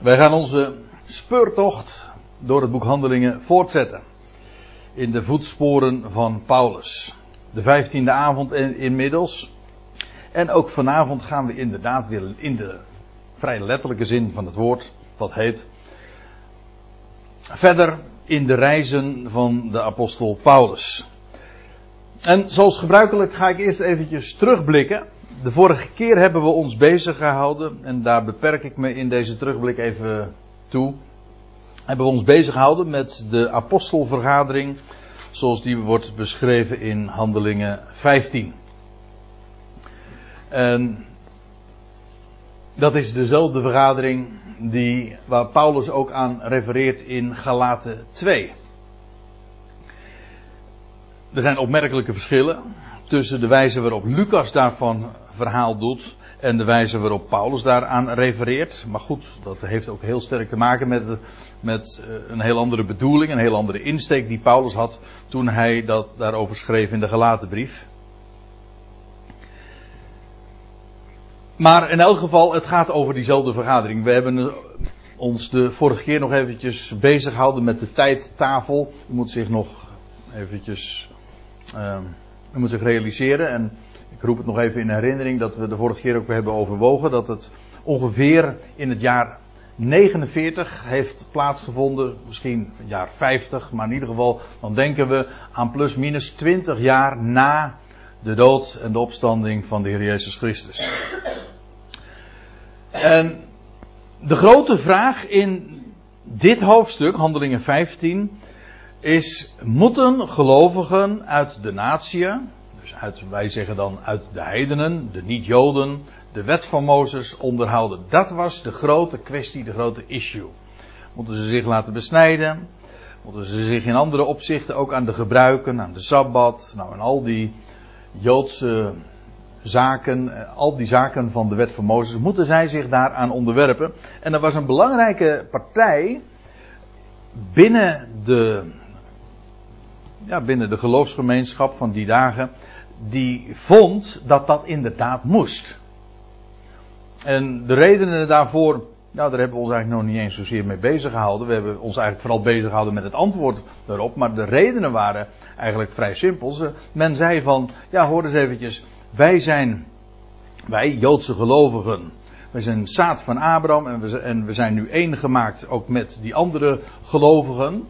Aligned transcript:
Wij 0.00 0.16
gaan 0.16 0.32
onze 0.32 0.74
speurtocht 1.04 2.08
door 2.38 2.60
het 2.62 2.70
boek 2.70 2.84
Handelingen 2.84 3.42
voortzetten. 3.42 4.00
In 4.94 5.10
de 5.10 5.22
voetsporen 5.22 6.10
van 6.10 6.42
Paulus. 6.46 7.14
De 7.50 7.62
vijftiende 7.62 8.10
avond 8.10 8.52
inmiddels. 8.52 9.52
En 10.32 10.50
ook 10.50 10.68
vanavond 10.68 11.22
gaan 11.22 11.46
we 11.46 11.56
inderdaad 11.56 12.06
weer 12.06 12.34
in 12.36 12.56
de 12.56 12.78
vrij 13.34 13.60
letterlijke 13.60 14.04
zin 14.04 14.32
van 14.32 14.46
het 14.46 14.54
woord, 14.54 14.92
wat 15.16 15.34
heet. 15.34 15.66
Verder 17.38 17.98
in 18.24 18.46
de 18.46 18.54
reizen 18.54 19.30
van 19.30 19.68
de 19.70 19.82
apostel 19.82 20.38
Paulus. 20.42 21.08
En 22.20 22.50
zoals 22.50 22.78
gebruikelijk 22.78 23.32
ga 23.32 23.48
ik 23.48 23.58
eerst 23.58 23.80
eventjes 23.80 24.34
terugblikken. 24.34 25.06
De 25.42 25.50
vorige 25.50 25.86
keer 25.94 26.18
hebben 26.18 26.42
we 26.42 26.48
ons 26.48 26.76
bezig 26.76 27.16
gehouden, 27.16 27.78
en 27.82 28.02
daar 28.02 28.24
beperk 28.24 28.62
ik 28.62 28.76
me 28.76 28.94
in 28.94 29.08
deze 29.08 29.36
terugblik 29.36 29.78
even 29.78 30.34
toe. 30.68 30.94
Hebben 31.84 32.06
we 32.06 32.12
ons 32.12 32.24
bezig 32.24 32.52
gehouden 32.52 32.90
met 32.90 33.26
de 33.30 33.50
apostelvergadering, 33.50 34.76
zoals 35.30 35.62
die 35.62 35.78
wordt 35.78 36.16
beschreven 36.16 36.80
in 36.80 37.06
Handelingen 37.06 37.80
15. 37.90 38.54
En 40.48 41.06
dat 42.74 42.94
is 42.94 43.12
dezelfde 43.12 43.60
vergadering 43.60 44.28
die, 44.58 45.16
waar 45.24 45.46
Paulus 45.46 45.90
ook 45.90 46.10
aan 46.10 46.40
refereert 46.42 47.02
in 47.02 47.36
Galaten 47.36 48.04
2. 48.10 48.52
Er 51.34 51.40
zijn 51.40 51.58
opmerkelijke 51.58 52.12
verschillen 52.12 52.62
tussen 53.08 53.40
de 53.40 53.46
wijze 53.46 53.80
waarop 53.80 54.04
Lucas 54.04 54.52
daarvan 54.52 55.10
verhaal 55.30 55.78
doet 55.78 56.16
en 56.40 56.56
de 56.56 56.64
wijze 56.64 56.98
waarop 56.98 57.28
Paulus 57.28 57.62
daaraan 57.62 58.10
refereert. 58.10 58.84
Maar 58.88 59.00
goed, 59.00 59.24
dat 59.42 59.60
heeft 59.60 59.88
ook 59.88 60.02
heel 60.02 60.20
sterk 60.20 60.48
te 60.48 60.56
maken 60.56 60.88
met, 60.88 61.02
met 61.60 62.04
eh, 62.04 62.14
een 62.28 62.40
heel 62.40 62.58
andere 62.58 62.84
bedoeling, 62.84 63.32
een 63.32 63.38
heel 63.38 63.56
andere 63.56 63.82
insteek 63.82 64.28
die 64.28 64.38
Paulus 64.38 64.74
had 64.74 65.00
toen 65.28 65.48
hij 65.48 65.84
dat 65.84 66.08
daarover 66.16 66.56
schreef 66.56 66.90
in 66.90 67.00
de 67.00 67.08
Galatenbrief. 67.08 67.86
Maar 71.56 71.90
in 71.90 72.00
elk 72.00 72.18
geval, 72.18 72.52
het 72.52 72.66
gaat 72.66 72.90
over 72.90 73.14
diezelfde 73.14 73.52
vergadering. 73.52 74.04
We 74.04 74.10
hebben 74.10 74.52
ons 75.16 75.50
de 75.50 75.70
vorige 75.70 76.02
keer 76.02 76.20
nog 76.20 76.32
eventjes 76.32 76.98
bezig 76.98 77.32
gehouden 77.32 77.64
met 77.64 77.80
de 77.80 77.92
tijdtafel. 77.92 78.92
U 79.10 79.14
moet 79.14 79.30
zich 79.30 79.48
nog 79.48 79.90
eventjes 80.34 81.08
u 82.54 82.58
moet 82.58 82.70
zich 82.70 82.82
realiseren. 82.82 83.48
En 83.48 83.72
ik 84.16 84.22
roep 84.22 84.36
het 84.36 84.46
nog 84.46 84.58
even 84.58 84.80
in 84.80 84.90
herinnering 84.90 85.38
dat 85.38 85.56
we 85.56 85.68
de 85.68 85.76
vorige 85.76 86.00
keer 86.00 86.16
ook 86.16 86.28
hebben 86.28 86.52
overwogen 86.52 87.10
dat 87.10 87.28
het 87.28 87.50
ongeveer 87.82 88.56
in 88.76 88.88
het 88.88 89.00
jaar 89.00 89.38
49 89.76 90.84
heeft 90.84 91.28
plaatsgevonden, 91.30 92.16
misschien 92.26 92.72
het 92.76 92.88
jaar 92.88 93.08
50, 93.08 93.72
maar 93.72 93.86
in 93.86 93.92
ieder 93.92 94.08
geval 94.08 94.40
dan 94.60 94.74
denken 94.74 95.08
we 95.08 95.28
aan 95.52 95.70
plus 95.70 95.96
minus 95.96 96.30
20 96.30 96.80
jaar 96.80 97.22
na 97.22 97.74
de 98.22 98.34
dood 98.34 98.78
en 98.82 98.92
de 98.92 98.98
opstanding 98.98 99.64
van 99.66 99.82
de 99.82 99.88
Heer 99.88 100.02
Jezus 100.02 100.36
Christus. 100.36 100.88
En 102.90 103.40
de 104.20 104.34
grote 104.34 104.78
vraag 104.78 105.28
in 105.28 105.82
dit 106.22 106.60
hoofdstuk, 106.60 107.16
Handelingen 107.16 107.60
15, 107.60 108.40
is: 109.00 109.56
moeten 109.62 110.28
gelovigen 110.28 111.26
uit 111.26 111.62
de 111.62 111.72
natie, 111.72 112.26
uit, 112.94 113.28
wij 113.30 113.48
zeggen 113.48 113.76
dan 113.76 113.98
uit 114.04 114.22
de 114.32 114.42
heidenen, 114.42 115.08
de 115.12 115.22
niet-Joden, 115.22 116.02
de 116.32 116.42
wet 116.42 116.66
van 116.66 116.84
Mozes 116.84 117.36
onderhouden? 117.36 118.00
Dat 118.08 118.30
was 118.30 118.62
de 118.62 118.70
grote 118.70 119.18
kwestie, 119.18 119.64
de 119.64 119.72
grote 119.72 120.04
issue. 120.06 120.48
Moeten 121.14 121.34
ze 121.34 121.42
zich 121.42 121.66
laten 121.66 121.92
besnijden? 121.92 122.68
Moeten 123.22 123.44
ze 123.44 123.64
zich 123.64 123.84
in 123.84 123.94
andere 123.94 124.24
opzichten 124.24 124.76
ook 124.76 124.92
aan 124.92 125.04
de 125.04 125.12
gebruiken, 125.12 125.80
aan 125.80 125.92
de 125.92 126.00
sabbat, 126.00 126.74
nou 126.76 126.92
en 126.92 127.00
al 127.00 127.22
die 127.22 127.52
Joodse 128.12 128.92
zaken, 129.62 130.28
eh, 130.28 130.56
al 130.56 130.76
die 130.76 130.86
zaken 130.86 131.30
van 131.30 131.48
de 131.48 131.54
wet 131.54 131.72
van 131.72 131.84
Mozes, 131.84 132.18
moeten 132.18 132.46
zij 132.46 132.66
zich 132.66 132.88
daaraan 132.88 133.30
onderwerpen. 133.30 133.92
En 134.20 134.34
er 134.34 134.40
was 134.40 134.54
een 134.54 134.66
belangrijke 134.66 135.46
partij 135.50 136.20
binnen 137.52 138.08
de, 138.24 138.62
ja, 140.24 140.40
binnen 140.40 140.70
de 140.70 140.78
geloofsgemeenschap 140.78 141.76
van 141.76 141.90
die 141.90 142.06
dagen, 142.06 142.50
die 143.08 143.48
vond 143.52 144.22
dat 144.26 144.46
dat 144.46 144.64
inderdaad 144.64 145.24
moest. 145.24 145.78
En 147.24 147.66
de 147.66 147.74
redenen 147.74 148.28
daarvoor, 148.28 148.84
nou, 149.10 149.30
daar 149.30 149.38
hebben 149.38 149.58
we 149.58 149.62
ons 149.64 149.72
eigenlijk 149.72 150.02
nog 150.02 150.12
niet 150.12 150.22
eens 150.22 150.34
zozeer 150.34 150.64
mee 150.64 150.76
bezig 150.76 151.10
gehouden. 151.10 151.46
We 151.46 151.54
hebben 151.54 151.80
ons 151.80 151.96
eigenlijk 151.96 152.20
vooral 152.20 152.42
bezig 152.42 152.68
gehouden 152.68 152.94
met 152.94 153.04
het 153.04 153.12
antwoord 153.14 153.62
daarop. 153.86 154.16
Maar 154.16 154.34
de 154.34 154.44
redenen 154.44 154.92
waren 154.92 155.28
eigenlijk 155.56 155.92
vrij 155.92 156.14
simpel. 156.14 156.72
Men 156.92 157.14
zei 157.14 157.42
van, 157.42 157.70
ja, 157.90 158.08
hoor 158.08 158.24
eens 158.24 158.32
eventjes, 158.32 158.84
wij 159.16 159.38
zijn, 159.38 159.86
wij 160.66 160.94
Joodse 160.94 161.34
gelovigen, 161.34 162.12
wij 162.50 162.60
zijn 162.60 162.86
zaad 162.86 163.22
van 163.22 163.36
Abraham 163.36 163.86
en 163.86 164.00
we, 164.00 164.18
en 164.18 164.44
we 164.44 164.54
zijn 164.54 164.74
nu 164.74 164.88
één 164.88 165.16
gemaakt 165.16 165.68
ook 165.68 165.88
met 165.88 166.18
die 166.22 166.34
andere 166.34 166.80
gelovigen. 167.04 167.84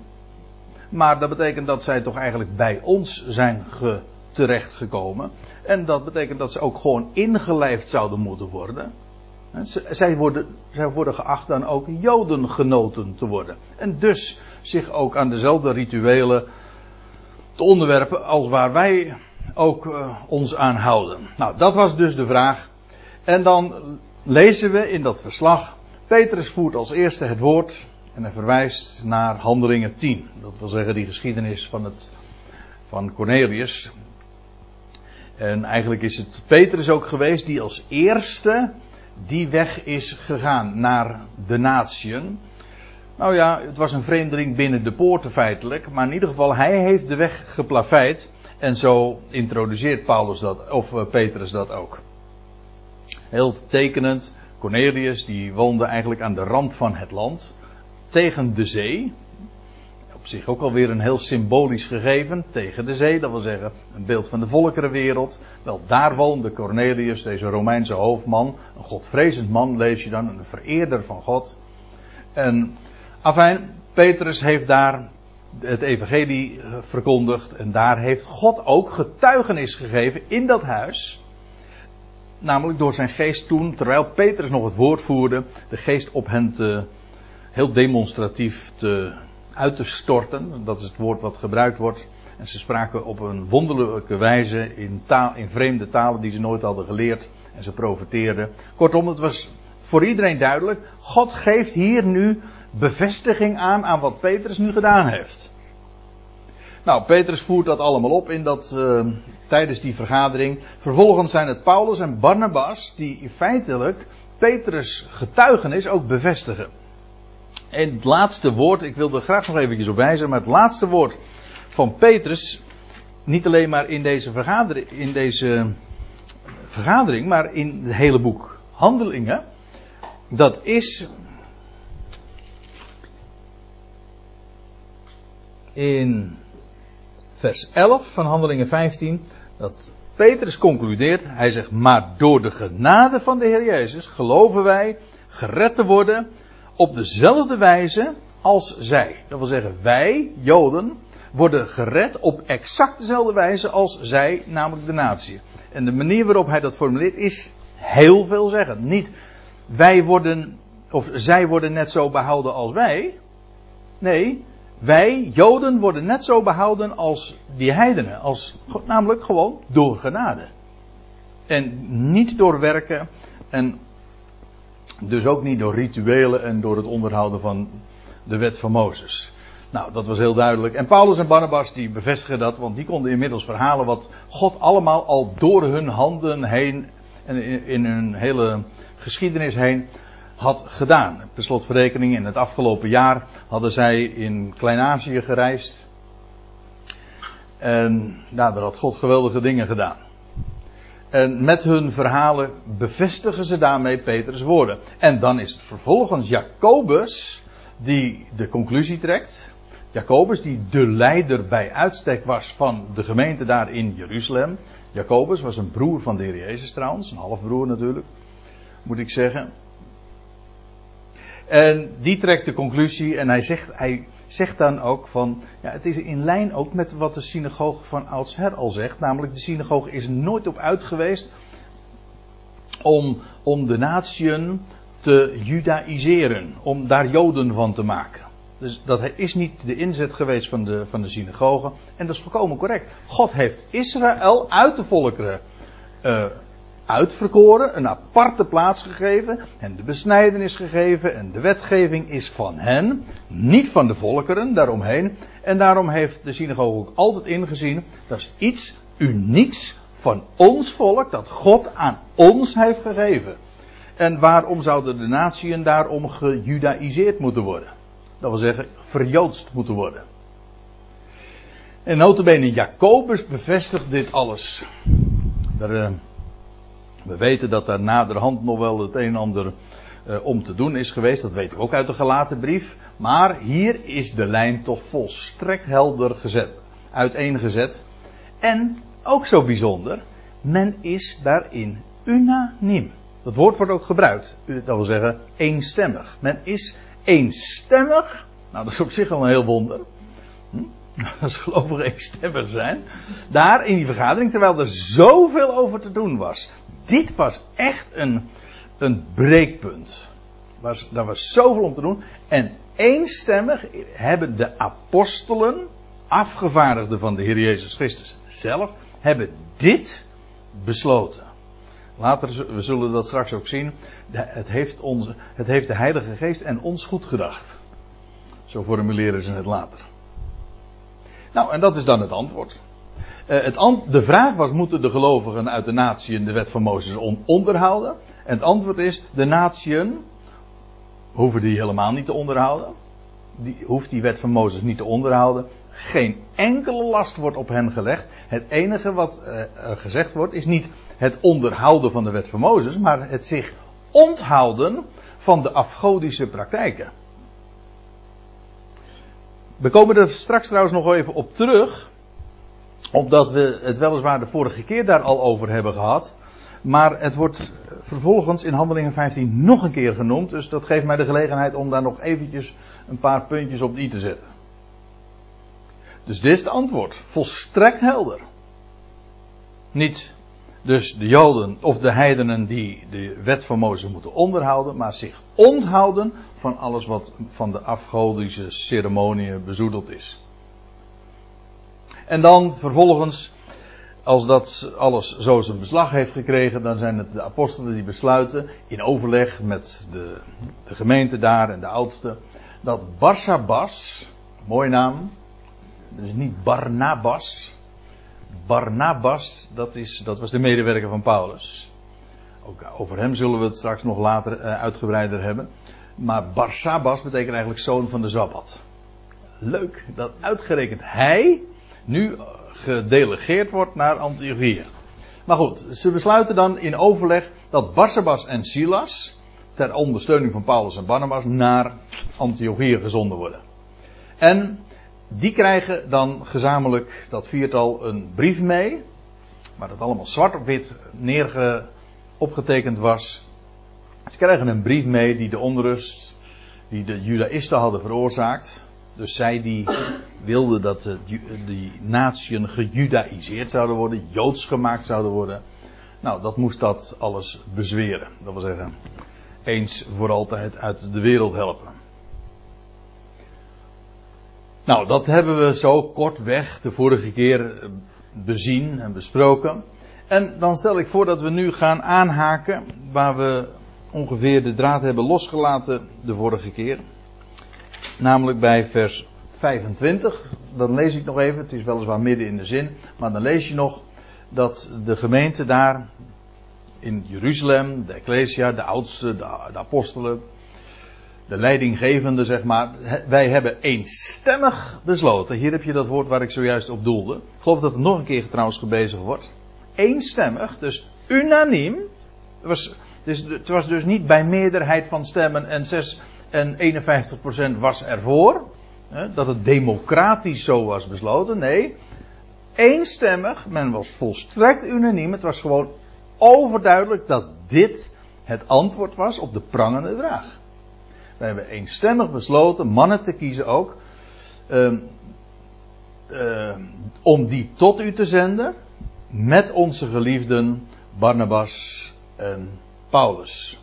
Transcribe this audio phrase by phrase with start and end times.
[0.91, 4.01] Maar dat betekent dat zij toch eigenlijk bij ons zijn ge,
[4.33, 5.31] terechtgekomen.
[5.63, 8.93] En dat betekent dat ze ook gewoon ingelijfd zouden moeten worden.
[9.91, 13.57] Zij worden, zij worden geacht dan ook Jodengenoten te worden.
[13.77, 16.45] En dus zich ook aan dezelfde rituelen
[17.55, 19.17] te onderwerpen als waar wij
[19.55, 21.19] ook uh, ons aan houden.
[21.37, 22.71] Nou, dat was dus de vraag.
[23.25, 23.75] En dan
[24.23, 25.77] lezen we in dat verslag.
[26.07, 27.87] Petrus voert als eerste het woord.
[28.15, 30.29] En verwijst naar handelingen 10.
[30.41, 32.11] Dat wil zeggen die geschiedenis van, het,
[32.89, 33.91] van Cornelius.
[35.41, 38.73] En eigenlijk is het Petrus ook geweest die als eerste
[39.27, 42.39] die weg is gegaan naar de natieën.
[43.17, 45.91] Nou ja, het was een vreemdeling binnen de poorten feitelijk.
[45.91, 48.31] Maar in ieder geval, hij heeft de weg geplaveid.
[48.59, 52.01] En zo introduceert Paulus dat, of uh, Petrus dat ook.
[53.29, 57.57] Heel tekenend, Cornelius die woonde eigenlijk aan de rand van het land,
[58.09, 59.13] tegen de zee.
[60.21, 64.05] Op zich ook alweer een heel symbolisch gegeven, tegen de zee, dat wil zeggen een
[64.07, 65.41] beeld van de volkerenwereld.
[65.63, 71.05] Wel, daar woonde Cornelius, deze Romeinse hoofdman, een godvrezend man, lees je dan, een vereerder
[71.05, 71.57] van God.
[72.33, 72.77] En,
[73.21, 75.09] afijn, Petrus heeft daar
[75.59, 77.55] het evangelie eh, verkondigd.
[77.57, 81.23] En daar heeft God ook getuigenis gegeven in dat huis.
[82.39, 86.53] Namelijk door zijn geest toen, terwijl Petrus nog het woord voerde, de geest op hen
[86.53, 86.85] te,
[87.51, 89.13] heel demonstratief te,
[89.61, 90.65] uit te storten.
[90.65, 92.09] Dat is het woord wat gebruikt wordt.
[92.39, 96.63] En ze spraken op een wonderlijke wijze in, taal, in vreemde talen die ze nooit
[96.63, 97.29] hadden geleerd.
[97.57, 98.51] En ze profeteerden.
[98.77, 100.81] Kortom, het was voor iedereen duidelijk.
[100.99, 102.41] God geeft hier nu
[102.71, 105.51] bevestiging aan aan wat Petrus nu gedaan heeft.
[106.85, 109.07] Nou, Petrus voert dat allemaal op in dat, uh,
[109.49, 110.59] tijdens die vergadering.
[110.79, 114.07] Vervolgens zijn het Paulus en Barnabas die feitelijk
[114.39, 116.69] Petrus getuigenis ook bevestigen.
[117.71, 120.89] En het laatste woord, ik wil er graag nog even op wijzen, maar het laatste
[120.89, 121.17] woord
[121.69, 122.63] van Petrus,
[123.25, 125.73] niet alleen maar in deze vergadering, in deze
[126.67, 129.45] vergadering maar in het hele boek Handelingen,
[130.29, 131.09] dat is
[135.73, 136.37] in
[137.33, 139.23] vers 11 van Handelingen 15
[139.57, 144.97] dat Petrus concludeert, hij zegt, maar door de genade van de Heer Jezus geloven wij
[145.29, 146.29] gered te worden
[146.81, 149.17] op dezelfde wijze als zij.
[149.29, 150.93] Dat wil zeggen, wij, Joden,
[151.33, 155.41] worden gered op exact dezelfde wijze als zij, namelijk de natie.
[155.73, 158.81] En de manier waarop hij dat formuleert is heel veelzeggend.
[158.81, 159.13] Niet
[159.67, 160.59] wij worden,
[160.91, 163.19] of zij worden net zo behouden als wij.
[163.99, 164.45] Nee,
[164.79, 168.21] wij, Joden, worden net zo behouden als die heidenen.
[168.21, 170.47] Als, namelijk gewoon door genade.
[171.47, 173.09] En niet door werken.
[173.51, 173.79] En
[175.01, 177.69] dus ook niet door rituelen en door het onderhouden van
[178.25, 179.33] de wet van Mozes.
[179.71, 180.75] Nou, dat was heel duidelijk.
[180.75, 185.07] En Paulus en Barnabas die bevestigen dat, want die konden inmiddels verhalen wat God allemaal
[185.07, 186.87] al door hun handen heen
[187.25, 188.63] en in hun hele
[188.97, 189.87] geschiedenis heen
[190.37, 191.23] had gedaan.
[191.35, 195.89] Per slotverrekening, in het afgelopen jaar hadden zij in Klein-Azië gereisd.
[197.59, 199.97] En nou, daar had God geweldige dingen gedaan.
[201.11, 204.79] En met hun verhalen bevestigen ze daarmee Petrus woorden.
[204.99, 207.43] En dan is het vervolgens Jacobus
[207.77, 209.55] die de conclusie trekt.
[209.91, 214.57] Jacobus die de leider bij uitstek was van de gemeente daar in Jeruzalem.
[214.93, 218.07] Jacobus was een broer van de Heer Jezus trouwens, een halfbroer natuurlijk,
[218.83, 219.53] moet ik zeggen.
[221.49, 225.87] En die trekt de conclusie en hij zegt, hij zegt dan ook van, ja, het
[225.87, 229.01] is in lijn ook met wat de synagoge van oudsher al zegt.
[229.01, 231.33] Namelijk, de synagoge is nooit op uit geweest
[232.83, 234.61] om, om de natieën
[235.01, 236.55] te judaïseren.
[236.63, 238.23] Om daar joden van te maken.
[238.59, 241.73] Dus dat is niet de inzet geweest van de, van de synagoge.
[241.97, 242.91] En dat is volkomen correct.
[243.07, 245.41] God heeft Israël uit de volkeren
[246.03, 246.25] uh,
[246.91, 253.05] uitverkoren, een aparte plaats gegeven, en de besnijdenis gegeven, en de wetgeving is van hen,
[253.27, 255.17] niet van de volkeren daaromheen.
[255.43, 261.11] En daarom heeft de synagoge ook altijd ingezien, dat is iets unieks van ons volk,
[261.11, 263.37] dat God aan ons heeft gegeven.
[263.97, 267.69] En waarom zouden de natieën daarom gejudaïseerd moeten worden?
[268.19, 270.03] Dat wil zeggen, verjoodst moeten worden.
[271.83, 274.65] En notabene Jacobus bevestigt dit alles.
[275.59, 275.89] Daar, uh,
[277.05, 279.53] we weten dat daar naderhand nog wel het een en ander
[280.07, 281.23] uh, om te doen is geweest.
[281.23, 282.77] Dat weten we ook uit de gelaten brief.
[282.97, 286.51] Maar hier is de lijn toch volstrekt helder gezet,
[286.91, 287.85] uiteengezet.
[288.39, 290.03] En ook zo bijzonder,
[290.41, 292.91] men is daarin unaniem.
[293.23, 294.37] Dat woord wordt ook gebruikt.
[294.47, 296.17] Dat wil zeggen eenstemmig.
[296.21, 298.27] Men is eenstemmig.
[298.53, 299.81] Nou, dat is op zich al een heel wonder.
[300.51, 300.63] Hm?
[301.21, 302.83] Als gelovigen eenstemmig zijn.
[303.31, 306.53] Daar in die vergadering, terwijl er zoveel over te doen was.
[306.85, 308.29] Dit was echt een,
[308.79, 310.09] een breekpunt.
[310.61, 312.03] Was, daar was zoveel om te doen.
[312.29, 315.69] En eenstemmig hebben de apostelen,
[316.09, 320.07] afgevaardigden van de Heer Jezus Christus zelf, hebben dit
[320.65, 321.29] besloten.
[321.99, 323.73] Later, we zullen dat straks ook zien.
[324.11, 327.57] Het heeft, onze, het heeft de Heilige Geest en ons goed gedacht.
[328.45, 329.90] Zo formuleren ze het later.
[331.33, 332.61] Nou, en dat is dan het antwoord.
[333.29, 333.57] Uh, het
[333.93, 337.95] de vraag was: moeten de gelovigen uit de natieën de wet van Mozes onderhouden?
[338.25, 339.99] En het antwoord is: de natieën
[341.13, 342.69] hoeven die helemaal niet te onderhouden.
[343.37, 345.47] Die, hoeft die wet van Mozes niet te onderhouden.
[345.71, 348.07] Geen enkele last wordt op hen gelegd.
[348.29, 352.79] Het enige wat er gezegd wordt is niet het onderhouden van de wet van Mozes,
[352.79, 353.53] maar het zich
[353.91, 354.85] onthouden
[355.19, 356.93] van de afgodische praktijken.
[359.61, 361.91] We komen er straks trouwens nog even op terug,
[362.93, 366.17] omdat we het weliswaar de vorige keer daar al over hebben gehad.
[366.63, 370.31] Maar het wordt vervolgens in Handelingen 15 nog een keer genoemd.
[370.31, 372.55] Dus dat geeft mij de gelegenheid om daar nog eventjes
[372.89, 374.27] een paar puntjes op i te zetten.
[376.05, 376.95] Dus dit is het antwoord.
[376.95, 378.21] Volstrekt helder.
[379.73, 380.15] Niet
[380.63, 385.23] dus de Joden of de heidenen die de wet van Mozes moeten onderhouden, maar zich
[385.35, 390.21] onthouden van alles wat van de afgodische ceremonieën bezoedeld is.
[392.07, 393.33] En dan vervolgens,
[394.03, 398.49] als dat alles zo zijn beslag heeft gekregen, dan zijn het de apostelen die besluiten,
[398.67, 400.21] in overleg met de,
[400.69, 402.17] de gemeente daar en de oudsten,
[402.61, 404.09] dat Barsabas,
[404.47, 405.11] mooie naam,
[405.95, 407.55] het is niet Barnabas,
[408.47, 411.71] Barnabas, dat, is, dat was de medewerker van Paulus.
[412.45, 415.49] Ook over hem zullen we het straks nog later uh, uitgebreider hebben.
[415.95, 418.61] Maar Barsabas betekent eigenlijk zoon van de Zabbat.
[419.39, 421.41] Leuk dat uitgerekend hij
[421.85, 422.17] nu
[422.53, 424.65] gedelegeerd wordt naar Antiochië.
[425.25, 429.19] Maar goed, ze besluiten dan in overleg dat Barsabas en Silas
[429.55, 431.73] ter ondersteuning van Paulus en Barnabas naar
[432.17, 433.41] Antiochië gezonden worden.
[434.19, 434.59] En
[435.13, 438.83] die krijgen dan gezamenlijk dat viertal een brief mee.
[439.59, 441.65] Waar dat allemaal zwart op wit neerge,
[442.19, 443.29] opgetekend was.
[444.11, 446.17] Ze krijgen een brief mee die de onrust
[446.69, 448.65] die de Judaïsten hadden veroorzaakt.
[448.95, 449.67] Dus zij die
[450.25, 450.99] wilden dat de,
[451.47, 455.43] die natieën gejudaïseerd zouden worden, joods gemaakt zouden worden.
[456.01, 458.09] Nou, dat moest dat alles bezweren.
[458.25, 458.73] Dat wil zeggen,
[459.45, 461.80] eens voor altijd uit de wereld helpen.
[464.71, 467.71] Nou, dat hebben we zo kortweg de vorige keer
[468.13, 469.65] bezien en besproken.
[470.09, 473.49] En dan stel ik voor dat we nu gaan aanhaken waar we
[473.91, 476.79] ongeveer de draad hebben losgelaten de vorige keer.
[477.99, 480.33] Namelijk bij vers 25.
[480.57, 483.49] Dan lees ik nog even, het is weliswaar midden in de zin, maar dan lees
[483.49, 483.83] je nog
[484.29, 485.89] dat de gemeente daar
[486.79, 490.21] in Jeruzalem, de Ecclesia, de oudste, de, de apostelen,
[491.31, 492.71] de leidinggevende, zeg maar,
[493.09, 495.37] wij hebben eenstemmig besloten.
[495.37, 497.15] Hier heb je dat woord waar ik zojuist op doelde.
[497.15, 499.31] Ik geloof dat het nog een keer trouwens gebezigd wordt.
[499.75, 501.75] Eenstemmig, dus unaniem.
[501.75, 506.57] Het was, dus, het was dus niet bij meerderheid van stemmen en, 6, en
[507.57, 508.43] 51% was ervoor.
[508.89, 511.39] Hè, dat het democratisch zo was besloten.
[511.39, 511.75] Nee,
[512.55, 515.13] eenstemmig, men was volstrekt unaniem.
[515.13, 515.69] Het was gewoon
[516.19, 517.95] overduidelijk dat dit
[518.25, 520.40] het antwoord was op de prangende vraag.
[521.21, 523.77] We hebben eenstemmig besloten, mannen te kiezen ook,
[524.51, 524.73] uh,
[526.11, 526.57] uh,
[527.03, 528.55] om die tot u te zenden,
[529.11, 530.67] met onze geliefden
[530.99, 532.49] Barnabas en
[532.91, 533.61] Paulus.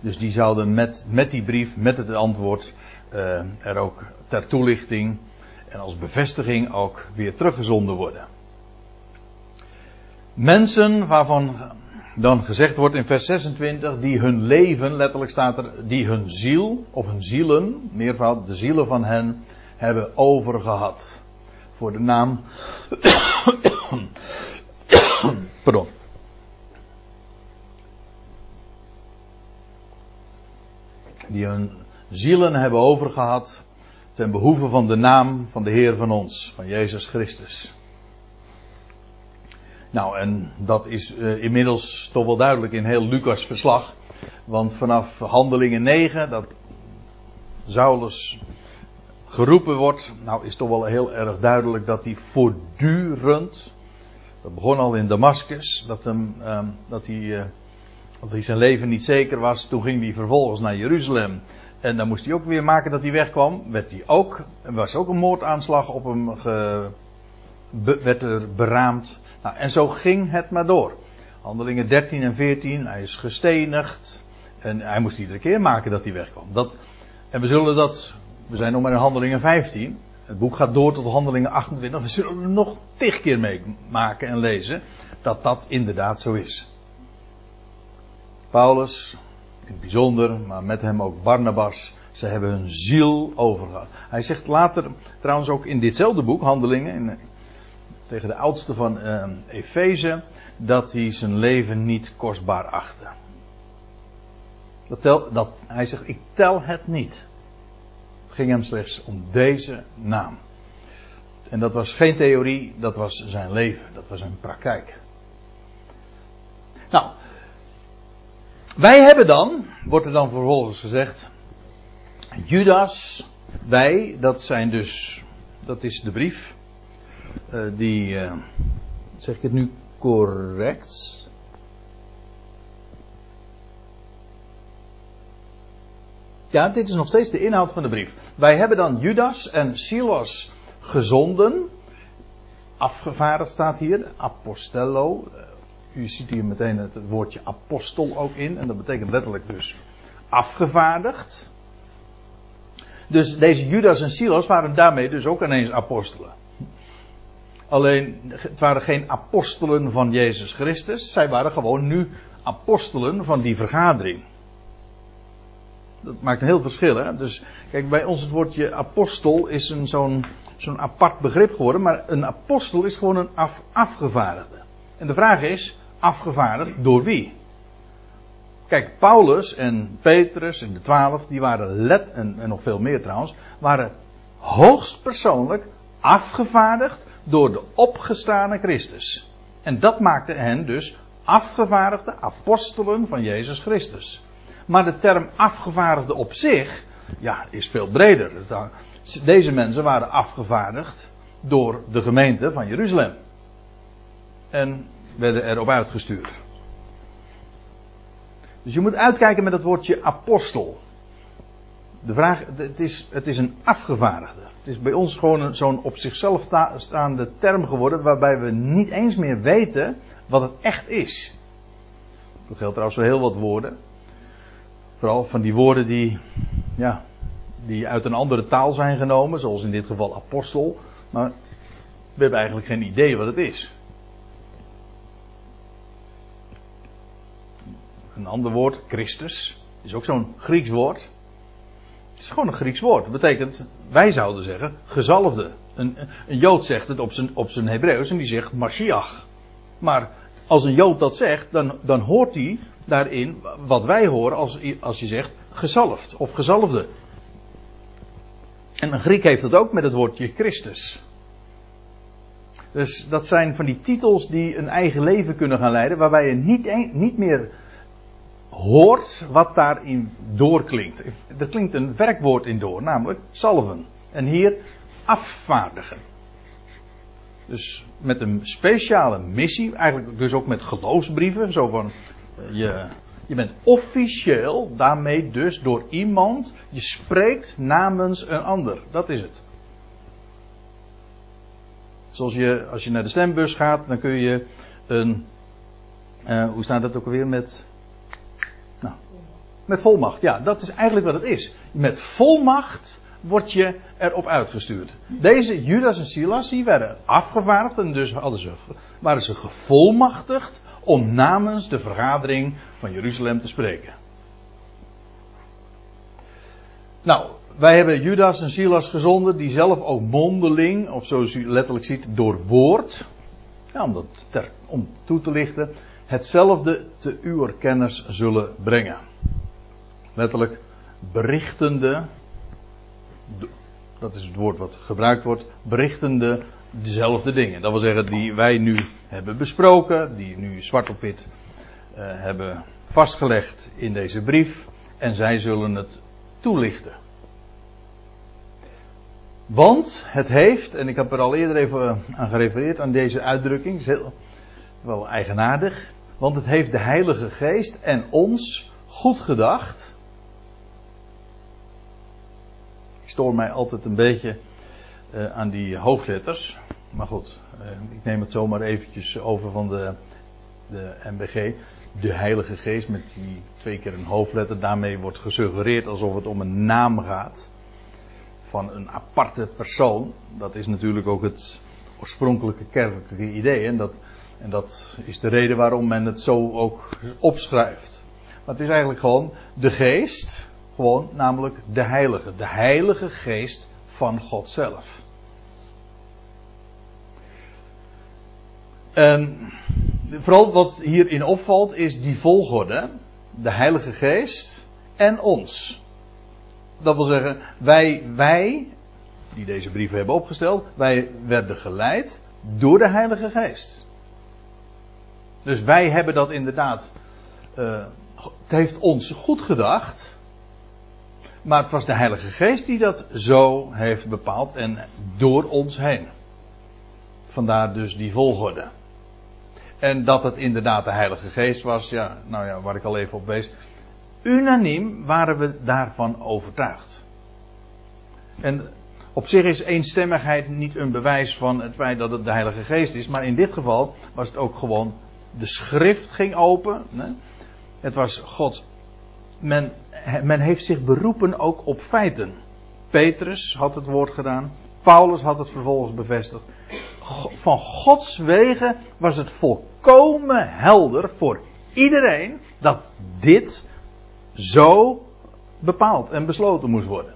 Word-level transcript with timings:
Dus 0.00 0.18
die 0.18 0.30
zouden 0.30 0.74
met, 0.74 1.06
met 1.10 1.30
die 1.30 1.42
brief, 1.42 1.76
met 1.76 1.96
het 1.96 2.10
antwoord, 2.10 2.72
uh, 3.14 3.42
er 3.58 3.76
ook 3.76 4.04
ter 4.28 4.46
toelichting 4.46 5.18
en 5.68 5.80
als 5.80 5.98
bevestiging 5.98 6.72
ook 6.72 7.06
weer 7.14 7.34
teruggezonden 7.34 7.94
worden. 7.94 8.26
Mensen 10.34 11.06
waarvan 11.06 11.56
dan 12.16 12.44
gezegd 12.44 12.76
wordt 12.76 12.94
in 12.94 13.06
vers 13.06 13.24
26, 13.24 14.00
die 14.00 14.18
hun 14.18 14.42
leven, 14.42 14.94
letterlijk 14.94 15.30
staat 15.30 15.58
er, 15.58 15.88
die 15.88 16.06
hun 16.06 16.30
ziel, 16.30 16.84
of 16.90 17.06
hun 17.06 17.22
zielen, 17.22 17.90
meervoud, 17.92 18.46
de 18.46 18.54
zielen 18.54 18.86
van 18.86 19.04
hen, 19.04 19.44
hebben 19.76 20.16
overgehad. 20.16 21.22
Voor 21.72 21.92
de 21.92 21.98
naam, 21.98 22.40
pardon. 25.64 25.86
Die 31.28 31.46
hun 31.46 31.70
zielen 32.10 32.54
hebben 32.54 32.80
overgehad 32.80 33.64
ten 34.12 34.30
behoeve 34.30 34.68
van 34.68 34.86
de 34.86 34.96
naam 34.96 35.46
van 35.48 35.62
de 35.62 35.70
Heer 35.70 35.96
van 35.96 36.10
ons, 36.10 36.52
van 36.54 36.66
Jezus 36.66 37.06
Christus. 37.06 37.74
Nou, 39.96 40.18
en 40.18 40.52
dat 40.56 40.86
is 40.86 41.16
uh, 41.16 41.42
inmiddels 41.42 42.10
toch 42.12 42.26
wel 42.26 42.36
duidelijk 42.36 42.72
in 42.72 42.84
heel 42.84 43.02
Lucas 43.02 43.46
verslag. 43.46 43.94
Want 44.44 44.74
vanaf 44.74 45.18
handelingen 45.18 45.82
9, 45.82 46.30
dat 46.30 46.46
Saulus 47.66 48.40
geroepen 49.26 49.76
wordt, 49.76 50.12
nou 50.24 50.46
is 50.46 50.56
toch 50.56 50.68
wel 50.68 50.84
heel 50.84 51.14
erg 51.14 51.40
duidelijk 51.40 51.86
dat 51.86 52.04
hij 52.04 52.14
voortdurend, 52.14 53.74
dat 54.42 54.54
begon 54.54 54.78
al 54.78 54.94
in 54.94 55.06
Damascus, 55.06 55.84
dat, 55.86 56.06
uh, 56.06 56.58
dat, 56.88 57.06
hij, 57.06 57.16
uh, 57.16 57.42
dat 58.20 58.30
hij 58.30 58.42
zijn 58.42 58.58
leven 58.58 58.88
niet 58.88 59.04
zeker 59.04 59.38
was. 59.38 59.64
Toen 59.64 59.82
ging 59.82 60.02
hij 60.02 60.12
vervolgens 60.12 60.60
naar 60.60 60.76
Jeruzalem. 60.76 61.40
En 61.80 61.96
dan 61.96 62.08
moest 62.08 62.24
hij 62.24 62.34
ook 62.34 62.44
weer 62.44 62.64
maken 62.64 62.90
dat 62.90 63.02
hij 63.02 63.12
wegkwam. 63.12 63.62
Werd 63.70 63.90
hij 63.90 64.02
ook, 64.06 64.44
er 64.62 64.72
was 64.72 64.96
ook 64.96 65.08
een 65.08 65.16
moordaanslag 65.16 65.88
op 65.88 66.04
hem 66.04 66.36
ge, 66.36 66.86
werd 68.02 68.22
er 68.22 68.54
beraamd. 68.54 69.24
Nou, 69.46 69.58
en 69.58 69.70
zo 69.70 69.88
ging 69.88 70.30
het 70.30 70.50
maar 70.50 70.66
door. 70.66 70.92
Handelingen 71.42 71.88
13 71.88 72.22
en 72.22 72.34
14, 72.34 72.86
hij 72.86 73.02
is 73.02 73.14
gestenigd. 73.14 74.24
En 74.58 74.80
hij 74.80 75.00
moest 75.00 75.18
iedere 75.18 75.38
keer 75.38 75.60
maken 75.60 75.90
dat 75.90 76.04
hij 76.04 76.12
wegkwam. 76.12 76.44
Dat, 76.52 76.76
en 77.30 77.40
we 77.40 77.46
zullen 77.46 77.76
dat, 77.76 78.14
we 78.46 78.56
zijn 78.56 78.72
nog 78.72 78.82
maar 78.82 78.92
in 78.92 78.98
handelingen 78.98 79.40
15. 79.40 79.98
Het 80.24 80.38
boek 80.38 80.56
gaat 80.56 80.74
door 80.74 80.94
tot 80.94 81.12
handelingen 81.12 81.50
28. 81.50 82.00
We 82.00 82.08
zullen 82.08 82.42
er 82.42 82.48
nog 82.48 82.78
tig 82.96 83.20
keer 83.20 83.38
meemaken 83.38 84.28
en 84.28 84.38
lezen 84.38 84.82
dat 85.22 85.42
dat 85.42 85.66
inderdaad 85.68 86.20
zo 86.20 86.32
is. 86.32 86.72
Paulus, 88.50 89.16
in 89.64 89.72
het 89.72 89.80
bijzonder, 89.80 90.40
maar 90.40 90.64
met 90.64 90.80
hem 90.80 91.02
ook 91.02 91.22
Barnabas. 91.22 91.94
Ze 92.12 92.26
hebben 92.26 92.50
hun 92.50 92.70
ziel 92.70 93.32
overgehad. 93.34 93.88
Hij 93.90 94.22
zegt 94.22 94.46
later, 94.46 94.90
trouwens 95.20 95.48
ook 95.48 95.66
in 95.66 95.80
ditzelfde 95.80 96.22
boek, 96.22 96.42
Handelingen, 96.42 96.94
in 96.94 97.18
tegen 98.08 98.28
de 98.28 98.34
oudste 98.34 98.74
van 98.74 98.98
uh, 98.98 99.24
Efeze, 99.48 100.22
dat 100.56 100.92
hij 100.92 101.12
zijn 101.12 101.36
leven 101.36 101.84
niet 101.84 102.12
kostbaar 102.16 102.64
achtte. 102.64 103.06
Dat 104.88 105.00
tel, 105.00 105.32
dat, 105.32 105.48
hij 105.66 105.86
zegt, 105.86 106.08
ik 106.08 106.18
tel 106.32 106.62
het 106.62 106.86
niet. 106.86 107.28
Het 108.26 108.34
ging 108.34 108.50
hem 108.50 108.62
slechts 108.62 109.04
om 109.04 109.24
deze 109.32 109.82
naam. 109.94 110.38
En 111.50 111.60
dat 111.60 111.72
was 111.72 111.94
geen 111.94 112.16
theorie, 112.16 112.74
dat 112.78 112.96
was 112.96 113.24
zijn 113.26 113.52
leven, 113.52 113.86
dat 113.94 114.08
was 114.08 114.18
zijn 114.18 114.40
praktijk. 114.40 115.00
Nou, 116.90 117.10
wij 118.76 119.02
hebben 119.02 119.26
dan, 119.26 119.64
wordt 119.84 120.06
er 120.06 120.12
dan 120.12 120.30
vervolgens 120.30 120.80
gezegd, 120.80 121.28
Judas, 122.44 123.26
wij, 123.68 124.16
dat 124.20 124.42
zijn 124.42 124.70
dus, 124.70 125.22
dat 125.64 125.84
is 125.84 126.00
de 126.00 126.10
brief 126.10 126.54
uh, 127.54 127.60
die, 127.76 128.08
uh, 128.08 128.32
zeg 129.16 129.36
ik 129.36 129.42
het 129.42 129.52
nu 129.52 129.70
correct? 129.98 131.14
Ja, 136.48 136.68
dit 136.68 136.88
is 136.88 136.94
nog 136.94 137.06
steeds 137.06 137.30
de 137.30 137.44
inhoud 137.44 137.72
van 137.72 137.82
de 137.82 137.88
brief. 137.88 138.12
Wij 138.34 138.56
hebben 138.56 138.76
dan 138.76 138.98
Judas 138.98 139.50
en 139.50 139.78
Silas 139.78 140.52
gezonden. 140.80 141.68
Afgevaardigd 142.76 143.50
staat 143.50 143.78
hier, 143.78 144.06
apostello. 144.16 145.24
Uh, 145.34 146.02
u 146.02 146.08
ziet 146.08 146.30
hier 146.30 146.44
meteen 146.44 146.78
het 146.78 147.08
woordje 147.08 147.40
apostel 147.44 148.16
ook 148.16 148.34
in. 148.34 148.58
En 148.58 148.66
dat 148.66 148.76
betekent 148.76 149.10
letterlijk 149.10 149.48
dus 149.48 149.76
afgevaardigd. 150.28 151.50
Dus 153.08 153.38
deze 153.38 153.68
Judas 153.68 154.00
en 154.00 154.10
Silas 154.10 154.46
waren 154.46 154.74
daarmee 154.74 155.08
dus 155.08 155.26
ook 155.26 155.42
ineens 155.42 155.70
apostelen. 155.70 156.35
Alleen, 157.68 158.20
het 158.28 158.60
waren 158.60 158.82
geen 158.82 159.10
apostelen 159.10 159.90
van 159.90 160.10
Jezus 160.10 160.52
Christus. 160.52 161.12
Zij 161.12 161.28
waren 161.28 161.52
gewoon 161.52 161.86
nu 161.86 162.10
apostelen 162.42 163.24
van 163.24 163.40
die 163.40 163.56
vergadering. 163.56 164.24
Dat 166.00 166.14
maakt 166.20 166.40
een 166.40 166.46
heel 166.46 166.60
verschil, 166.60 166.96
hè. 166.96 167.16
Dus, 167.16 167.44
kijk, 167.70 167.88
bij 167.88 168.04
ons 168.04 168.20
het 168.20 168.30
woordje 168.30 168.74
apostel 168.74 169.46
is 169.46 169.70
een 169.70 169.86
zo'n 169.86 170.24
zo'n 170.56 170.78
apart 170.78 171.20
begrip 171.20 171.50
geworden. 171.50 171.82
Maar 171.82 172.04
een 172.06 172.26
apostel 172.26 172.84
is 172.84 172.96
gewoon 172.96 173.16
een 173.16 173.28
af, 173.34 173.62
afgevaardigde. 173.72 174.56
En 174.98 175.06
de 175.06 175.14
vraag 175.14 175.42
is, 175.42 175.78
afgevaardigd 175.98 176.84
door 176.84 177.02
wie? 177.02 177.32
Kijk, 178.66 178.98
Paulus 178.98 179.54
en 179.54 179.98
Petrus 180.00 180.62
en 180.62 180.72
de 180.72 180.80
twaalf, 180.80 181.26
die 181.26 181.40
waren 181.40 181.86
let, 181.86 182.12
en, 182.12 182.36
en 182.38 182.48
nog 182.48 182.62
veel 182.62 182.78
meer 182.78 183.02
trouwens, 183.02 183.34
waren 183.58 183.92
hoogstpersoonlijk 184.38 185.66
afgevaardigd 186.00 187.06
door 187.28 187.52
de 187.52 187.62
opgestane 187.74 188.58
Christus. 188.58 189.30
En 189.62 189.78
dat 189.78 190.00
maakte 190.00 190.32
hen 190.32 190.66
dus 190.66 190.96
afgevaardigde 191.24 192.16
apostelen 192.20 193.06
van 193.08 193.22
Jezus 193.22 193.60
Christus. 193.60 194.24
Maar 194.66 194.84
de 194.84 194.96
term 194.96 195.30
afgevaardigde 195.36 196.14
op 196.14 196.32
zich 196.32 196.84
ja, 197.18 197.46
is 197.50 197.68
veel 197.68 197.88
breder. 197.88 198.32
Deze 199.24 199.52
mensen 199.52 199.82
waren 199.82 200.10
afgevaardigd 200.10 201.10
door 201.40 201.82
de 201.90 202.02
gemeente 202.02 202.52
van 202.52 202.66
Jeruzalem. 202.66 203.14
En 204.50 204.86
werden 205.18 205.50
erop 205.50 205.68
uitgestuurd. 205.68 206.30
Dus 208.62 208.74
je 208.74 208.80
moet 208.80 208.94
uitkijken 208.94 209.44
met 209.44 209.52
het 209.52 209.62
woordje 209.62 210.02
apostel. 210.02 210.80
De 212.00 212.14
vraag, 212.14 212.44
het 212.56 212.80
is, 212.80 213.08
het 213.10 213.26
is 213.26 213.38
een 213.38 213.54
afgevaardigde. 213.64 214.42
Het 214.66 214.74
is 214.74 214.82
bij 214.82 214.92
ons 214.92 215.16
gewoon 215.16 215.54
zo'n 215.54 215.82
op 215.82 215.96
zichzelf 215.96 216.48
staande 216.76 217.30
term 217.38 217.66
geworden, 217.66 218.02
waarbij 218.02 218.38
we 218.38 218.50
niet 218.50 218.90
eens 218.90 219.16
meer 219.16 219.40
weten 219.40 219.96
wat 220.26 220.42
het 220.42 220.50
echt 220.60 220.88
is. 220.88 221.34
Dat 222.48 222.56
geldt 222.56 222.74
trouwens 222.74 222.94
voor 222.94 223.04
heel 223.04 223.20
wat 223.20 223.34
woorden. 223.34 223.76
Vooral 224.98 225.24
van 225.24 225.40
die 225.40 225.54
woorden 225.54 225.86
die, 225.86 226.18
ja, 226.76 227.04
die 227.66 227.88
uit 227.88 228.04
een 228.04 228.14
andere 228.14 228.46
taal 228.46 228.72
zijn 228.72 228.98
genomen, 228.98 229.40
zoals 229.40 229.62
in 229.62 229.70
dit 229.70 229.86
geval 229.86 230.14
apostel. 230.14 230.78
Maar 231.10 231.32
we 232.14 232.20
hebben 232.20 232.38
eigenlijk 232.38 232.66
geen 232.66 232.82
idee 232.82 233.16
wat 233.16 233.26
het 233.26 233.38
is. 233.38 233.72
Een 238.16 238.26
ander 238.26 238.52
woord, 238.52 238.82
Christus, 238.88 239.64
is 239.82 239.94
ook 239.94 240.04
zo'n 240.04 240.34
Grieks 240.36 240.68
woord. 240.68 241.08
Het 242.16 242.24
is 242.24 242.30
gewoon 242.30 242.48
een 242.48 242.54
Grieks 242.54 242.80
woord. 242.80 243.02
Dat 243.02 243.12
betekent, 243.12 243.64
wij 243.90 244.10
zouden 244.10 244.44
zeggen, 244.44 244.74
gezalfde. 244.86 245.50
Een, 245.74 245.96
een 246.28 246.38
Jood 246.38 246.64
zegt 246.64 246.88
het 246.88 246.98
op 246.98 247.12
zijn, 247.12 247.30
op 247.34 247.50
zijn 247.50 247.68
Hebreeuws 247.68 248.10
en 248.10 248.16
die 248.16 248.26
zegt 248.26 248.52
Mashiach. 248.52 249.26
Maar 249.78 250.10
als 250.46 250.64
een 250.64 250.74
Jood 250.74 250.98
dat 250.98 251.16
zegt, 251.16 251.46
dan, 251.50 251.78
dan 251.82 252.00
hoort 252.00 252.34
hij 252.34 252.58
daarin 252.84 253.42
wat 253.66 253.84
wij 253.84 254.06
horen 254.06 254.36
als, 254.36 254.58
als 254.80 255.00
je 255.00 255.06
zegt 255.06 255.30
gezalfd 255.50 256.16
of 256.16 256.32
gezalfde. 256.32 256.86
En 258.76 258.92
een 258.92 259.00
Griek 259.00 259.22
heeft 259.22 259.42
dat 259.42 259.54
ook 259.54 259.72
met 259.72 259.84
het 259.84 259.92
woordje 259.92 260.28
Christus. 260.28 261.02
Dus 262.72 263.08
dat 263.08 263.26
zijn 263.26 263.54
van 263.54 263.64
die 263.64 263.80
titels 263.80 264.28
die 264.28 264.56
een 264.56 264.68
eigen 264.68 265.02
leven 265.02 265.36
kunnen 265.36 265.58
gaan 265.58 265.72
leiden, 265.72 265.98
waarbij 265.98 266.26
je 266.26 266.34
niet, 266.34 266.92
niet 266.92 267.18
meer 267.18 267.50
hoort 268.50 269.26
wat 269.30 269.54
daarin 269.54 270.10
doorklinkt. 270.34 271.02
Er 271.38 271.46
klinkt 271.46 271.74
een 271.74 271.96
werkwoord 271.96 272.46
in 272.46 272.58
door, 272.58 272.82
namelijk 272.82 273.20
salven. 273.30 273.86
En 274.12 274.24
hier 274.24 274.54
afvaardigen. 275.04 275.98
Dus 277.46 277.84
met 277.98 278.20
een 278.20 278.40
speciale 278.42 279.18
missie, 279.18 279.74
eigenlijk 279.74 280.18
dus 280.18 280.32
ook 280.32 280.46
met 280.46 280.62
geloofsbrieven, 280.62 281.52
zo 281.52 281.68
van 281.68 281.90
eh, 282.38 282.56
je, 282.56 282.86
je 283.26 283.34
bent 283.34 283.52
officieel 283.62 284.76
daarmee 284.76 285.30
dus 285.30 285.60
door 285.60 285.84
iemand, 285.88 286.56
je 286.68 286.80
spreekt 286.80 287.58
namens 287.58 288.28
een 288.28 288.42
ander. 288.42 288.78
Dat 288.90 289.08
is 289.08 289.20
het. 289.20 289.44
Zoals 292.10 292.34
je, 292.34 292.66
als 292.70 292.84
je 292.84 292.90
naar 292.90 293.02
de 293.02 293.08
stembus 293.08 293.54
gaat, 293.54 293.88
dan 293.88 293.98
kun 293.98 294.20
je 294.20 294.46
een, 294.86 295.24
uh, 296.26 296.50
hoe 296.52 296.64
staat 296.64 296.82
dat 296.82 296.96
ook 296.96 297.04
alweer 297.04 297.26
met 297.26 297.66
met 299.66 299.80
volmacht, 299.80 300.20
ja, 300.20 300.40
dat 300.40 300.62
is 300.62 300.70
eigenlijk 300.70 301.06
wat 301.06 301.14
het 301.14 301.30
is. 301.30 301.54
Met 301.72 302.00
volmacht 302.00 303.02
word 303.20 303.52
je 303.52 303.74
erop 303.98 304.26
uitgestuurd. 304.26 304.94
Deze 305.06 305.64
Judas 305.64 305.98
en 305.98 306.06
Silas, 306.06 306.48
die 306.48 306.64
werden 306.64 306.96
afgevaardigd 307.04 307.78
en 307.78 307.92
dus 307.92 308.12
waren 309.00 309.22
ze 309.22 309.34
gevolmachtigd 309.34 310.62
om 310.84 311.14
namens 311.14 311.68
de 311.68 311.78
vergadering 311.78 312.54
van 312.76 312.92
Jeruzalem 312.92 313.40
te 313.40 313.48
spreken. 313.48 313.92
Nou, 317.02 317.30
wij 317.58 317.76
hebben 317.76 318.02
Judas 318.02 318.40
en 318.40 318.50
Silas 318.50 318.88
gezonden, 318.88 319.36
die 319.36 319.50
zelf 319.50 319.80
ook 319.80 320.00
mondeling, 320.00 320.90
of 320.90 321.06
zoals 321.06 321.34
u 321.34 321.50
letterlijk 321.50 321.84
ziet, 321.84 322.08
door 322.10 322.46
woord, 322.46 323.04
ja, 323.72 323.84
om, 323.84 323.92
dat 323.92 324.26
ter, 324.30 324.50
om 324.66 324.88
toe 325.04 325.20
te 325.20 325.30
lichten, 325.30 325.70
hetzelfde 326.06 326.84
te 326.98 327.18
uw 327.22 327.52
kennis 327.58 328.06
zullen 328.08 328.54
brengen 328.64 328.96
letterlijk 330.16 330.58
berichtende, 331.12 332.04
dat 333.98 334.14
is 334.14 334.22
het 334.26 334.34
woord 334.34 334.58
wat 334.58 334.76
gebruikt 334.76 335.24
wordt, 335.24 335.44
berichtende 335.62 336.42
dezelfde 336.70 337.32
dingen. 337.32 337.60
Dat 337.60 337.72
wil 337.72 337.80
zeggen 337.80 338.06
die 338.06 338.34
wij 338.34 338.58
nu 338.58 338.78
hebben 339.08 339.36
besproken, 339.36 340.16
die 340.16 340.36
nu 340.36 340.62
zwart 340.62 340.90
op 340.90 341.00
wit 341.00 341.26
uh, 341.26 341.98
hebben 341.98 342.64
vastgelegd 342.86 343.70
in 343.74 343.92
deze 343.92 344.22
brief 344.22 344.68
en 344.98 345.14
zij 345.14 345.38
zullen 345.38 345.74
het 345.74 346.02
toelichten. 346.40 346.92
Want 349.46 350.04
het 350.08 350.28
heeft, 350.28 350.74
en 350.74 350.88
ik 350.88 350.96
heb 350.96 351.12
er 351.12 351.20
al 351.20 351.34
eerder 351.34 351.56
even 351.56 352.02
aan 352.12 352.28
gerefereerd 352.28 352.80
aan 352.80 352.92
deze 352.92 353.20
uitdrukking, 353.20 353.78
is 353.80 353.86
heel, 353.86 354.12
wel 354.80 355.08
eigenaardig, 355.08 355.86
want 356.18 356.34
het 356.34 356.46
heeft 356.46 356.70
de 356.70 356.78
Heilige 356.78 357.30
Geest 357.30 357.82
en 357.82 358.04
ons 358.10 358.72
goed 358.86 359.20
gedacht 359.20 359.85
stoor 363.06 363.34
mij 363.34 363.50
altijd 363.50 363.84
een 363.84 363.94
beetje 363.94 364.36
uh, 365.14 365.32
aan 365.32 365.50
die 365.50 365.76
hoofdletters. 365.76 366.58
Maar 366.90 367.06
goed, 367.06 367.40
uh, 367.60 367.96
ik 367.96 368.04
neem 368.04 368.20
het 368.20 368.32
zomaar 368.32 368.60
eventjes 368.60 369.18
over 369.18 369.50
van 369.50 369.68
de, 369.68 369.92
de 370.66 370.94
MBG. 371.10 371.54
De 372.00 372.12
Heilige 372.12 372.56
Geest 372.56 372.88
met 372.88 373.12
die 373.14 373.42
twee 373.56 373.78
keer 373.78 373.94
een 373.94 374.04
hoofdletter. 374.04 374.60
Daarmee 374.60 374.98
wordt 374.98 375.18
gesuggereerd 375.18 375.86
alsof 375.86 376.14
het 376.14 376.26
om 376.26 376.40
een 376.40 376.64
naam 376.64 376.98
gaat. 376.98 377.48
Van 378.42 378.70
een 378.72 378.90
aparte 378.90 379.48
persoon. 379.56 380.12
Dat 380.38 380.54
is 380.54 380.66
natuurlijk 380.66 381.06
ook 381.06 381.22
het 381.22 381.60
oorspronkelijke 382.00 382.64
kerkelijke 382.64 383.32
idee. 383.32 383.66
En 383.66 383.76
dat, 383.76 383.94
en 384.38 384.50
dat 384.50 384.98
is 385.04 385.20
de 385.20 385.28
reden 385.28 385.56
waarom 385.56 385.88
men 385.88 386.04
het 386.04 386.20
zo 386.20 386.52
ook 386.52 386.88
opschrijft. 387.18 388.04
Maar 388.44 388.54
het 388.54 388.64
is 388.64 388.68
eigenlijk 388.68 389.00
gewoon 389.00 389.32
de 389.54 389.70
geest 389.70 390.46
gewoon, 390.76 391.08
namelijk 391.12 391.56
de 391.72 391.82
Heilige. 391.82 392.32
De 392.36 392.46
Heilige 392.46 393.08
Geest 393.08 393.68
van 393.86 394.20
God 394.20 394.48
zelf. 394.48 395.02
En 398.92 399.52
vooral 400.10 400.52
wat 400.52 400.80
hierin 400.82 401.24
opvalt 401.24 401.74
is 401.74 402.00
die 402.02 402.18
volgorde. 402.18 402.90
De 403.30 403.52
Heilige 403.52 403.92
Geest 403.92 404.66
en 404.96 405.20
ons. 405.20 405.82
Dat 406.78 406.96
wil 406.96 407.04
zeggen, 407.04 407.38
wij, 407.58 408.02
wij, 408.14 408.68
die 409.34 409.44
deze 409.44 409.70
brieven 409.70 409.96
hebben 409.96 410.14
opgesteld, 410.14 410.66
wij 410.74 411.10
werden 411.26 411.56
geleid 411.56 412.20
door 412.40 412.78
de 412.78 412.88
Heilige 412.88 413.30
Geest. 413.30 413.86
Dus 415.42 415.62
wij 415.62 415.90
hebben 415.90 416.14
dat 416.14 416.30
inderdaad, 416.30 416.90
uh, 417.58 417.84
het 418.14 418.30
heeft 418.46 418.78
ons 418.78 419.10
goed 419.10 419.40
gedacht. 419.40 420.15
Maar 421.46 421.62
het 421.62 421.70
was 421.70 421.84
de 421.84 421.94
Heilige 421.94 422.30
Geest 422.30 422.66
die 422.66 422.78
dat 422.78 423.06
zo 423.14 423.72
heeft 423.72 424.08
bepaald 424.08 424.56
en 424.56 424.78
door 425.16 425.44
ons 425.44 425.78
heen. 425.78 426.08
Vandaar 427.26 427.74
dus 427.74 427.96
die 427.96 428.12
volgorde. 428.12 428.64
En 429.78 430.04
dat 430.04 430.22
het 430.22 430.36
inderdaad 430.36 430.84
de 430.84 430.92
Heilige 430.92 431.28
Geest 431.28 431.62
was, 431.62 431.90
ja, 431.90 432.16
nou 432.24 432.46
ja, 432.46 432.60
waar 432.60 432.76
ik 432.76 432.84
al 432.84 432.98
even 432.98 433.18
op 433.18 433.26
wees. 433.26 433.50
Unaniem 434.22 435.04
waren 435.04 435.38
we 435.38 435.64
daarvan 435.64 436.22
overtuigd. 436.22 437.04
En 438.40 438.68
op 439.12 439.26
zich 439.26 439.44
is 439.44 439.62
eenstemmigheid 439.62 440.48
niet 440.48 440.76
een 440.76 440.90
bewijs 440.90 441.36
van 441.36 441.62
het 441.62 441.74
feit 441.74 441.98
dat 441.98 442.10
het 442.10 442.24
de 442.24 442.32
Heilige 442.32 442.64
Geest 442.64 442.94
is, 442.94 443.08
maar 443.08 443.26
in 443.26 443.34
dit 443.34 443.52
geval 443.52 443.94
was 444.14 444.28
het 444.28 444.36
ook 444.36 444.54
gewoon 444.54 444.94
de 445.38 445.46
schrift 445.46 446.12
ging 446.12 446.34
open. 446.34 446.84
Het 447.80 447.94
was 447.94 448.18
God 448.18 448.64
men, 449.38 449.72
men 450.22 450.40
heeft 450.40 450.64
zich 450.64 450.84
beroepen 450.84 451.38
ook 451.38 451.66
op 451.66 451.80
feiten. 451.80 452.34
Petrus 452.90 453.54
had 453.54 453.74
het 453.74 453.86
woord 453.86 454.10
gedaan. 454.10 454.52
Paulus 454.82 455.22
had 455.22 455.38
het 455.38 455.50
vervolgens 455.50 455.94
bevestigd. 455.94 456.42
Van 457.34 457.58
Gods 457.58 458.18
wegen 458.18 458.76
was 458.96 459.16
het 459.16 459.30
volkomen 459.30 460.48
helder 460.52 461.10
voor 461.14 461.40
iedereen 461.72 462.40
dat 462.58 462.92
dit 463.20 463.68
zo 464.34 465.02
bepaald 465.58 466.10
en 466.10 466.26
besloten 466.26 466.70
moest 466.70 466.86
worden. 466.86 467.14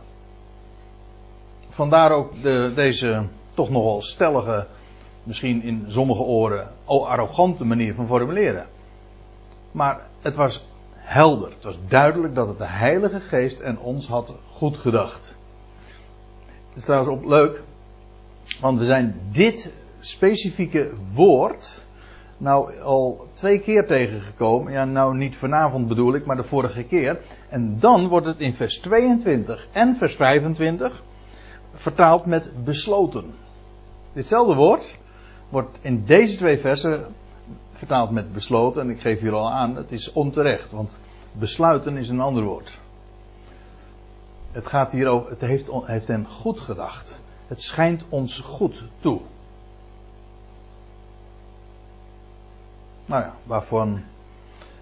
Vandaar 1.69 2.11
ook 2.11 2.43
de, 2.43 2.73
deze 2.75 3.23
toch 3.55 3.71
nogal 3.71 4.03
stellige, 4.03 4.67
misschien 5.23 5.63
in 5.63 5.85
sommige 5.89 6.23
oren, 6.23 6.69
arrogante 6.85 7.65
manier 7.65 7.95
van 7.95 8.07
formuleren. 8.07 8.67
Maar 9.73 10.01
het 10.21 10.37
was 10.37 10.65
helder. 11.11 11.51
Het 11.51 11.65
was 11.65 11.79
duidelijk 11.89 12.35
dat 12.35 12.49
het 12.49 12.59
de 12.59 12.67
Heilige 12.67 13.21
Geest 13.21 13.61
en 13.61 13.79
ons 13.79 14.09
had 14.09 14.35
goed 14.51 14.77
gedacht. 14.77 15.37
Het 16.69 16.77
is 16.77 16.85
trouwens 16.85 17.11
ook 17.11 17.25
leuk, 17.25 17.63
want 18.61 18.79
we 18.79 18.85
zijn 18.85 19.15
dit 19.33 19.75
specifieke 20.01 20.91
woord 21.15 21.85
nou 22.37 22.81
al 22.81 23.27
twee 23.35 23.61
keer 23.61 23.87
tegengekomen. 23.87 24.73
Ja, 24.73 24.85
nou 24.85 25.17
niet 25.17 25.37
vanavond 25.37 25.89
bedoel 25.89 26.15
ik, 26.15 26.27
maar 26.27 26.37
de 26.37 26.43
vorige 26.43 26.83
keer. 26.83 27.21
En 27.49 27.77
dan 27.81 28.09
wordt 28.09 28.27
het 28.27 28.39
in 28.39 28.55
vers 28.55 28.79
22 28.79 29.67
en 29.73 29.97
vers 29.97 30.15
25 30.17 31.03
vertaald 31.73 32.27
met 32.27 32.65
besloten. 32.65 33.35
Ditzelfde 34.13 34.55
woord 34.55 35.01
wordt 35.49 35.79
in 35.83 36.05
deze 36.05 36.37
twee 36.37 36.59
versen 36.59 37.07
vertaald 37.81 38.11
met 38.11 38.33
besloten. 38.33 38.83
En 38.83 38.91
ik 38.91 39.01
geef 39.01 39.21
hier 39.21 39.33
al 39.33 39.51
aan, 39.51 39.77
het 39.77 39.93
is 39.93 40.13
onterecht, 40.13 40.71
want 40.71 40.99
besluiten 41.33 41.97
is 41.97 42.09
een 42.09 42.21
ander 42.21 42.45
woord. 42.45 42.79
Het 44.53 44.67
gaat 44.67 44.93
hier 44.93 45.07
over, 45.07 45.31
het 45.31 45.41
heeft, 45.41 45.71
heeft 45.73 46.07
hen 46.07 46.27
goed 46.27 46.61
gedacht. 46.61 47.21
Het 47.47 47.61
schijnt 47.61 48.05
ons 48.09 48.39
goed 48.39 48.83
toe. 49.01 49.21
Nou 53.07 53.23
ja, 53.23 53.35
waarvan, 53.45 54.03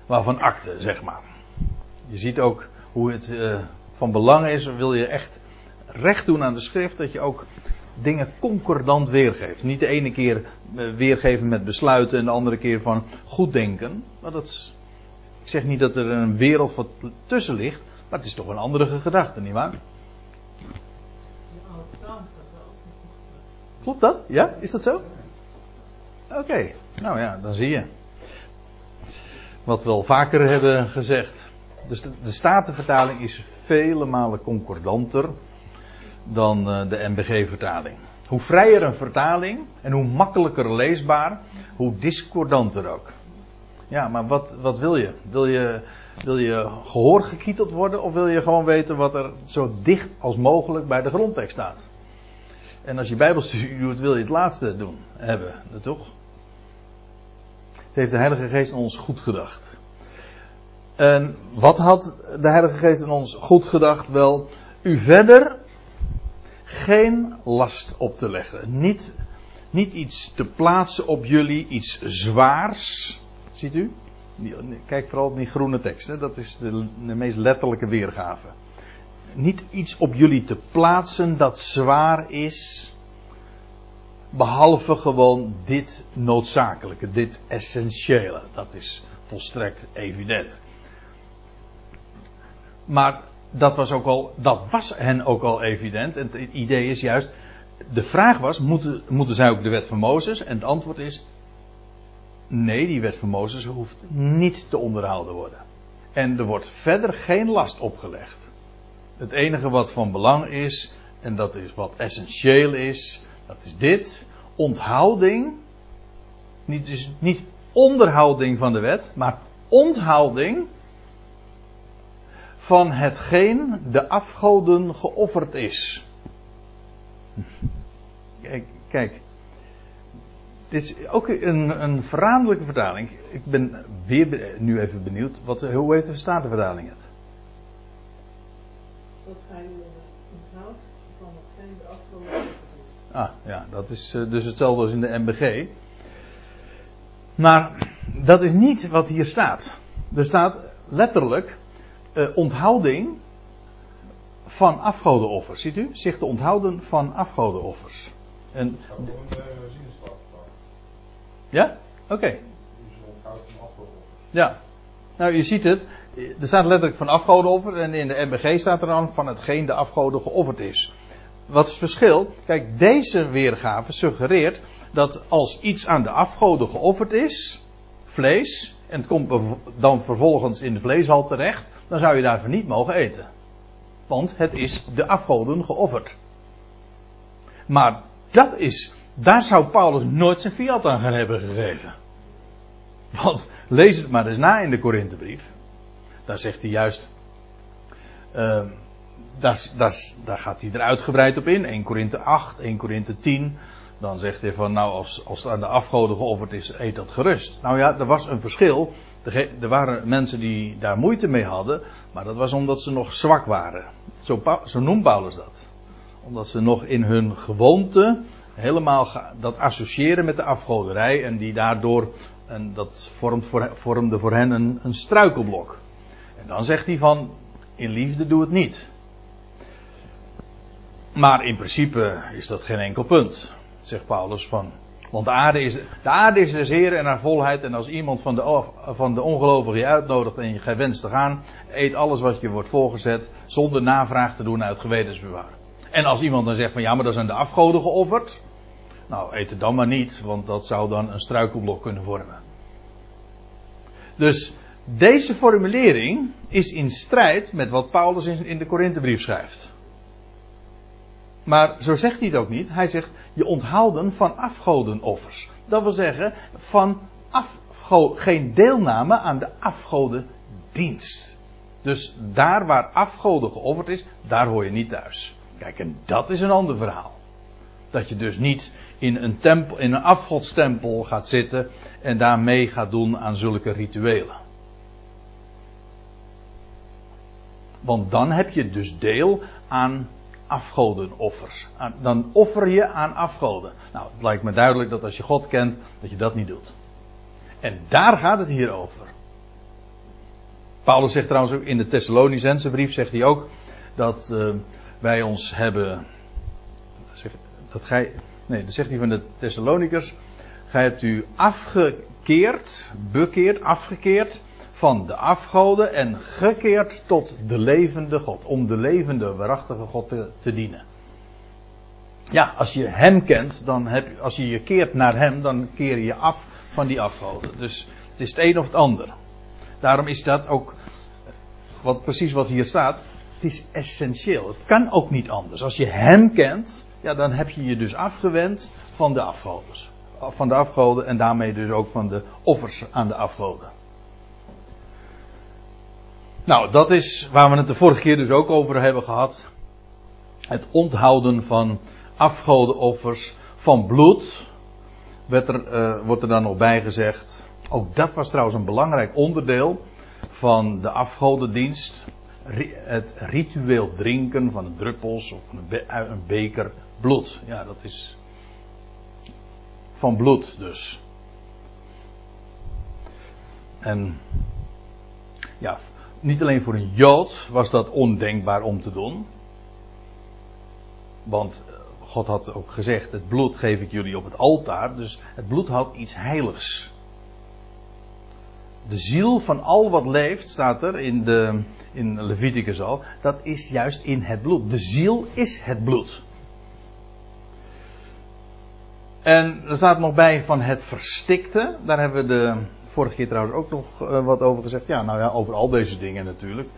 waarvan 0.06 0.38
akte, 0.38 0.76
zeg 0.78 1.02
maar. 1.02 1.22
Je 2.06 2.16
ziet 2.16 2.40
ook 2.40 2.68
hoe 2.92 3.12
het 3.12 3.28
uh, 3.28 3.60
van 3.96 4.12
belang 4.12 4.46
is, 4.46 4.66
wil 4.66 4.94
je 4.94 5.06
echt 5.06 5.40
recht 5.86 6.26
doen 6.26 6.42
aan 6.42 6.54
de 6.54 6.60
schrift, 6.60 6.96
dat 6.96 7.12
je 7.12 7.20
ook 7.20 7.46
dingen 8.02 8.32
concordant 8.38 9.08
weergeeft. 9.08 9.62
Niet 9.62 9.80
de 9.80 9.86
ene 9.86 10.12
keer 10.12 10.42
uh, 10.76 10.94
weergeven 10.94 11.48
met 11.48 11.64
besluiten 11.64 12.18
en 12.18 12.24
de 12.24 12.30
andere 12.30 12.56
keer 12.56 12.80
van 12.80 13.04
goed 13.24 13.52
denken. 13.52 14.04
Maar 14.20 14.30
dat 14.30 14.72
ik 15.42 15.48
zeg 15.48 15.64
niet 15.64 15.78
dat 15.80 15.96
er 15.96 16.06
een 16.06 16.36
wereld 16.36 16.74
wat 16.74 16.88
tussen 17.26 17.54
ligt, 17.54 17.82
maar 18.08 18.18
het 18.18 18.28
is 18.28 18.34
toch 18.34 18.48
een 18.48 18.58
andere 18.58 19.00
gedachte, 19.00 19.40
nietwaar? 19.40 19.74
Klopt 23.82 24.00
dat? 24.00 24.24
Ja? 24.28 24.54
Is 24.60 24.70
dat 24.70 24.82
zo? 24.82 25.00
Oké, 26.30 26.70
nou 27.02 27.20
ja, 27.20 27.38
dan 27.42 27.54
zie 27.54 27.68
je. 27.68 27.84
Wat 29.64 29.84
we 29.84 29.90
al 29.90 30.02
vaker 30.02 30.48
hebben 30.48 30.88
gezegd. 30.88 31.50
Dus 31.88 32.02
de, 32.02 32.10
de 32.22 32.32
Statenvertaling 32.32 33.20
is 33.20 33.40
vele 33.64 34.04
malen 34.04 34.40
concordanter 34.40 35.28
dan 36.32 36.58
uh, 36.58 36.88
de 36.88 37.08
MBG-vertaling. 37.08 37.96
Hoe 38.26 38.40
vrijer 38.40 38.82
een 38.82 38.94
vertaling 38.94 39.60
en 39.82 39.92
hoe 39.92 40.04
makkelijker 40.04 40.74
leesbaar, 40.74 41.40
hoe 41.76 41.98
discordanter 41.98 42.88
ook. 42.88 43.12
Ja, 43.88 44.08
maar 44.08 44.26
wat, 44.26 44.56
wat 44.60 44.78
wil 44.78 44.96
je? 44.96 45.12
Wil 45.30 45.46
je, 45.46 45.80
wil 46.24 46.38
je 46.38 46.68
gehoor 46.84 47.22
gekieteld 47.22 47.70
worden 47.70 48.02
of 48.02 48.12
wil 48.12 48.28
je 48.28 48.42
gewoon 48.42 48.64
weten 48.64 48.96
wat 48.96 49.14
er 49.14 49.32
zo 49.44 49.74
dicht 49.82 50.08
als 50.18 50.36
mogelijk 50.36 50.88
bij 50.88 51.02
de 51.02 51.10
grondtekst 51.10 51.52
staat? 51.52 51.88
En 52.84 52.98
als 52.98 53.08
je 53.08 53.16
Bijbelstudie 53.16 53.78
doet, 53.78 53.98
wil 53.98 54.14
je 54.14 54.20
het 54.20 54.28
laatste 54.28 54.76
doen, 54.76 54.96
hebben, 55.16 55.54
toch? 55.82 56.06
Het 57.72 57.94
heeft 57.94 58.10
de 58.10 58.16
Heilige 58.16 58.48
Geest 58.48 58.72
ons 58.72 58.96
goed 58.96 59.20
gedacht. 59.20 59.76
En 60.96 61.36
wat 61.54 61.78
had 61.78 62.14
de 62.40 62.48
Heilige 62.48 62.76
Geest 62.76 63.02
in 63.02 63.08
ons 63.08 63.34
goed 63.34 63.64
gedacht? 63.64 64.08
Wel, 64.08 64.48
u 64.82 64.98
verder 64.98 65.56
geen 66.68 67.34
last 67.44 67.94
op 67.98 68.18
te 68.18 68.30
leggen. 68.30 68.80
Niet, 68.80 69.14
niet 69.70 69.92
iets 69.92 70.32
te 70.34 70.44
plaatsen 70.44 71.06
op 71.06 71.24
jullie, 71.24 71.66
iets 71.68 72.02
zwaars. 72.02 73.20
Ziet 73.54 73.74
u? 73.74 73.92
Kijk 74.86 75.08
vooral 75.08 75.26
op 75.26 75.36
die 75.36 75.46
groene 75.46 75.78
tekst, 75.78 76.06
hè? 76.06 76.18
dat 76.18 76.36
is 76.36 76.56
de, 76.60 76.86
de 77.06 77.14
meest 77.14 77.36
letterlijke 77.36 77.86
weergave. 77.86 78.46
Niet 79.34 79.62
iets 79.70 79.96
op 79.96 80.14
jullie 80.14 80.44
te 80.44 80.56
plaatsen 80.70 81.36
dat 81.36 81.58
zwaar 81.58 82.30
is. 82.30 82.92
Behalve 84.30 84.96
gewoon 84.96 85.54
dit 85.64 86.04
noodzakelijke, 86.12 87.10
dit 87.10 87.40
essentiële. 87.46 88.42
Dat 88.54 88.74
is 88.74 89.02
volstrekt 89.24 89.86
evident. 89.92 90.60
Maar 92.84 93.22
dat 93.50 93.76
was 93.76 93.92
ook 93.92 94.04
al, 94.04 94.32
dat 94.36 94.70
was 94.70 94.98
hen 94.98 95.24
ook 95.24 95.42
al 95.42 95.62
evident. 95.62 96.16
En 96.16 96.28
het 96.32 96.52
idee 96.52 96.88
is 96.88 97.00
juist, 97.00 97.30
de 97.92 98.02
vraag 98.02 98.38
was, 98.38 98.60
moeten, 98.60 99.02
moeten 99.08 99.34
zij 99.34 99.48
ook 99.48 99.62
de 99.62 99.68
wet 99.68 99.88
van 99.88 99.98
Mozes? 99.98 100.44
En 100.44 100.54
het 100.54 100.64
antwoord 100.64 100.98
is, 100.98 101.26
nee, 102.46 102.86
die 102.86 103.00
wet 103.00 103.16
van 103.16 103.28
Mozes 103.28 103.64
hoeft 103.64 104.04
niet 104.08 104.70
te 104.70 104.78
onderhouden 104.78 105.34
worden. 105.34 105.58
En 106.12 106.38
er 106.38 106.44
wordt 106.44 106.68
verder 106.68 107.12
geen 107.12 107.50
last 107.50 107.80
opgelegd. 107.80 108.50
Het 109.16 109.32
enige 109.32 109.70
wat 109.70 109.92
van 109.92 110.12
belang 110.12 110.48
is, 110.50 110.92
en 111.20 111.36
dat 111.36 111.54
is 111.54 111.74
wat 111.74 111.94
essentieel 111.96 112.74
is, 112.74 113.22
dat 113.46 113.56
is 113.64 113.76
dit, 113.76 114.26
onthouding, 114.56 115.52
niet, 116.64 116.86
dus 116.86 117.10
niet 117.18 117.42
onderhouding 117.72 118.58
van 118.58 118.72
de 118.72 118.80
wet, 118.80 119.12
maar 119.14 119.38
onthouding 119.68 120.66
van 122.68 122.92
hetgeen 122.92 123.80
de 123.90 124.08
afgoden 124.08 124.94
geofferd 124.94 125.54
is. 125.54 126.06
Kijk, 128.42 128.64
kijk. 128.88 129.20
Dit 130.68 130.82
is 130.82 131.08
ook 131.08 131.28
een, 131.28 131.82
een 131.82 132.02
verraderlijke 132.02 132.64
vertaling. 132.64 133.10
Ik 133.30 133.44
ben 133.44 133.84
weer 134.06 134.54
nu 134.58 134.80
even 134.80 135.02
benieuwd. 135.02 135.40
Wat, 135.44 135.60
hoe 135.60 135.94
heet 135.94 136.04
de 136.04 136.16
Statenvertaling 136.16 136.88
het? 136.88 136.98
Dat 139.26 139.36
gij 139.50 139.66
onthoudt 140.32 140.78
van 141.18 141.28
hetgeen 141.28 141.76
de 141.78 141.88
afgoden 141.88 142.40
is. 142.40 142.48
Ah, 143.12 143.30
ja, 143.44 143.66
dat 143.70 143.90
is 143.90 144.14
uh, 144.14 144.30
dus 144.30 144.44
hetzelfde 144.44 144.82
als 144.82 144.92
in 144.92 145.00
de 145.00 145.18
MBG. 145.18 145.66
Maar 147.34 147.88
dat 148.24 148.42
is 148.42 148.52
niet 148.52 148.88
wat 148.88 149.08
hier 149.08 149.24
staat. 149.24 149.76
Er 150.14 150.24
staat 150.24 150.56
letterlijk 150.88 151.56
uh, 152.12 152.28
onthouding 152.34 153.18
van 154.46 154.80
afgodenoffers. 154.80 155.60
Ziet 155.60 155.76
u? 155.76 155.88
Zich 155.92 156.18
te 156.18 156.24
onthouden 156.24 156.82
van 156.82 157.14
afgodenoffers. 157.14 158.10
En, 158.52 158.78
ja? 161.48 161.76
Oké. 162.04 162.14
Okay. 162.14 162.40
Ja. 164.30 164.60
Nou, 165.16 165.32
je 165.32 165.42
ziet 165.42 165.64
het. 165.64 165.86
Er 166.40 166.46
staat 166.46 166.64
letterlijk 166.64 166.96
van 166.96 167.08
afgodenoffer. 167.08 167.76
En 167.76 167.94
in 167.94 168.08
de 168.08 168.26
MBG 168.30 168.60
staat 168.60 168.80
er 168.80 168.86
dan 168.86 169.12
van 169.12 169.26
hetgeen 169.26 169.66
de 169.66 169.72
afgoden 169.72 170.20
geofferd 170.20 170.58
is. 170.58 170.92
Wat 171.46 171.64
is 171.64 171.70
het 171.70 171.78
verschil? 171.78 172.30
Kijk, 172.46 172.78
deze 172.78 173.28
weergave 173.28 173.92
suggereert 173.92 174.60
dat 174.92 175.22
als 175.28 175.60
iets 175.60 175.86
aan 175.86 176.02
de 176.02 176.10
afgoden 176.10 176.68
geofferd 176.68 177.12
is, 177.12 177.62
vlees, 178.04 178.76
en 178.88 178.98
het 178.98 179.08
komt 179.08 179.32
dan 179.78 180.02
vervolgens 180.02 180.62
in 180.62 180.74
de 180.74 180.80
vleeshal 180.80 181.26
terecht, 181.26 181.66
dan 181.88 181.98
zou 181.98 182.16
je 182.16 182.22
daarvoor 182.22 182.48
niet 182.48 182.68
mogen 182.68 182.94
eten. 182.94 183.26
Want 184.06 184.36
het 184.36 184.52
is 184.52 184.84
de 184.94 185.06
afgoden 185.06 185.64
geofferd. 185.64 186.16
Maar 187.66 188.02
dat 188.30 188.56
is, 188.56 188.94
daar 189.14 189.42
zou 189.42 189.66
Paulus 189.66 190.04
nooit 190.04 190.40
zijn 190.40 190.52
fiat 190.52 190.84
aan 190.84 191.00
gaan 191.00 191.14
hebben 191.14 191.40
gegeven. 191.40 191.94
Want 193.10 193.50
lees 193.68 193.96
het 193.96 194.10
maar 194.10 194.26
eens 194.26 194.36
na 194.36 194.60
in 194.60 194.70
de 194.70 194.78
Korinthebrief. 194.78 195.50
Daar 196.24 196.38
zegt 196.38 196.60
hij 196.60 196.70
juist. 196.70 197.08
Daar, 198.32 199.70
daar, 199.76 199.94
daar, 200.24 200.38
gaat 200.38 200.60
hij 200.60 200.70
er 200.72 200.80
uitgebreid 200.80 201.36
op 201.36 201.46
in. 201.46 201.64
1 201.64 201.82
Korinthe 201.82 202.18
8, 202.18 202.60
1 202.60 202.76
Korinthe 202.76 203.16
10. 203.16 203.58
Dan 203.98 204.18
zegt 204.18 204.40
hij 204.40 204.52
van 204.52 204.72
nou 204.72 204.92
als, 204.92 205.26
als 205.26 205.42
het 205.42 205.52
aan 205.52 205.60
de 205.60 205.66
afgoden 205.66 206.16
geofferd 206.16 206.52
is, 206.52 206.72
eet 206.78 206.94
dat 206.94 207.10
gerust. 207.10 207.62
Nou 207.62 207.78
ja, 207.78 207.98
er 207.98 208.06
was 208.06 208.26
een 208.26 208.40
verschil. 208.40 208.92
Er 209.60 209.68
waren 209.68 210.08
mensen 210.08 210.40
die 210.40 210.78
daar 210.78 210.98
moeite 210.98 211.28
mee 211.28 211.44
hadden. 211.44 211.80
Maar 212.12 212.24
dat 212.24 212.36
was 212.36 212.52
omdat 212.52 212.80
ze 212.80 212.92
nog 212.92 213.12
zwak 213.12 213.44
waren. 213.44 213.84
Zo, 214.18 214.42
zo 214.64 214.80
noemt 214.80 215.02
Paulus 215.02 215.34
dat. 215.34 215.68
Omdat 216.24 216.48
ze 216.48 216.60
nog 216.60 216.84
in 216.84 217.02
hun 217.02 217.36
gewoonte 217.36 218.22
helemaal 218.54 219.08
dat 219.40 219.58
associëren 219.58 220.24
met 220.24 220.36
de 220.36 220.42
afgoderij. 220.42 221.24
En 221.24 221.36
die 221.36 221.52
daardoor, 221.52 222.12
en 222.46 222.74
dat 222.74 223.10
vormt 223.14 223.46
vormde 223.72 224.18
voor 224.18 224.32
hen 224.32 224.50
een, 224.50 224.78
een 224.82 224.94
struikelblok. 224.94 225.78
En 226.40 226.46
dan 226.46 226.64
zegt 226.64 226.86
hij 226.86 226.98
van, 226.98 227.30
in 227.74 227.90
liefde 227.90 228.26
doe 228.26 228.40
het 228.40 228.50
niet. 228.50 228.88
Maar 231.12 231.44
in 231.44 231.56
principe 231.56 232.22
is 232.32 232.46
dat 232.46 232.62
geen 232.62 232.78
enkel 232.78 233.04
punt, 233.04 233.54
zegt 233.80 234.06
Paulus 234.06 234.48
van. 234.48 234.72
Want 235.10 235.24
de 235.24 235.30
aarde 235.30 235.60
is, 235.60 235.74
de 236.02 236.08
aarde 236.08 236.40
is 236.40 236.52
des 236.52 236.68
Heer 236.68 236.96
en 236.96 237.04
haar 237.04 237.20
volheid. 237.20 237.62
En 237.62 237.74
als 237.74 237.88
iemand 237.88 238.22
van 238.22 238.34
de, 238.34 238.64
van 238.86 239.14
de 239.14 239.22
ongelovigen 239.22 239.78
je 239.78 239.86
uitnodigt 239.86 240.36
en 240.36 240.52
je 240.52 240.74
wenst 240.76 241.00
te 241.00 241.08
gaan, 241.08 241.42
eet 241.72 241.94
alles 241.94 242.20
wat 242.20 242.40
je 242.40 242.48
wordt 242.48 242.68
voorgezet, 242.68 243.30
zonder 243.46 243.82
navraag 243.82 244.36
te 244.36 244.42
doen 244.42 244.64
uit 244.64 244.78
gewetensbewaar. 244.78 245.50
En 245.90 246.04
als 246.04 246.22
iemand 246.22 246.46
dan 246.46 246.54
zegt 246.54 246.72
van 246.72 246.82
ja, 246.82 246.94
maar 246.94 247.04
dat 247.04 247.14
zijn 247.14 247.26
de 247.26 247.32
afgoden 247.32 247.80
geofferd. 247.80 248.40
Nou, 249.06 249.36
eet 249.36 249.50
het 249.50 249.60
dan 249.60 249.74
maar 249.74 249.86
niet, 249.86 250.22
want 250.24 250.46
dat 250.46 250.66
zou 250.66 250.88
dan 250.88 251.12
een 251.12 251.20
struikelblok 251.20 251.82
kunnen 251.82 252.02
vormen. 252.02 252.38
Dus 254.16 254.52
deze 254.84 255.34
formulering 255.34 256.30
is 256.48 256.72
in 256.72 256.90
strijd 256.90 257.52
met 257.52 257.70
wat 257.70 257.90
Paulus 257.90 258.26
in, 258.26 258.44
in 258.44 258.58
de 258.58 258.66
Korinthebrief 258.66 259.20
schrijft. 259.20 259.76
Maar 261.48 261.76
zo 261.82 261.94
zegt 261.94 262.18
hij 262.18 262.28
het 262.28 262.36
ook 262.36 262.48
niet. 262.48 262.68
Hij 262.68 262.86
zegt 262.86 263.10
je 263.32 263.44
onthouden 263.44 264.12
van 264.12 264.36
afgodenoffers. 264.36 265.50
Dat 265.66 265.82
wil 265.82 265.92
zeggen 265.92 266.34
van 266.56 267.00
geen 268.14 268.54
deelname 268.54 269.18
aan 269.18 269.38
de 269.38 269.48
afgodendienst. 269.58 271.38
Dus 271.82 272.16
daar 272.18 272.66
waar 272.66 272.90
afgoden 272.92 273.50
geofferd 273.50 273.88
is, 273.88 274.04
daar 274.26 274.46
hoor 274.46 274.64
je 274.64 274.70
niet 274.70 274.88
thuis. 274.88 275.36
Kijk, 275.58 275.78
en 275.78 275.96
dat 276.04 276.30
is 276.30 276.40
een 276.40 276.50
ander 276.50 276.76
verhaal. 276.76 277.12
Dat 277.90 278.08
je 278.08 278.16
dus 278.16 278.38
niet 278.38 278.72
in 278.98 279.16
een, 279.16 279.38
tempel, 279.38 279.78
in 279.78 279.92
een 279.92 280.02
afgodstempel 280.02 281.04
gaat 281.04 281.28
zitten 281.28 281.68
en 282.02 282.18
daarmee 282.18 282.68
gaat 282.68 282.90
doen 282.90 283.18
aan 283.18 283.36
zulke 283.36 283.72
rituelen. 283.72 284.36
Want 287.80 288.10
dan 288.10 288.30
heb 288.30 288.50
je 288.50 288.70
dus 288.70 288.98
deel 288.98 289.42
aan 289.68 290.08
afgodenoffers. 290.48 291.66
Dan 292.02 292.30
offer 292.32 292.68
je 292.68 292.86
aan 292.86 293.14
afgoden. 293.14 293.72
Nou, 293.92 294.06
het 294.12 294.22
lijkt 294.22 294.42
me 294.42 294.52
duidelijk 294.52 294.90
dat 294.90 295.04
als 295.04 295.16
je 295.16 295.22
God 295.22 295.46
kent, 295.46 295.78
dat 296.00 296.10
je 296.10 296.16
dat 296.16 296.34
niet 296.34 296.46
doet. 296.46 296.72
En 297.60 297.78
daar 297.88 298.16
gaat 298.18 298.38
het 298.38 298.48
hier 298.48 298.70
over. 298.70 299.06
Paulus 300.84 301.12
zegt 301.12 301.26
trouwens 301.26 301.54
ook 301.54 301.62
in 301.62 301.76
de 301.76 301.86
Thessalonicense 301.86 302.70
brief, 302.70 302.92
zegt 302.92 303.12
hij 303.12 303.24
ook, 303.24 303.48
dat 303.94 304.30
eh, 304.30 304.48
wij 304.98 305.22
ons 305.22 305.56
hebben, 305.56 306.06
zeg- 307.12 307.32
dat 307.72 307.84
gij, 307.84 308.12
nee, 308.46 308.64
dat 308.64 308.74
zegt 308.74 308.88
hij 308.88 308.98
van 308.98 309.08
de 309.08 309.22
Thessalonikers, 309.36 310.14
gij 310.66 310.82
hebt 310.82 311.02
u 311.02 311.26
afgekeerd, 311.36 312.90
bekeerd, 313.12 313.62
afgekeerd 313.62 314.40
van 314.78 315.06
de 315.06 315.14
afgoden 315.14 315.92
en 315.94 316.20
gekeerd 316.20 317.02
tot 317.06 317.36
de 317.46 317.58
levende 317.58 318.18
God, 318.18 318.44
om 318.44 318.66
de 318.66 318.76
levende, 318.76 319.34
waarachtige 319.34 319.84
God 319.84 320.08
te, 320.08 320.54
dienen. 320.54 320.82
Ja, 322.30 322.54
als 322.56 322.72
je 322.72 322.86
hem 322.86 323.24
kent, 323.24 323.62
dan 323.64 323.86
heb 323.86 324.20
als 324.20 324.36
je 324.36 324.48
je 324.48 324.62
keert 324.62 324.94
naar 324.94 325.16
hem, 325.16 325.42
dan 325.42 325.68
keer 325.74 325.98
je 325.98 326.04
je 326.04 326.14
af 326.14 326.46
van 326.68 326.86
die 326.86 327.00
afgoden. 327.00 327.50
Dus 327.58 327.88
het 328.10 328.20
is 328.20 328.30
het 328.30 328.38
een 328.38 328.58
of 328.58 328.64
het 328.64 328.74
ander. 328.74 329.14
Daarom 329.80 330.06
is 330.06 330.22
dat 330.22 330.48
ook, 330.48 330.74
wat, 331.82 332.02
precies 332.02 332.32
wat 332.32 332.48
hier 332.48 332.64
staat, 332.64 333.04
het 333.34 333.44
is 333.44 333.64
essentieel. 333.72 334.48
Het 334.48 334.64
kan 334.64 334.90
ook 334.90 335.10
niet 335.10 335.30
anders. 335.30 335.62
Als 335.62 335.76
je 335.76 335.86
hem 335.86 336.32
kent, 336.34 336.84
ja, 337.00 337.14
dan 337.14 337.32
heb 337.32 337.48
je 337.48 337.64
je 337.64 337.76
dus 337.76 337.94
afgewend 337.94 338.70
van 338.90 339.12
de 339.12 339.20
afgoden. 339.20 339.76
Van 340.20 340.48
de 340.48 340.54
afgoden 340.54 341.06
en 341.06 341.16
daarmee 341.16 341.52
dus 341.52 341.70
ook 341.70 341.88
van 341.92 342.08
de 342.08 342.22
offers 342.42 342.84
aan 342.90 343.08
de 343.08 343.14
afgoden. 343.14 343.77
Nou, 346.48 346.70
dat 346.70 346.90
is 346.90 347.28
waar 347.32 347.50
we 347.50 347.56
het 347.56 347.66
de 347.66 347.74
vorige 347.74 348.00
keer 348.00 348.16
dus 348.16 348.30
ook 348.30 348.50
over 348.50 348.80
hebben 348.80 349.02
gehad. 349.02 349.48
Het 350.40 350.68
onthouden 350.70 351.42
van 351.42 351.80
afgodenoffers, 352.16 353.36
van 353.54 353.86
bloed, 353.86 354.46
er, 355.28 355.66
eh, 355.66 356.06
wordt 356.06 356.22
er 356.22 356.28
dan 356.28 356.42
nog 356.42 356.56
bij 356.56 356.80
gezegd. 356.80 357.46
Ook 357.70 357.94
dat 357.94 358.14
was 358.14 358.28
trouwens 358.28 358.56
een 358.56 358.64
belangrijk 358.64 359.16
onderdeel 359.16 359.84
van 360.28 360.80
de 360.80 360.90
afgodendienst. 360.90 362.04
Het 362.72 363.14
ritueel 363.16 363.94
drinken 363.94 364.52
van 364.52 364.74
druppels 364.76 365.32
of 365.32 365.40
een, 365.52 365.88
uit 365.88 366.10
een 366.10 366.22
beker 366.26 366.72
bloed. 367.00 367.40
Ja, 367.46 367.64
dat 367.64 367.78
is 367.82 368.16
van 369.92 370.16
bloed 370.16 370.58
dus. 370.58 371.00
En 373.78 374.18
ja, 375.58 375.78
niet 376.20 376.40
alleen 376.42 376.62
voor 376.62 376.74
een 376.74 376.90
Jood 376.94 377.48
was 377.50 377.70
dat 377.70 377.90
ondenkbaar 377.90 378.62
om 378.62 378.80
te 378.80 378.92
doen. 378.92 379.26
Want 381.22 381.62
eh, 381.66 381.74
God 382.06 382.26
had 382.26 382.54
ook 382.54 382.70
gezegd: 382.70 383.12
het 383.12 383.28
bloed 383.28 383.56
geef 383.56 383.80
ik 383.80 383.90
jullie 383.90 384.16
op 384.16 384.24
het 384.24 384.38
altaar. 384.38 384.96
Dus 384.96 385.20
het 385.34 385.48
bloed 385.48 385.68
had 385.68 385.94
iets 385.94 386.14
heiligs. 386.14 386.92
De 388.88 388.98
ziel 388.98 389.40
van 389.40 389.62
al 389.62 389.90
wat 389.90 390.06
leeft, 390.06 390.48
staat 390.48 390.82
er 390.82 390.98
in, 390.98 391.24
de, 391.24 391.60
in 391.92 392.22
Leviticus 392.22 392.80
al, 392.80 393.02
dat 393.22 393.40
is 393.42 393.68
juist 393.68 394.04
in 394.04 394.22
het 394.22 394.42
bloed. 394.42 394.70
De 394.70 394.78
ziel 394.78 395.26
is 395.34 395.60
het 395.62 395.84
bloed. 395.84 396.22
En 399.22 399.62
er 399.68 399.76
staat 399.76 399.98
nog 399.98 400.14
bij 400.14 400.44
van 400.44 400.60
het 400.60 400.84
verstikte. 400.84 401.76
Daar 401.84 401.98
hebben 402.00 402.22
we 402.22 402.28
de 402.28 402.56
vorige 402.98 403.16
keer 403.16 403.28
trouwens 403.28 403.54
ook 403.54 403.70
nog 403.70 404.02
eh, 404.02 404.24
wat 404.24 404.40
over 404.40 404.62
gezegd. 404.62 404.86
Ja, 404.86 405.02
nou 405.02 405.18
ja, 405.18 405.28
over 405.28 405.54
al 405.54 405.68
deze 405.68 405.98
dingen 405.98 406.24
natuurlijk. 406.24 406.68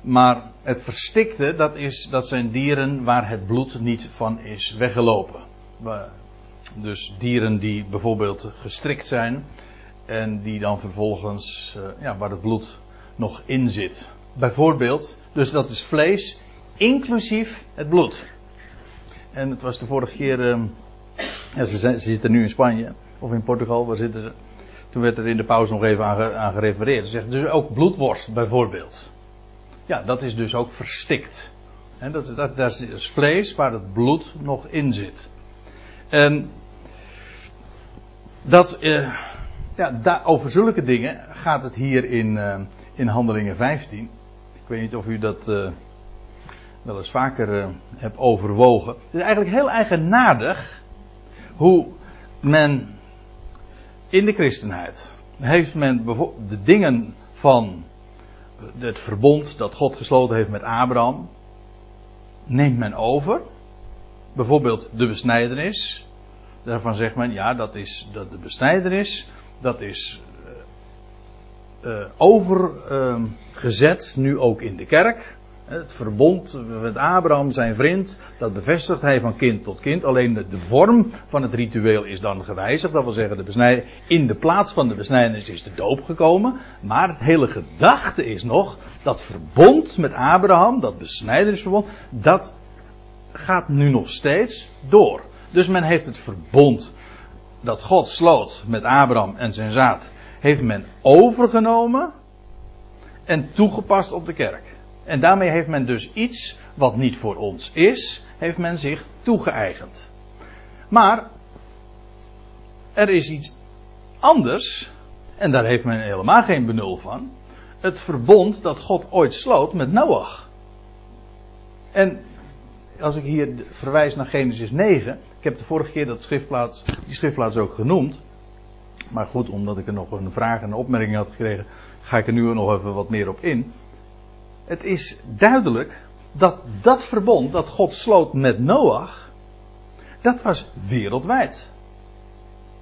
Maar 0.00 0.50
het 0.62 0.82
verstikte, 0.82 1.54
dat, 1.54 1.76
is, 1.76 2.08
dat 2.10 2.28
zijn 2.28 2.50
dieren 2.50 3.04
waar 3.04 3.28
het 3.28 3.46
bloed 3.46 3.80
niet 3.80 4.08
van 4.12 4.40
is 4.40 4.74
weggelopen. 4.74 5.40
Dus 6.74 7.14
dieren 7.18 7.58
die 7.58 7.84
bijvoorbeeld 7.84 8.52
gestrikt 8.60 9.06
zijn 9.06 9.44
en 10.06 10.42
die 10.42 10.60
dan 10.60 10.80
vervolgens, 10.80 11.76
eh, 11.76 12.02
ja, 12.02 12.16
waar 12.16 12.30
het 12.30 12.40
bloed 12.40 12.78
nog 13.16 13.42
in 13.46 13.70
zit. 13.70 14.10
Bijvoorbeeld, 14.32 15.18
dus 15.32 15.50
dat 15.50 15.70
is 15.70 15.82
vlees, 15.82 16.40
inclusief 16.76 17.64
het 17.74 17.88
bloed. 17.88 18.24
En 19.32 19.50
het 19.50 19.62
was 19.62 19.78
de 19.78 19.86
vorige 19.86 20.16
keer, 20.16 20.50
eh, 20.50 20.60
ja, 21.54 21.64
ze, 21.64 21.78
ze 21.78 21.98
zitten 21.98 22.30
nu 22.30 22.42
in 22.42 22.48
Spanje 22.48 22.92
of 23.18 23.32
in 23.32 23.42
Portugal, 23.42 23.86
waar 23.86 23.96
zitten 23.96 24.22
ze? 24.22 24.32
Toen 24.92 25.02
werd 25.02 25.18
er 25.18 25.28
in 25.28 25.36
de 25.36 25.44
pauze 25.44 25.72
nog 25.72 25.84
even 25.84 26.04
aan, 26.04 26.16
ge- 26.16 26.34
aan 26.34 26.52
gerefereerd. 26.52 27.04
Ze 27.04 27.10
zegt 27.10 27.30
dus 27.30 27.50
ook 27.50 27.74
bloedworst 27.74 28.34
bijvoorbeeld. 28.34 29.10
Ja, 29.86 30.02
dat 30.02 30.22
is 30.22 30.34
dus 30.34 30.54
ook 30.54 30.70
verstikt. 30.70 31.50
Dat, 32.10 32.56
dat, 32.56 32.80
is 32.80 33.10
vlees 33.10 33.54
waar 33.54 33.72
het 33.72 33.92
bloed 33.92 34.34
nog 34.40 34.66
in 34.66 34.92
zit. 34.92 35.30
En 36.08 36.50
dat, 38.42 38.78
eh, 38.78 39.14
ja, 39.76 40.20
over 40.24 40.50
zulke 40.50 40.82
dingen 40.82 41.20
gaat 41.30 41.62
het 41.62 41.74
hier 41.74 42.04
in, 42.04 42.36
eh, 42.36 42.60
in 42.94 43.08
Handelingen 43.08 43.56
15. 43.56 44.10
Ik 44.54 44.68
weet 44.68 44.80
niet 44.80 44.96
of 44.96 45.06
u 45.06 45.18
dat 45.18 45.48
eh, 45.48 45.70
wel 46.82 46.96
eens 46.96 47.10
vaker 47.10 47.60
eh, 47.60 47.68
hebt 47.96 48.18
overwogen. 48.18 48.92
Het 48.92 49.14
is 49.14 49.20
eigenlijk 49.20 49.54
heel 49.54 49.70
eigenaardig 49.70 50.82
hoe 51.56 51.86
men 52.40 52.98
in 54.12 54.24
de 54.24 54.32
christenheid 54.32 55.12
heeft 55.40 55.74
men 55.74 56.04
de 56.48 56.62
dingen 56.62 57.14
van 57.32 57.84
het 58.78 58.98
verbond 58.98 59.58
dat 59.58 59.74
God 59.74 59.96
gesloten 59.96 60.36
heeft 60.36 60.48
met 60.48 60.62
Abraham, 60.62 61.28
neemt 62.44 62.78
men 62.78 62.94
over. 62.94 63.40
Bijvoorbeeld 64.32 64.88
de 64.92 65.06
besnijdenis. 65.06 66.06
Daarvan 66.62 66.94
zegt 66.94 67.16
men, 67.16 67.32
ja, 67.32 67.54
dat 67.54 67.74
is 67.74 68.08
dat 68.12 68.30
de 68.30 68.38
besnijdenis, 68.38 69.28
dat 69.60 69.80
is 69.80 70.20
eh, 71.82 71.90
eh, 71.90 72.08
overgezet 72.16 74.14
nu 74.18 74.38
ook 74.38 74.62
in 74.62 74.76
de 74.76 74.86
kerk. 74.86 75.36
Het 75.72 75.92
verbond 75.92 76.58
met 76.80 76.96
Abraham, 76.96 77.50
zijn 77.50 77.74
vriend, 77.74 78.20
dat 78.38 78.52
bevestigt 78.52 79.00
hij 79.00 79.20
van 79.20 79.36
kind 79.36 79.64
tot 79.64 79.80
kind. 79.80 80.04
Alleen 80.04 80.34
de, 80.34 80.58
vorm 80.58 81.10
van 81.26 81.42
het 81.42 81.54
ritueel 81.54 82.04
is 82.04 82.20
dan 82.20 82.44
gewijzigd. 82.44 82.92
Dat 82.92 83.04
wil 83.04 83.12
zeggen, 83.12 83.44
de 83.44 83.84
in 84.06 84.26
de 84.26 84.34
plaats 84.34 84.72
van 84.72 84.88
de 84.88 84.94
besnijdenis 84.94 85.48
is 85.48 85.62
de 85.62 85.74
doop 85.74 86.02
gekomen. 86.02 86.60
Maar 86.80 87.08
het 87.08 87.18
hele 87.18 87.46
gedachte 87.46 88.26
is 88.26 88.42
nog, 88.42 88.78
dat 89.02 89.22
verbond 89.22 89.98
met 89.98 90.12
Abraham, 90.12 90.80
dat 90.80 90.98
besnijdenisverbond, 90.98 91.86
dat 92.10 92.54
gaat 93.32 93.68
nu 93.68 93.90
nog 93.90 94.08
steeds 94.08 94.70
door. 94.88 95.22
Dus 95.50 95.68
men 95.68 95.82
heeft 95.82 96.06
het 96.06 96.18
verbond 96.18 96.94
dat 97.60 97.82
God 97.82 98.06
sloot 98.06 98.64
met 98.66 98.84
Abraham 98.84 99.36
en 99.36 99.52
zijn 99.52 99.70
zaad, 99.70 100.12
heeft 100.40 100.62
men 100.62 100.84
overgenomen 101.02 102.12
en 103.24 103.50
toegepast 103.52 104.12
op 104.12 104.26
de 104.26 104.32
kerk. 104.32 104.71
En 105.04 105.20
daarmee 105.20 105.50
heeft 105.50 105.68
men 105.68 105.86
dus 105.86 106.12
iets 106.12 106.58
wat 106.74 106.96
niet 106.96 107.16
voor 107.16 107.36
ons 107.36 107.72
is, 107.72 108.26
heeft 108.38 108.58
men 108.58 108.78
zich 108.78 109.04
toegeëigend. 109.22 110.10
Maar 110.88 111.30
er 112.92 113.08
is 113.08 113.30
iets 113.30 113.54
anders, 114.20 114.90
en 115.36 115.50
daar 115.50 115.64
heeft 115.64 115.84
men 115.84 116.02
helemaal 116.02 116.42
geen 116.42 116.66
benul 116.66 116.96
van. 116.96 117.30
Het 117.80 118.00
verbond 118.00 118.62
dat 118.62 118.80
God 118.80 119.06
ooit 119.10 119.34
sloot 119.34 119.72
met 119.72 119.92
Noach. 119.92 120.50
En 121.92 122.20
als 123.00 123.16
ik 123.16 123.24
hier 123.24 123.48
verwijs 123.70 124.16
naar 124.16 124.26
Genesis 124.26 124.70
9, 124.70 125.18
ik 125.38 125.44
heb 125.44 125.58
de 125.58 125.64
vorige 125.64 125.90
keer 125.90 126.06
dat 126.06 126.22
schriftplaats, 126.22 126.84
die 126.84 127.14
schriftplaats 127.14 127.56
ook 127.56 127.72
genoemd. 127.72 128.22
Maar 129.10 129.26
goed, 129.26 129.48
omdat 129.48 129.78
ik 129.78 129.86
er 129.86 129.92
nog 129.92 130.10
een 130.10 130.30
vraag 130.30 130.60
en 130.60 130.66
een 130.66 130.74
opmerking 130.74 131.16
had 131.16 131.28
gekregen, 131.28 131.66
ga 132.00 132.18
ik 132.18 132.26
er 132.26 132.32
nu 132.32 132.54
nog 132.54 132.78
even 132.78 132.94
wat 132.94 133.08
meer 133.08 133.28
op 133.28 133.38
in. 133.40 133.72
Het 134.64 134.84
is 134.84 135.20
duidelijk 135.24 136.00
dat 136.32 136.60
dat 136.80 137.04
verbond 137.04 137.52
dat 137.52 137.68
God 137.68 137.92
sloot 137.92 138.32
met 138.32 138.58
Noach, 138.58 139.30
dat 140.20 140.42
was 140.42 140.70
wereldwijd. 140.88 141.68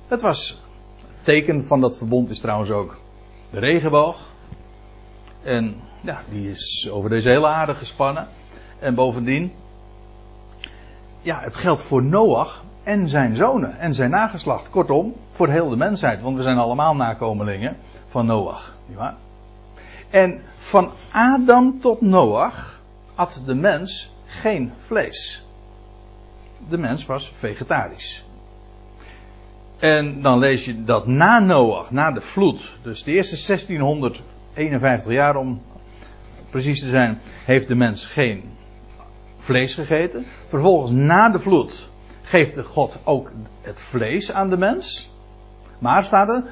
Het 0.09 0.21
was, 0.21 0.63
het 1.01 1.25
teken 1.25 1.65
van 1.65 1.81
dat 1.81 1.99
verbond 1.99 2.31
is 2.31 2.41
trouwens 2.41 2.71
ook 2.71 2.99
de 3.51 3.59
regenboog. 3.59 4.29
En 5.43 5.75
ja, 6.01 6.23
die 6.31 6.51
is 6.51 6.91
over 6.93 7.11
deze 7.11 7.29
hele 7.29 7.47
aarde 7.47 7.75
gespannen. 7.75 8.29
En 8.79 8.95
bovendien, 8.95 9.53
ja, 11.23 11.41
het 11.41 11.57
geldt 11.57 11.83
voor 11.83 12.03
Noach 12.03 12.65
en 12.83 13.09
zijn 13.09 13.35
zonen 13.35 13.79
en 13.79 13.95
zijn 13.95 14.11
nageslacht. 14.11 14.71
Kortom, 14.71 15.15
voor 15.33 15.49
heel 15.49 15.69
de 15.69 15.77
mensheid, 15.77 16.21
want 16.23 16.37
we 16.37 16.43
zijn 16.43 16.59
allemaal 16.59 16.97
nakomelingen 16.97 17.77
van 18.09 18.27
Noach. 18.27 18.75
Nietwaar? 18.87 19.15
En 20.11 20.41
van 20.57 20.93
Adam 21.13 21.81
tot 21.81 22.01
Noach 22.01 22.81
at 23.15 23.43
de 23.47 23.55
mens 23.55 24.15
geen 24.27 24.73
vlees. 24.79 25.45
De 26.69 26.79
mens 26.79 27.07
was 27.07 27.33
vegetarisch. 27.35 28.25
En 29.79 30.23
dan 30.23 30.39
lees 30.39 30.65
je 30.65 30.85
dat 30.85 31.07
na 31.07 31.39
Noach, 31.39 31.91
na 31.91 32.13
de 32.13 32.21
vloed, 32.21 32.71
dus 32.83 33.03
de 33.03 33.13
eerste 33.13 33.47
1651 33.47 35.13
jaar 35.13 35.37
om 35.37 35.63
precies 36.51 36.81
te 36.81 36.89
zijn, 36.89 37.19
heeft 37.45 37.69
de 37.69 37.75
mens 37.75 38.07
geen 38.07 38.43
vlees 39.39 39.75
gegeten. 39.75 40.27
Vervolgens 40.49 40.91
na 40.91 41.29
de 41.29 41.39
vloed 41.39 41.89
geeft 42.23 42.55
de 42.55 42.65
God 42.65 43.01
ook 43.05 43.31
het 43.63 43.81
vlees 43.81 44.33
aan 44.33 44.51
de 44.51 44.57
mens. 44.57 45.11
Maar 45.79 46.05
staat 46.05 46.29
er, 46.29 46.45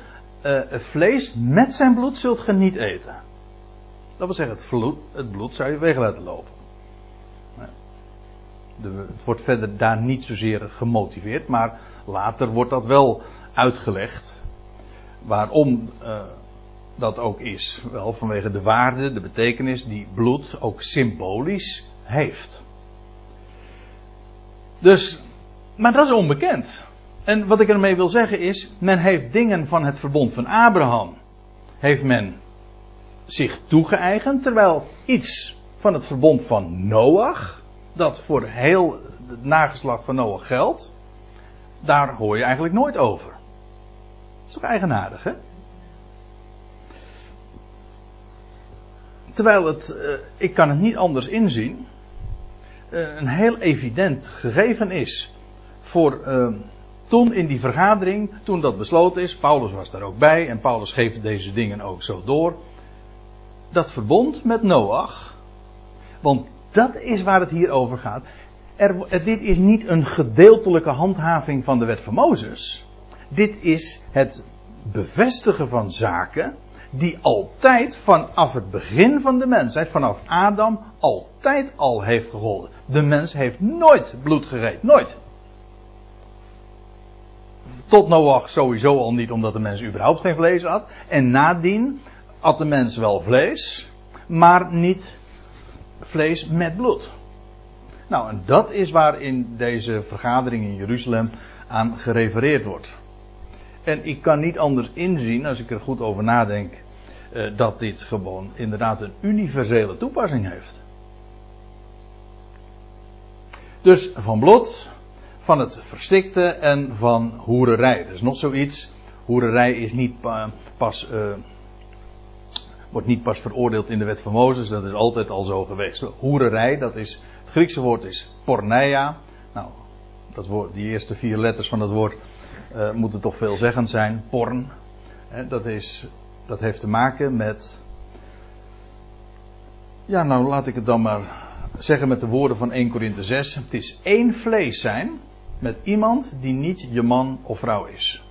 het 0.68 0.82
vlees 0.82 1.34
met 1.36 1.74
zijn 1.74 1.94
bloed 1.94 2.16
zult 2.16 2.40
ge 2.40 2.52
niet 2.52 2.76
eten. 2.76 3.26
Dat 4.18 4.26
wil 4.26 4.34
zeggen, 4.34 4.56
het, 4.56 4.96
het 5.12 5.30
bloed 5.30 5.54
zou 5.54 5.70
je 5.70 5.78
weg 5.78 5.96
laten 5.96 6.22
lopen. 6.22 6.52
Het 8.80 9.24
wordt 9.24 9.40
verder 9.40 9.76
daar 9.76 10.02
niet 10.02 10.24
zozeer 10.24 10.68
gemotiveerd, 10.68 11.48
maar 11.48 11.80
later 12.06 12.48
wordt 12.48 12.70
dat 12.70 12.84
wel 12.84 13.22
uitgelegd. 13.52 14.42
Waarom 15.22 15.88
uh, 16.02 16.20
dat 16.96 17.18
ook 17.18 17.40
is. 17.40 17.82
Wel 17.92 18.12
vanwege 18.12 18.50
de 18.50 18.62
waarde, 18.62 19.12
de 19.12 19.20
betekenis 19.20 19.84
die 19.84 20.06
bloed 20.14 20.60
ook 20.60 20.82
symbolisch 20.82 21.86
heeft. 22.02 22.64
Dus, 24.78 25.22
maar 25.76 25.92
dat 25.92 26.06
is 26.06 26.12
onbekend. 26.12 26.84
En 27.24 27.46
wat 27.46 27.60
ik 27.60 27.68
ermee 27.68 27.96
wil 27.96 28.08
zeggen 28.08 28.40
is, 28.40 28.72
men 28.78 28.98
heeft 28.98 29.32
dingen 29.32 29.66
van 29.66 29.84
het 29.84 29.98
verbond 29.98 30.32
van 30.32 30.46
Abraham, 30.46 31.14
heeft 31.78 32.02
men 32.02 32.34
zich 33.28 33.60
toegeëigend, 33.66 34.42
terwijl 34.42 34.86
iets 35.04 35.56
van 35.78 35.94
het 35.94 36.04
verbond 36.04 36.42
van 36.42 36.86
Noach, 36.86 37.62
dat 37.92 38.20
voor 38.20 38.46
heel 38.46 39.00
het 39.28 39.44
nageslacht 39.44 40.04
van 40.04 40.14
Noach 40.14 40.46
geldt, 40.46 40.94
daar 41.80 42.14
hoor 42.14 42.36
je 42.36 42.44
eigenlijk 42.44 42.74
nooit 42.74 42.96
over. 42.96 43.30
Dat 43.30 44.46
is 44.46 44.52
toch 44.52 44.62
eigenaardig, 44.62 45.24
hè? 45.24 45.32
Terwijl 49.32 49.66
het, 49.66 49.94
uh, 49.96 50.12
ik 50.36 50.54
kan 50.54 50.68
het 50.68 50.78
niet 50.78 50.96
anders 50.96 51.26
inzien, 51.26 51.86
uh, 52.90 53.16
een 53.16 53.28
heel 53.28 53.58
evident 53.58 54.26
gegeven 54.26 54.90
is 54.90 55.32
voor 55.80 56.20
uh, 56.26 56.54
toen 57.06 57.32
in 57.32 57.46
die 57.46 57.60
vergadering, 57.60 58.30
toen 58.42 58.60
dat 58.60 58.78
besloten 58.78 59.22
is, 59.22 59.36
Paulus 59.36 59.72
was 59.72 59.90
daar 59.90 60.02
ook 60.02 60.18
bij 60.18 60.48
en 60.48 60.60
Paulus 60.60 60.92
geeft 60.92 61.22
deze 61.22 61.52
dingen 61.52 61.80
ook 61.80 62.02
zo 62.02 62.22
door, 62.24 62.56
dat 63.72 63.92
verbond 63.92 64.44
met 64.44 64.62
Noach, 64.62 65.36
want 66.20 66.46
dat 66.70 66.96
is 66.96 67.22
waar 67.22 67.40
het 67.40 67.50
hier 67.50 67.70
over 67.70 67.98
gaat. 67.98 68.22
Er, 68.76 69.24
dit 69.24 69.40
is 69.40 69.58
niet 69.58 69.86
een 69.86 70.06
gedeeltelijke 70.06 70.90
handhaving 70.90 71.64
van 71.64 71.78
de 71.78 71.84
wet 71.84 72.00
van 72.00 72.14
Mozes. 72.14 72.86
Dit 73.28 73.62
is 73.62 74.02
het 74.10 74.42
bevestigen 74.92 75.68
van 75.68 75.92
zaken 75.92 76.54
die 76.90 77.18
altijd 77.22 77.96
vanaf 77.96 78.52
het 78.52 78.70
begin 78.70 79.20
van 79.20 79.38
de 79.38 79.46
mensheid, 79.46 79.88
vanaf 79.88 80.18
Adam, 80.26 80.80
altijd 80.98 81.72
al 81.76 82.02
heeft 82.02 82.30
gegolden. 82.30 82.70
De 82.86 83.02
mens 83.02 83.32
heeft 83.32 83.60
nooit 83.60 84.18
bloed 84.22 84.46
gegeten. 84.46 84.78
Nooit. 84.82 85.16
Tot 87.86 88.08
Noach 88.08 88.48
sowieso 88.48 88.98
al 88.98 89.12
niet, 89.12 89.30
omdat 89.30 89.52
de 89.52 89.58
mens 89.58 89.82
überhaupt 89.82 90.20
geen 90.20 90.34
vlees 90.34 90.62
had. 90.62 90.86
En 91.08 91.30
nadien 91.30 92.00
at 92.40 92.58
de 92.58 92.64
mens 92.64 92.96
wel 92.96 93.20
vlees, 93.20 93.88
maar 94.26 94.72
niet 94.72 95.16
vlees 96.00 96.46
met 96.46 96.76
bloed. 96.76 97.10
Nou, 98.08 98.28
en 98.28 98.42
dat 98.44 98.70
is 98.70 98.90
waar 98.90 99.20
in 99.20 99.54
deze 99.56 100.02
vergadering 100.02 100.64
in 100.64 100.76
Jeruzalem 100.76 101.30
aan 101.68 101.98
gerefereerd 101.98 102.64
wordt. 102.64 102.96
En 103.84 104.04
ik 104.04 104.22
kan 104.22 104.40
niet 104.40 104.58
anders 104.58 104.90
inzien, 104.92 105.46
als 105.46 105.60
ik 105.60 105.70
er 105.70 105.80
goed 105.80 106.00
over 106.00 106.24
nadenk, 106.24 106.72
eh, 107.32 107.56
dat 107.56 107.78
dit 107.78 108.00
gewoon 108.00 108.50
inderdaad 108.54 109.02
een 109.02 109.12
universele 109.20 109.96
toepassing 109.96 110.50
heeft. 110.50 110.82
Dus 113.82 114.10
van 114.14 114.40
bloed, 114.40 114.90
van 115.38 115.58
het 115.58 115.78
verstikte 115.82 116.42
en 116.46 116.96
van 116.96 117.32
hoererij. 117.36 118.06
Is 118.12 118.22
nog 118.22 118.36
zoiets. 118.36 118.92
Hoererij 119.24 119.72
is 119.72 119.92
niet 119.92 120.14
pas, 120.76 121.08
uh, 121.12 121.32
wordt 122.90 123.06
niet 123.06 123.22
pas 123.22 123.38
veroordeeld 123.38 123.90
in 123.90 123.98
de 123.98 124.04
wet 124.04 124.20
van 124.20 124.32
Mozes, 124.32 124.68
dat 124.68 124.84
is 124.84 124.92
altijd 124.92 125.30
al 125.30 125.42
zo 125.42 125.64
geweest. 125.64 126.04
Hoererij, 126.18 126.78
dat 126.78 126.96
is, 126.96 127.22
het 127.40 127.50
Griekse 127.50 127.80
woord 127.80 128.04
is 128.04 128.30
porneia. 128.44 129.16
Nou, 129.54 129.68
dat 130.34 130.46
woord, 130.46 130.74
die 130.74 130.88
eerste 130.88 131.14
vier 131.14 131.38
letters 131.38 131.68
van 131.68 131.78
dat 131.78 131.90
woord 131.90 132.16
uh, 132.74 132.92
moeten 132.92 133.20
toch 133.20 133.36
veelzeggend 133.36 133.90
zijn. 133.90 134.24
Porn. 134.30 134.68
dat, 135.48 135.66
is, 135.66 136.06
dat 136.46 136.60
heeft 136.60 136.80
te 136.80 136.88
maken 136.88 137.36
met. 137.36 137.80
Ja, 140.04 140.22
nou 140.22 140.46
laat 140.46 140.66
ik 140.66 140.74
het 140.74 140.86
dan 140.86 141.02
maar 141.02 141.46
zeggen 141.78 142.08
met 142.08 142.20
de 142.20 142.26
woorden 142.26 142.56
van 142.56 142.72
1 142.72 142.90
Korinthe 142.90 143.24
6. 143.24 143.54
Het 143.54 143.74
is 143.74 144.00
één 144.02 144.34
vlees 144.34 144.80
zijn 144.80 145.20
met 145.58 145.80
iemand 145.82 146.36
die 146.40 146.52
niet 146.52 146.88
je 146.90 147.02
man 147.02 147.38
of 147.42 147.58
vrouw 147.58 147.84
is. 147.84 148.22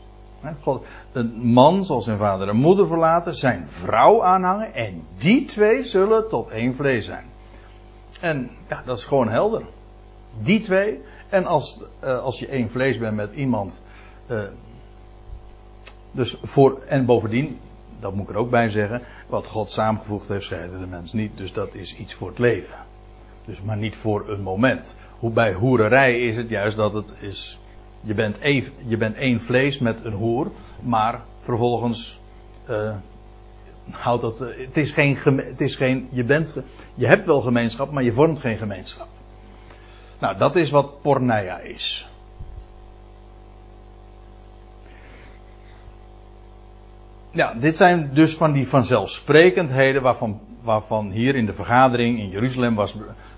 God, 0.62 0.86
een 1.17 1.41
man 1.41 1.84
zal 1.84 2.01
zijn 2.01 2.17
vader 2.17 2.47
en 2.47 2.56
moeder 2.56 2.88
verlaten, 2.88 3.36
zijn 3.36 3.67
vrouw 3.67 4.23
aanhangen 4.23 4.73
en 4.73 5.03
die 5.17 5.45
twee 5.45 5.84
zullen 5.84 6.30
tot 6.30 6.49
één 6.49 6.75
vlees 6.75 7.06
zijn. 7.06 7.25
En 8.21 8.49
ja, 8.69 8.82
dat 8.86 8.97
is 8.97 9.06
gewoon 9.06 9.30
helder. 9.30 9.63
Die 10.41 10.60
twee. 10.60 11.01
En 11.30 11.45
als, 11.45 11.84
uh, 12.03 12.19
als 12.19 12.39
je 12.39 12.47
één 12.47 12.69
vlees 12.69 12.97
bent 12.97 13.15
met 13.15 13.34
iemand. 13.34 13.82
Uh, 14.32 14.41
dus 16.12 16.38
voor, 16.41 16.82
en 16.82 17.06
bovendien, 17.06 17.60
dat 17.99 18.13
moet 18.13 18.30
ik 18.30 18.36
er 18.36 18.41
ook 18.41 18.49
bij 18.49 18.69
zeggen. 18.69 19.01
Wat 19.27 19.47
God 19.47 19.69
samengevoegd 19.69 20.27
heeft, 20.27 20.45
scheiden 20.45 20.80
de 20.80 20.88
mens 20.88 21.13
niet. 21.13 21.38
Dus 21.38 21.53
dat 21.53 21.73
is 21.73 21.95
iets 21.95 22.13
voor 22.13 22.27
het 22.27 22.39
leven. 22.39 22.75
Dus 23.45 23.62
maar 23.62 23.77
niet 23.77 23.95
voor 23.95 24.30
een 24.30 24.41
moment. 24.41 24.95
Hoe 25.19 25.32
bij 25.32 25.53
hoererij 25.53 26.19
is 26.19 26.38
het 26.38 26.49
juist 26.49 26.77
dat 26.77 26.93
het 26.93 27.13
is. 27.19 27.60
Je 28.01 28.13
bent, 28.13 28.38
één, 28.38 28.65
je 28.88 28.97
bent 28.97 29.15
één 29.15 29.41
vlees 29.41 29.79
met 29.79 30.05
een 30.05 30.13
hoer, 30.13 30.51
maar 30.81 31.21
vervolgens 31.41 32.19
uh, 32.69 32.95
houdt 33.89 34.21
dat. 34.21 34.41
Uh, 34.41 34.47
het 34.65 34.77
is 34.77 34.91
geen, 34.91 35.17
het 35.25 35.62
is 35.62 35.75
geen. 35.75 36.07
Je, 36.12 36.23
bent, 36.23 36.55
je 36.93 37.07
hebt 37.07 37.25
wel 37.25 37.41
gemeenschap, 37.41 37.91
maar 37.91 38.03
je 38.03 38.13
vormt 38.13 38.39
geen 38.39 38.57
gemeenschap. 38.57 39.07
Nou, 40.19 40.38
dat 40.38 40.55
is 40.55 40.69
wat 40.69 41.01
porneia 41.01 41.60
is. 41.60 42.07
Ja, 47.38 47.54
dit 47.54 47.78
zijn 47.78 48.10
dus 48.13 48.36
van 48.36 48.52
die 48.52 48.67
vanzelfsprekendheden 48.67 50.02
waarvan, 50.02 50.39
waarvan 50.63 51.12
hier 51.12 51.36
in 51.36 51.45
de 51.45 51.54
vergadering 51.54 52.19
in 52.19 52.30
Jeruzalem 52.30 52.76
was 52.76 52.95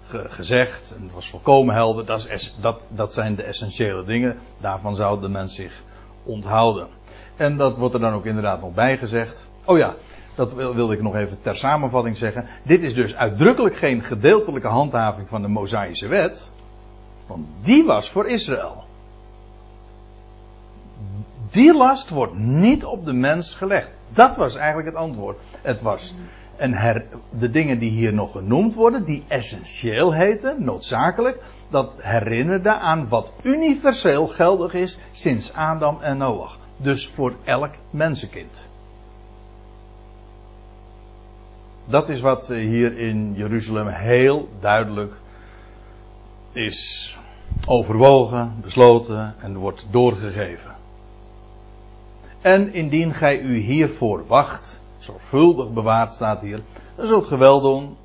gezegd, 0.08 0.94
en 0.98 1.04
het 1.04 1.14
was 1.14 1.30
volkomen 1.30 1.76
helder, 1.76 2.06
dat, 2.06 2.54
dat, 2.62 2.88
dat 2.90 3.14
zijn 3.14 3.36
de 3.36 3.44
essentiële 3.44 4.06
dingen, 4.06 4.38
daarvan 4.62 4.96
zou 4.96 5.22
de 5.22 5.28
mens 5.28 5.56
zich 5.56 5.82
onthouden. 6.24 6.88
En 7.36 7.58
dat 7.58 7.78
wordt 7.78 7.94
er 7.94 8.00
dan 8.00 8.14
ook 8.14 8.26
inderdaad 8.26 8.62
nog 8.62 8.74
bij 8.74 8.98
gezegd. 8.98 9.48
Oh 9.66 9.78
ja, 9.78 9.96
dat 10.36 10.54
wilde 10.54 10.94
ik 10.94 11.02
nog 11.02 11.16
even 11.16 11.42
ter 11.42 11.56
samenvatting 11.56 12.18
zeggen. 12.18 12.46
Dit 12.64 12.84
is 12.84 12.94
dus 12.94 13.16
uitdrukkelijk 13.16 13.76
geen 13.76 14.04
gedeeltelijke 14.04 14.68
handhaving 14.68 15.28
van 15.28 15.42
de 15.42 15.48
Mosaïsche 15.48 16.08
wet, 16.08 16.50
want 17.28 17.48
die 17.62 17.86
was 17.86 18.10
voor 18.10 18.28
Israël. 18.28 18.88
Die 21.50 21.74
last 21.74 22.10
wordt 22.10 22.38
niet 22.38 22.86
op 22.86 23.06
de 23.06 23.14
mens 23.14 23.56
gelegd. 23.56 23.90
Dat 24.10 24.36
was 24.36 24.56
eigenlijk 24.56 24.88
het 24.88 24.98
antwoord. 24.98 25.38
Het 25.62 25.82
was 25.82 26.16
her, 26.58 27.06
de 27.40 27.50
dingen 27.50 27.80
die 27.80 27.90
hier 27.92 28.14
nog 28.14 28.32
genoemd 28.32 28.74
worden, 28.74 29.06
die 29.06 29.24
essentieel 29.28 30.14
heten, 30.14 30.64
noodzakelijk, 30.64 31.44
dat 31.70 31.98
herinnerde 32.02 32.74
aan 32.74 33.08
wat 33.08 33.32
universeel 33.42 34.28
geldig 34.28 34.74
is 34.74 35.00
sinds 35.12 35.54
Adam 35.54 36.02
en 36.02 36.18
Noach. 36.18 36.58
Dus 36.78 37.08
voor 37.08 37.34
elk 37.44 37.72
mensenkind. 37.90 38.68
Dat 41.86 42.10
is 42.10 42.22
wat 42.22 42.48
hier 42.48 42.98
in 42.98 43.34
Jeruzalem 43.34 43.88
heel 43.88 44.50
duidelijk 44.60 45.14
is 46.52 47.18
overwogen, 47.66 48.54
besloten 48.62 49.36
en 49.42 49.56
wordt 49.58 49.86
doorgegeven. 49.92 50.79
En 52.42 52.74
indien 52.74 53.14
gij 53.14 53.40
u 53.40 53.58
hiervoor 53.58 54.28
wacht, 54.28 54.80
zorgvuldig 54.98 55.74
bewaard 55.74 56.14
staat 56.14 56.42
hier, 56.42 56.62
dan 56.96 57.08
zult 57.08 57.26
ge 57.26 57.38
wel 57.38 57.62
doen. 57.62 57.98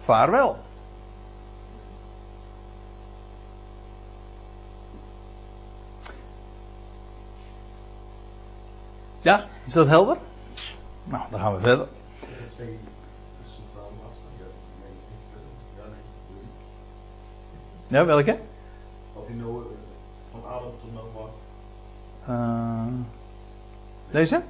Vaarwel. 0.00 0.56
Ja, 9.20 9.46
is 9.66 9.72
dat 9.72 9.86
helder? 9.86 10.16
Nou, 11.04 11.22
dan 11.30 11.40
gaan 11.40 11.54
we 11.54 11.60
verder. 11.60 11.88
Ja, 17.86 18.04
welke? 18.04 18.38
Nou, 19.28 19.62
eh, 19.62 19.68
van 20.30 20.44
Adam 20.44 20.72
tot 20.80 21.20
eh 22.26 23.19
deze? 24.10 24.42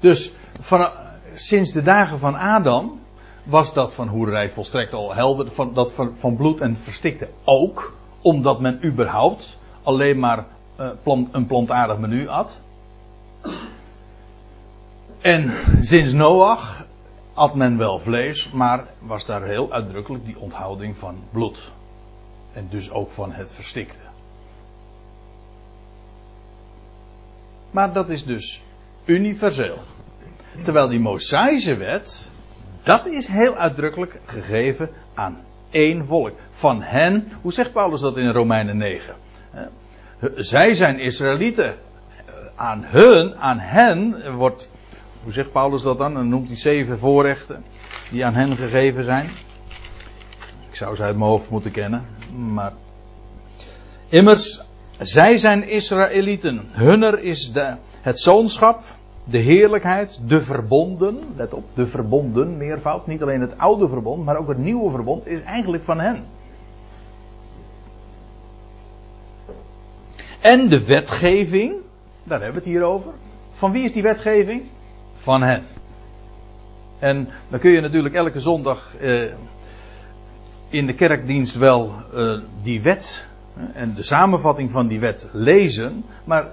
Dus 0.00 0.32
van, 0.60 0.88
sinds 1.34 1.72
de 1.72 1.82
dagen 1.82 2.18
van 2.18 2.34
Adam 2.34 3.00
was 3.42 3.74
dat 3.74 3.94
van 3.94 4.08
hoerij 4.08 4.50
volstrekt 4.50 4.92
al 4.92 5.14
helder. 5.14 5.52
Van, 5.52 5.74
dat 5.74 5.92
van, 5.92 6.12
van 6.16 6.36
bloed 6.36 6.60
en 6.60 6.76
verstikte 6.76 7.28
ook. 7.44 7.96
Omdat 8.22 8.60
men 8.60 8.84
überhaupt 8.84 9.58
alleen 9.82 10.18
maar 10.18 10.46
uh, 10.80 10.90
plant, 11.02 11.34
een 11.34 11.46
plantaardig 11.46 11.98
menu 11.98 12.28
at. 12.28 12.60
En 15.20 15.52
sinds 15.80 16.12
Noach 16.12 16.86
at 17.34 17.54
men 17.54 17.78
wel 17.78 17.98
vlees, 17.98 18.50
maar 18.50 18.84
was 18.98 19.26
daar 19.26 19.42
heel 19.42 19.72
uitdrukkelijk 19.72 20.24
die 20.24 20.38
onthouding 20.38 20.96
van 20.96 21.16
bloed. 21.30 21.70
En 22.54 22.68
dus 22.70 22.90
ook 22.90 23.10
van 23.10 23.32
het 23.32 23.52
verstikte. 23.52 23.98
Maar 27.70 27.92
dat 27.92 28.10
is 28.10 28.24
dus 28.24 28.62
universeel. 29.04 29.78
Terwijl 30.62 30.88
die 30.88 31.00
Mosaïsche 31.00 31.76
wet, 31.76 32.30
dat 32.82 33.06
is 33.06 33.26
heel 33.26 33.54
uitdrukkelijk 33.54 34.20
gegeven 34.24 34.90
aan 35.14 35.40
één 35.70 36.06
volk. 36.06 36.32
Van 36.50 36.82
hen, 36.82 37.32
hoe 37.40 37.52
zegt 37.52 37.72
Paulus 37.72 38.00
dat 38.00 38.16
in 38.16 38.30
Romeinen 38.30 38.76
9? 38.76 39.14
Zij 40.34 40.72
zijn 40.72 40.98
Israëlieten. 40.98 41.74
Aan 42.56 42.84
hun, 42.84 43.36
aan 43.36 43.58
hen 43.58 44.32
wordt, 44.36 44.70
hoe 45.22 45.32
zegt 45.32 45.52
Paulus 45.52 45.82
dat 45.82 45.98
dan? 45.98 46.14
Dan 46.14 46.28
noemt 46.28 46.48
hij 46.48 46.56
zeven 46.56 46.98
voorrechten 46.98 47.64
die 48.10 48.24
aan 48.24 48.34
hen 48.34 48.56
gegeven 48.56 49.04
zijn. 49.04 49.28
Ik 50.68 50.74
zou 50.74 50.96
ze 50.96 51.02
uit 51.02 51.16
mijn 51.16 51.30
hoofd 51.30 51.50
moeten 51.50 51.70
kennen, 51.70 52.04
maar. 52.34 52.72
Immers, 54.08 54.62
zij 54.98 55.38
zijn 55.38 55.68
Israëlieten. 55.68 56.68
Hunner 56.72 57.18
is 57.18 57.52
de, 57.52 57.76
het 58.00 58.20
zoonschap, 58.20 58.82
de 59.24 59.38
heerlijkheid, 59.38 60.20
de 60.26 60.40
verbonden. 60.40 61.18
Let 61.36 61.54
op, 61.54 61.64
de 61.74 61.86
verbonden, 61.86 62.56
meervoud. 62.56 63.06
Niet 63.06 63.22
alleen 63.22 63.40
het 63.40 63.58
oude 63.58 63.88
verbond, 63.88 64.24
maar 64.24 64.36
ook 64.36 64.48
het 64.48 64.58
nieuwe 64.58 64.90
verbond 64.90 65.26
is 65.26 65.42
eigenlijk 65.42 65.82
van 65.82 66.00
hen. 66.00 66.24
En 70.40 70.68
de 70.68 70.84
wetgeving, 70.84 71.74
daar 72.24 72.40
hebben 72.40 72.62
we 72.62 72.68
het 72.68 72.76
hier 72.76 72.82
over. 72.82 73.12
Van 73.52 73.72
wie 73.72 73.84
is 73.84 73.92
die 73.92 74.02
wetgeving? 74.02 74.62
Van 75.14 75.42
hen. 75.42 75.64
En 76.98 77.28
dan 77.48 77.60
kun 77.60 77.72
je 77.72 77.80
natuurlijk 77.80 78.14
elke 78.14 78.40
zondag 78.40 78.96
eh, 78.96 79.32
in 80.74 80.86
de 80.86 80.94
kerkdienst 80.94 81.56
wel 81.56 81.92
uh, 82.14 82.40
die 82.62 82.82
wet 82.82 83.26
eh, 83.56 83.62
en 83.74 83.94
de 83.94 84.02
samenvatting 84.02 84.70
van 84.70 84.88
die 84.88 85.00
wet 85.00 85.28
lezen, 85.32 86.04
maar 86.24 86.46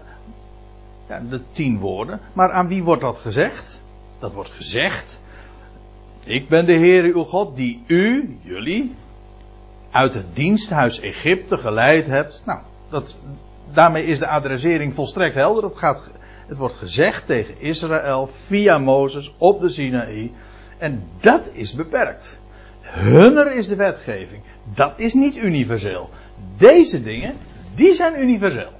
ja, 1.07 1.19
de 1.29 1.41
tien 1.51 1.79
woorden. 1.79 2.19
Maar 2.33 2.51
aan 2.51 2.67
wie 2.67 2.83
wordt 2.83 3.01
dat 3.01 3.17
gezegd? 3.17 3.83
Dat 4.19 4.33
wordt 4.33 4.51
gezegd. 4.51 5.21
Ik 6.23 6.49
ben 6.49 6.65
de 6.65 6.77
Heer 6.77 7.03
uw 7.03 7.23
God 7.23 7.55
die 7.55 7.83
u, 7.87 8.37
jullie, 8.41 8.95
uit 9.91 10.13
het 10.13 10.35
diensthuis 10.35 10.99
Egypte 10.99 11.57
geleid 11.57 12.05
hebt. 12.05 12.41
Nou, 12.45 12.59
dat, 12.89 13.19
daarmee 13.73 14.05
is 14.05 14.19
de 14.19 14.27
adressering 14.27 14.93
volstrekt 14.93 15.35
helder. 15.35 15.63
Het, 15.63 15.77
gaat, 15.77 16.11
het 16.47 16.57
wordt 16.57 16.75
gezegd 16.75 17.25
tegen 17.25 17.61
Israël 17.61 18.27
via 18.27 18.77
Mozes 18.77 19.33
op 19.37 19.59
de 19.59 19.69
Sinaï. 19.69 20.31
En 20.77 21.03
dat 21.21 21.51
is 21.53 21.73
beperkt. 21.73 22.40
Hunner 22.91 23.55
is 23.55 23.67
de 23.67 23.75
wetgeving. 23.75 24.41
Dat 24.75 24.99
is 24.99 25.13
niet 25.13 25.35
universeel. 25.35 26.09
Deze 26.57 27.03
dingen, 27.03 27.35
die 27.75 27.93
zijn 27.93 28.21
universeel. 28.21 28.71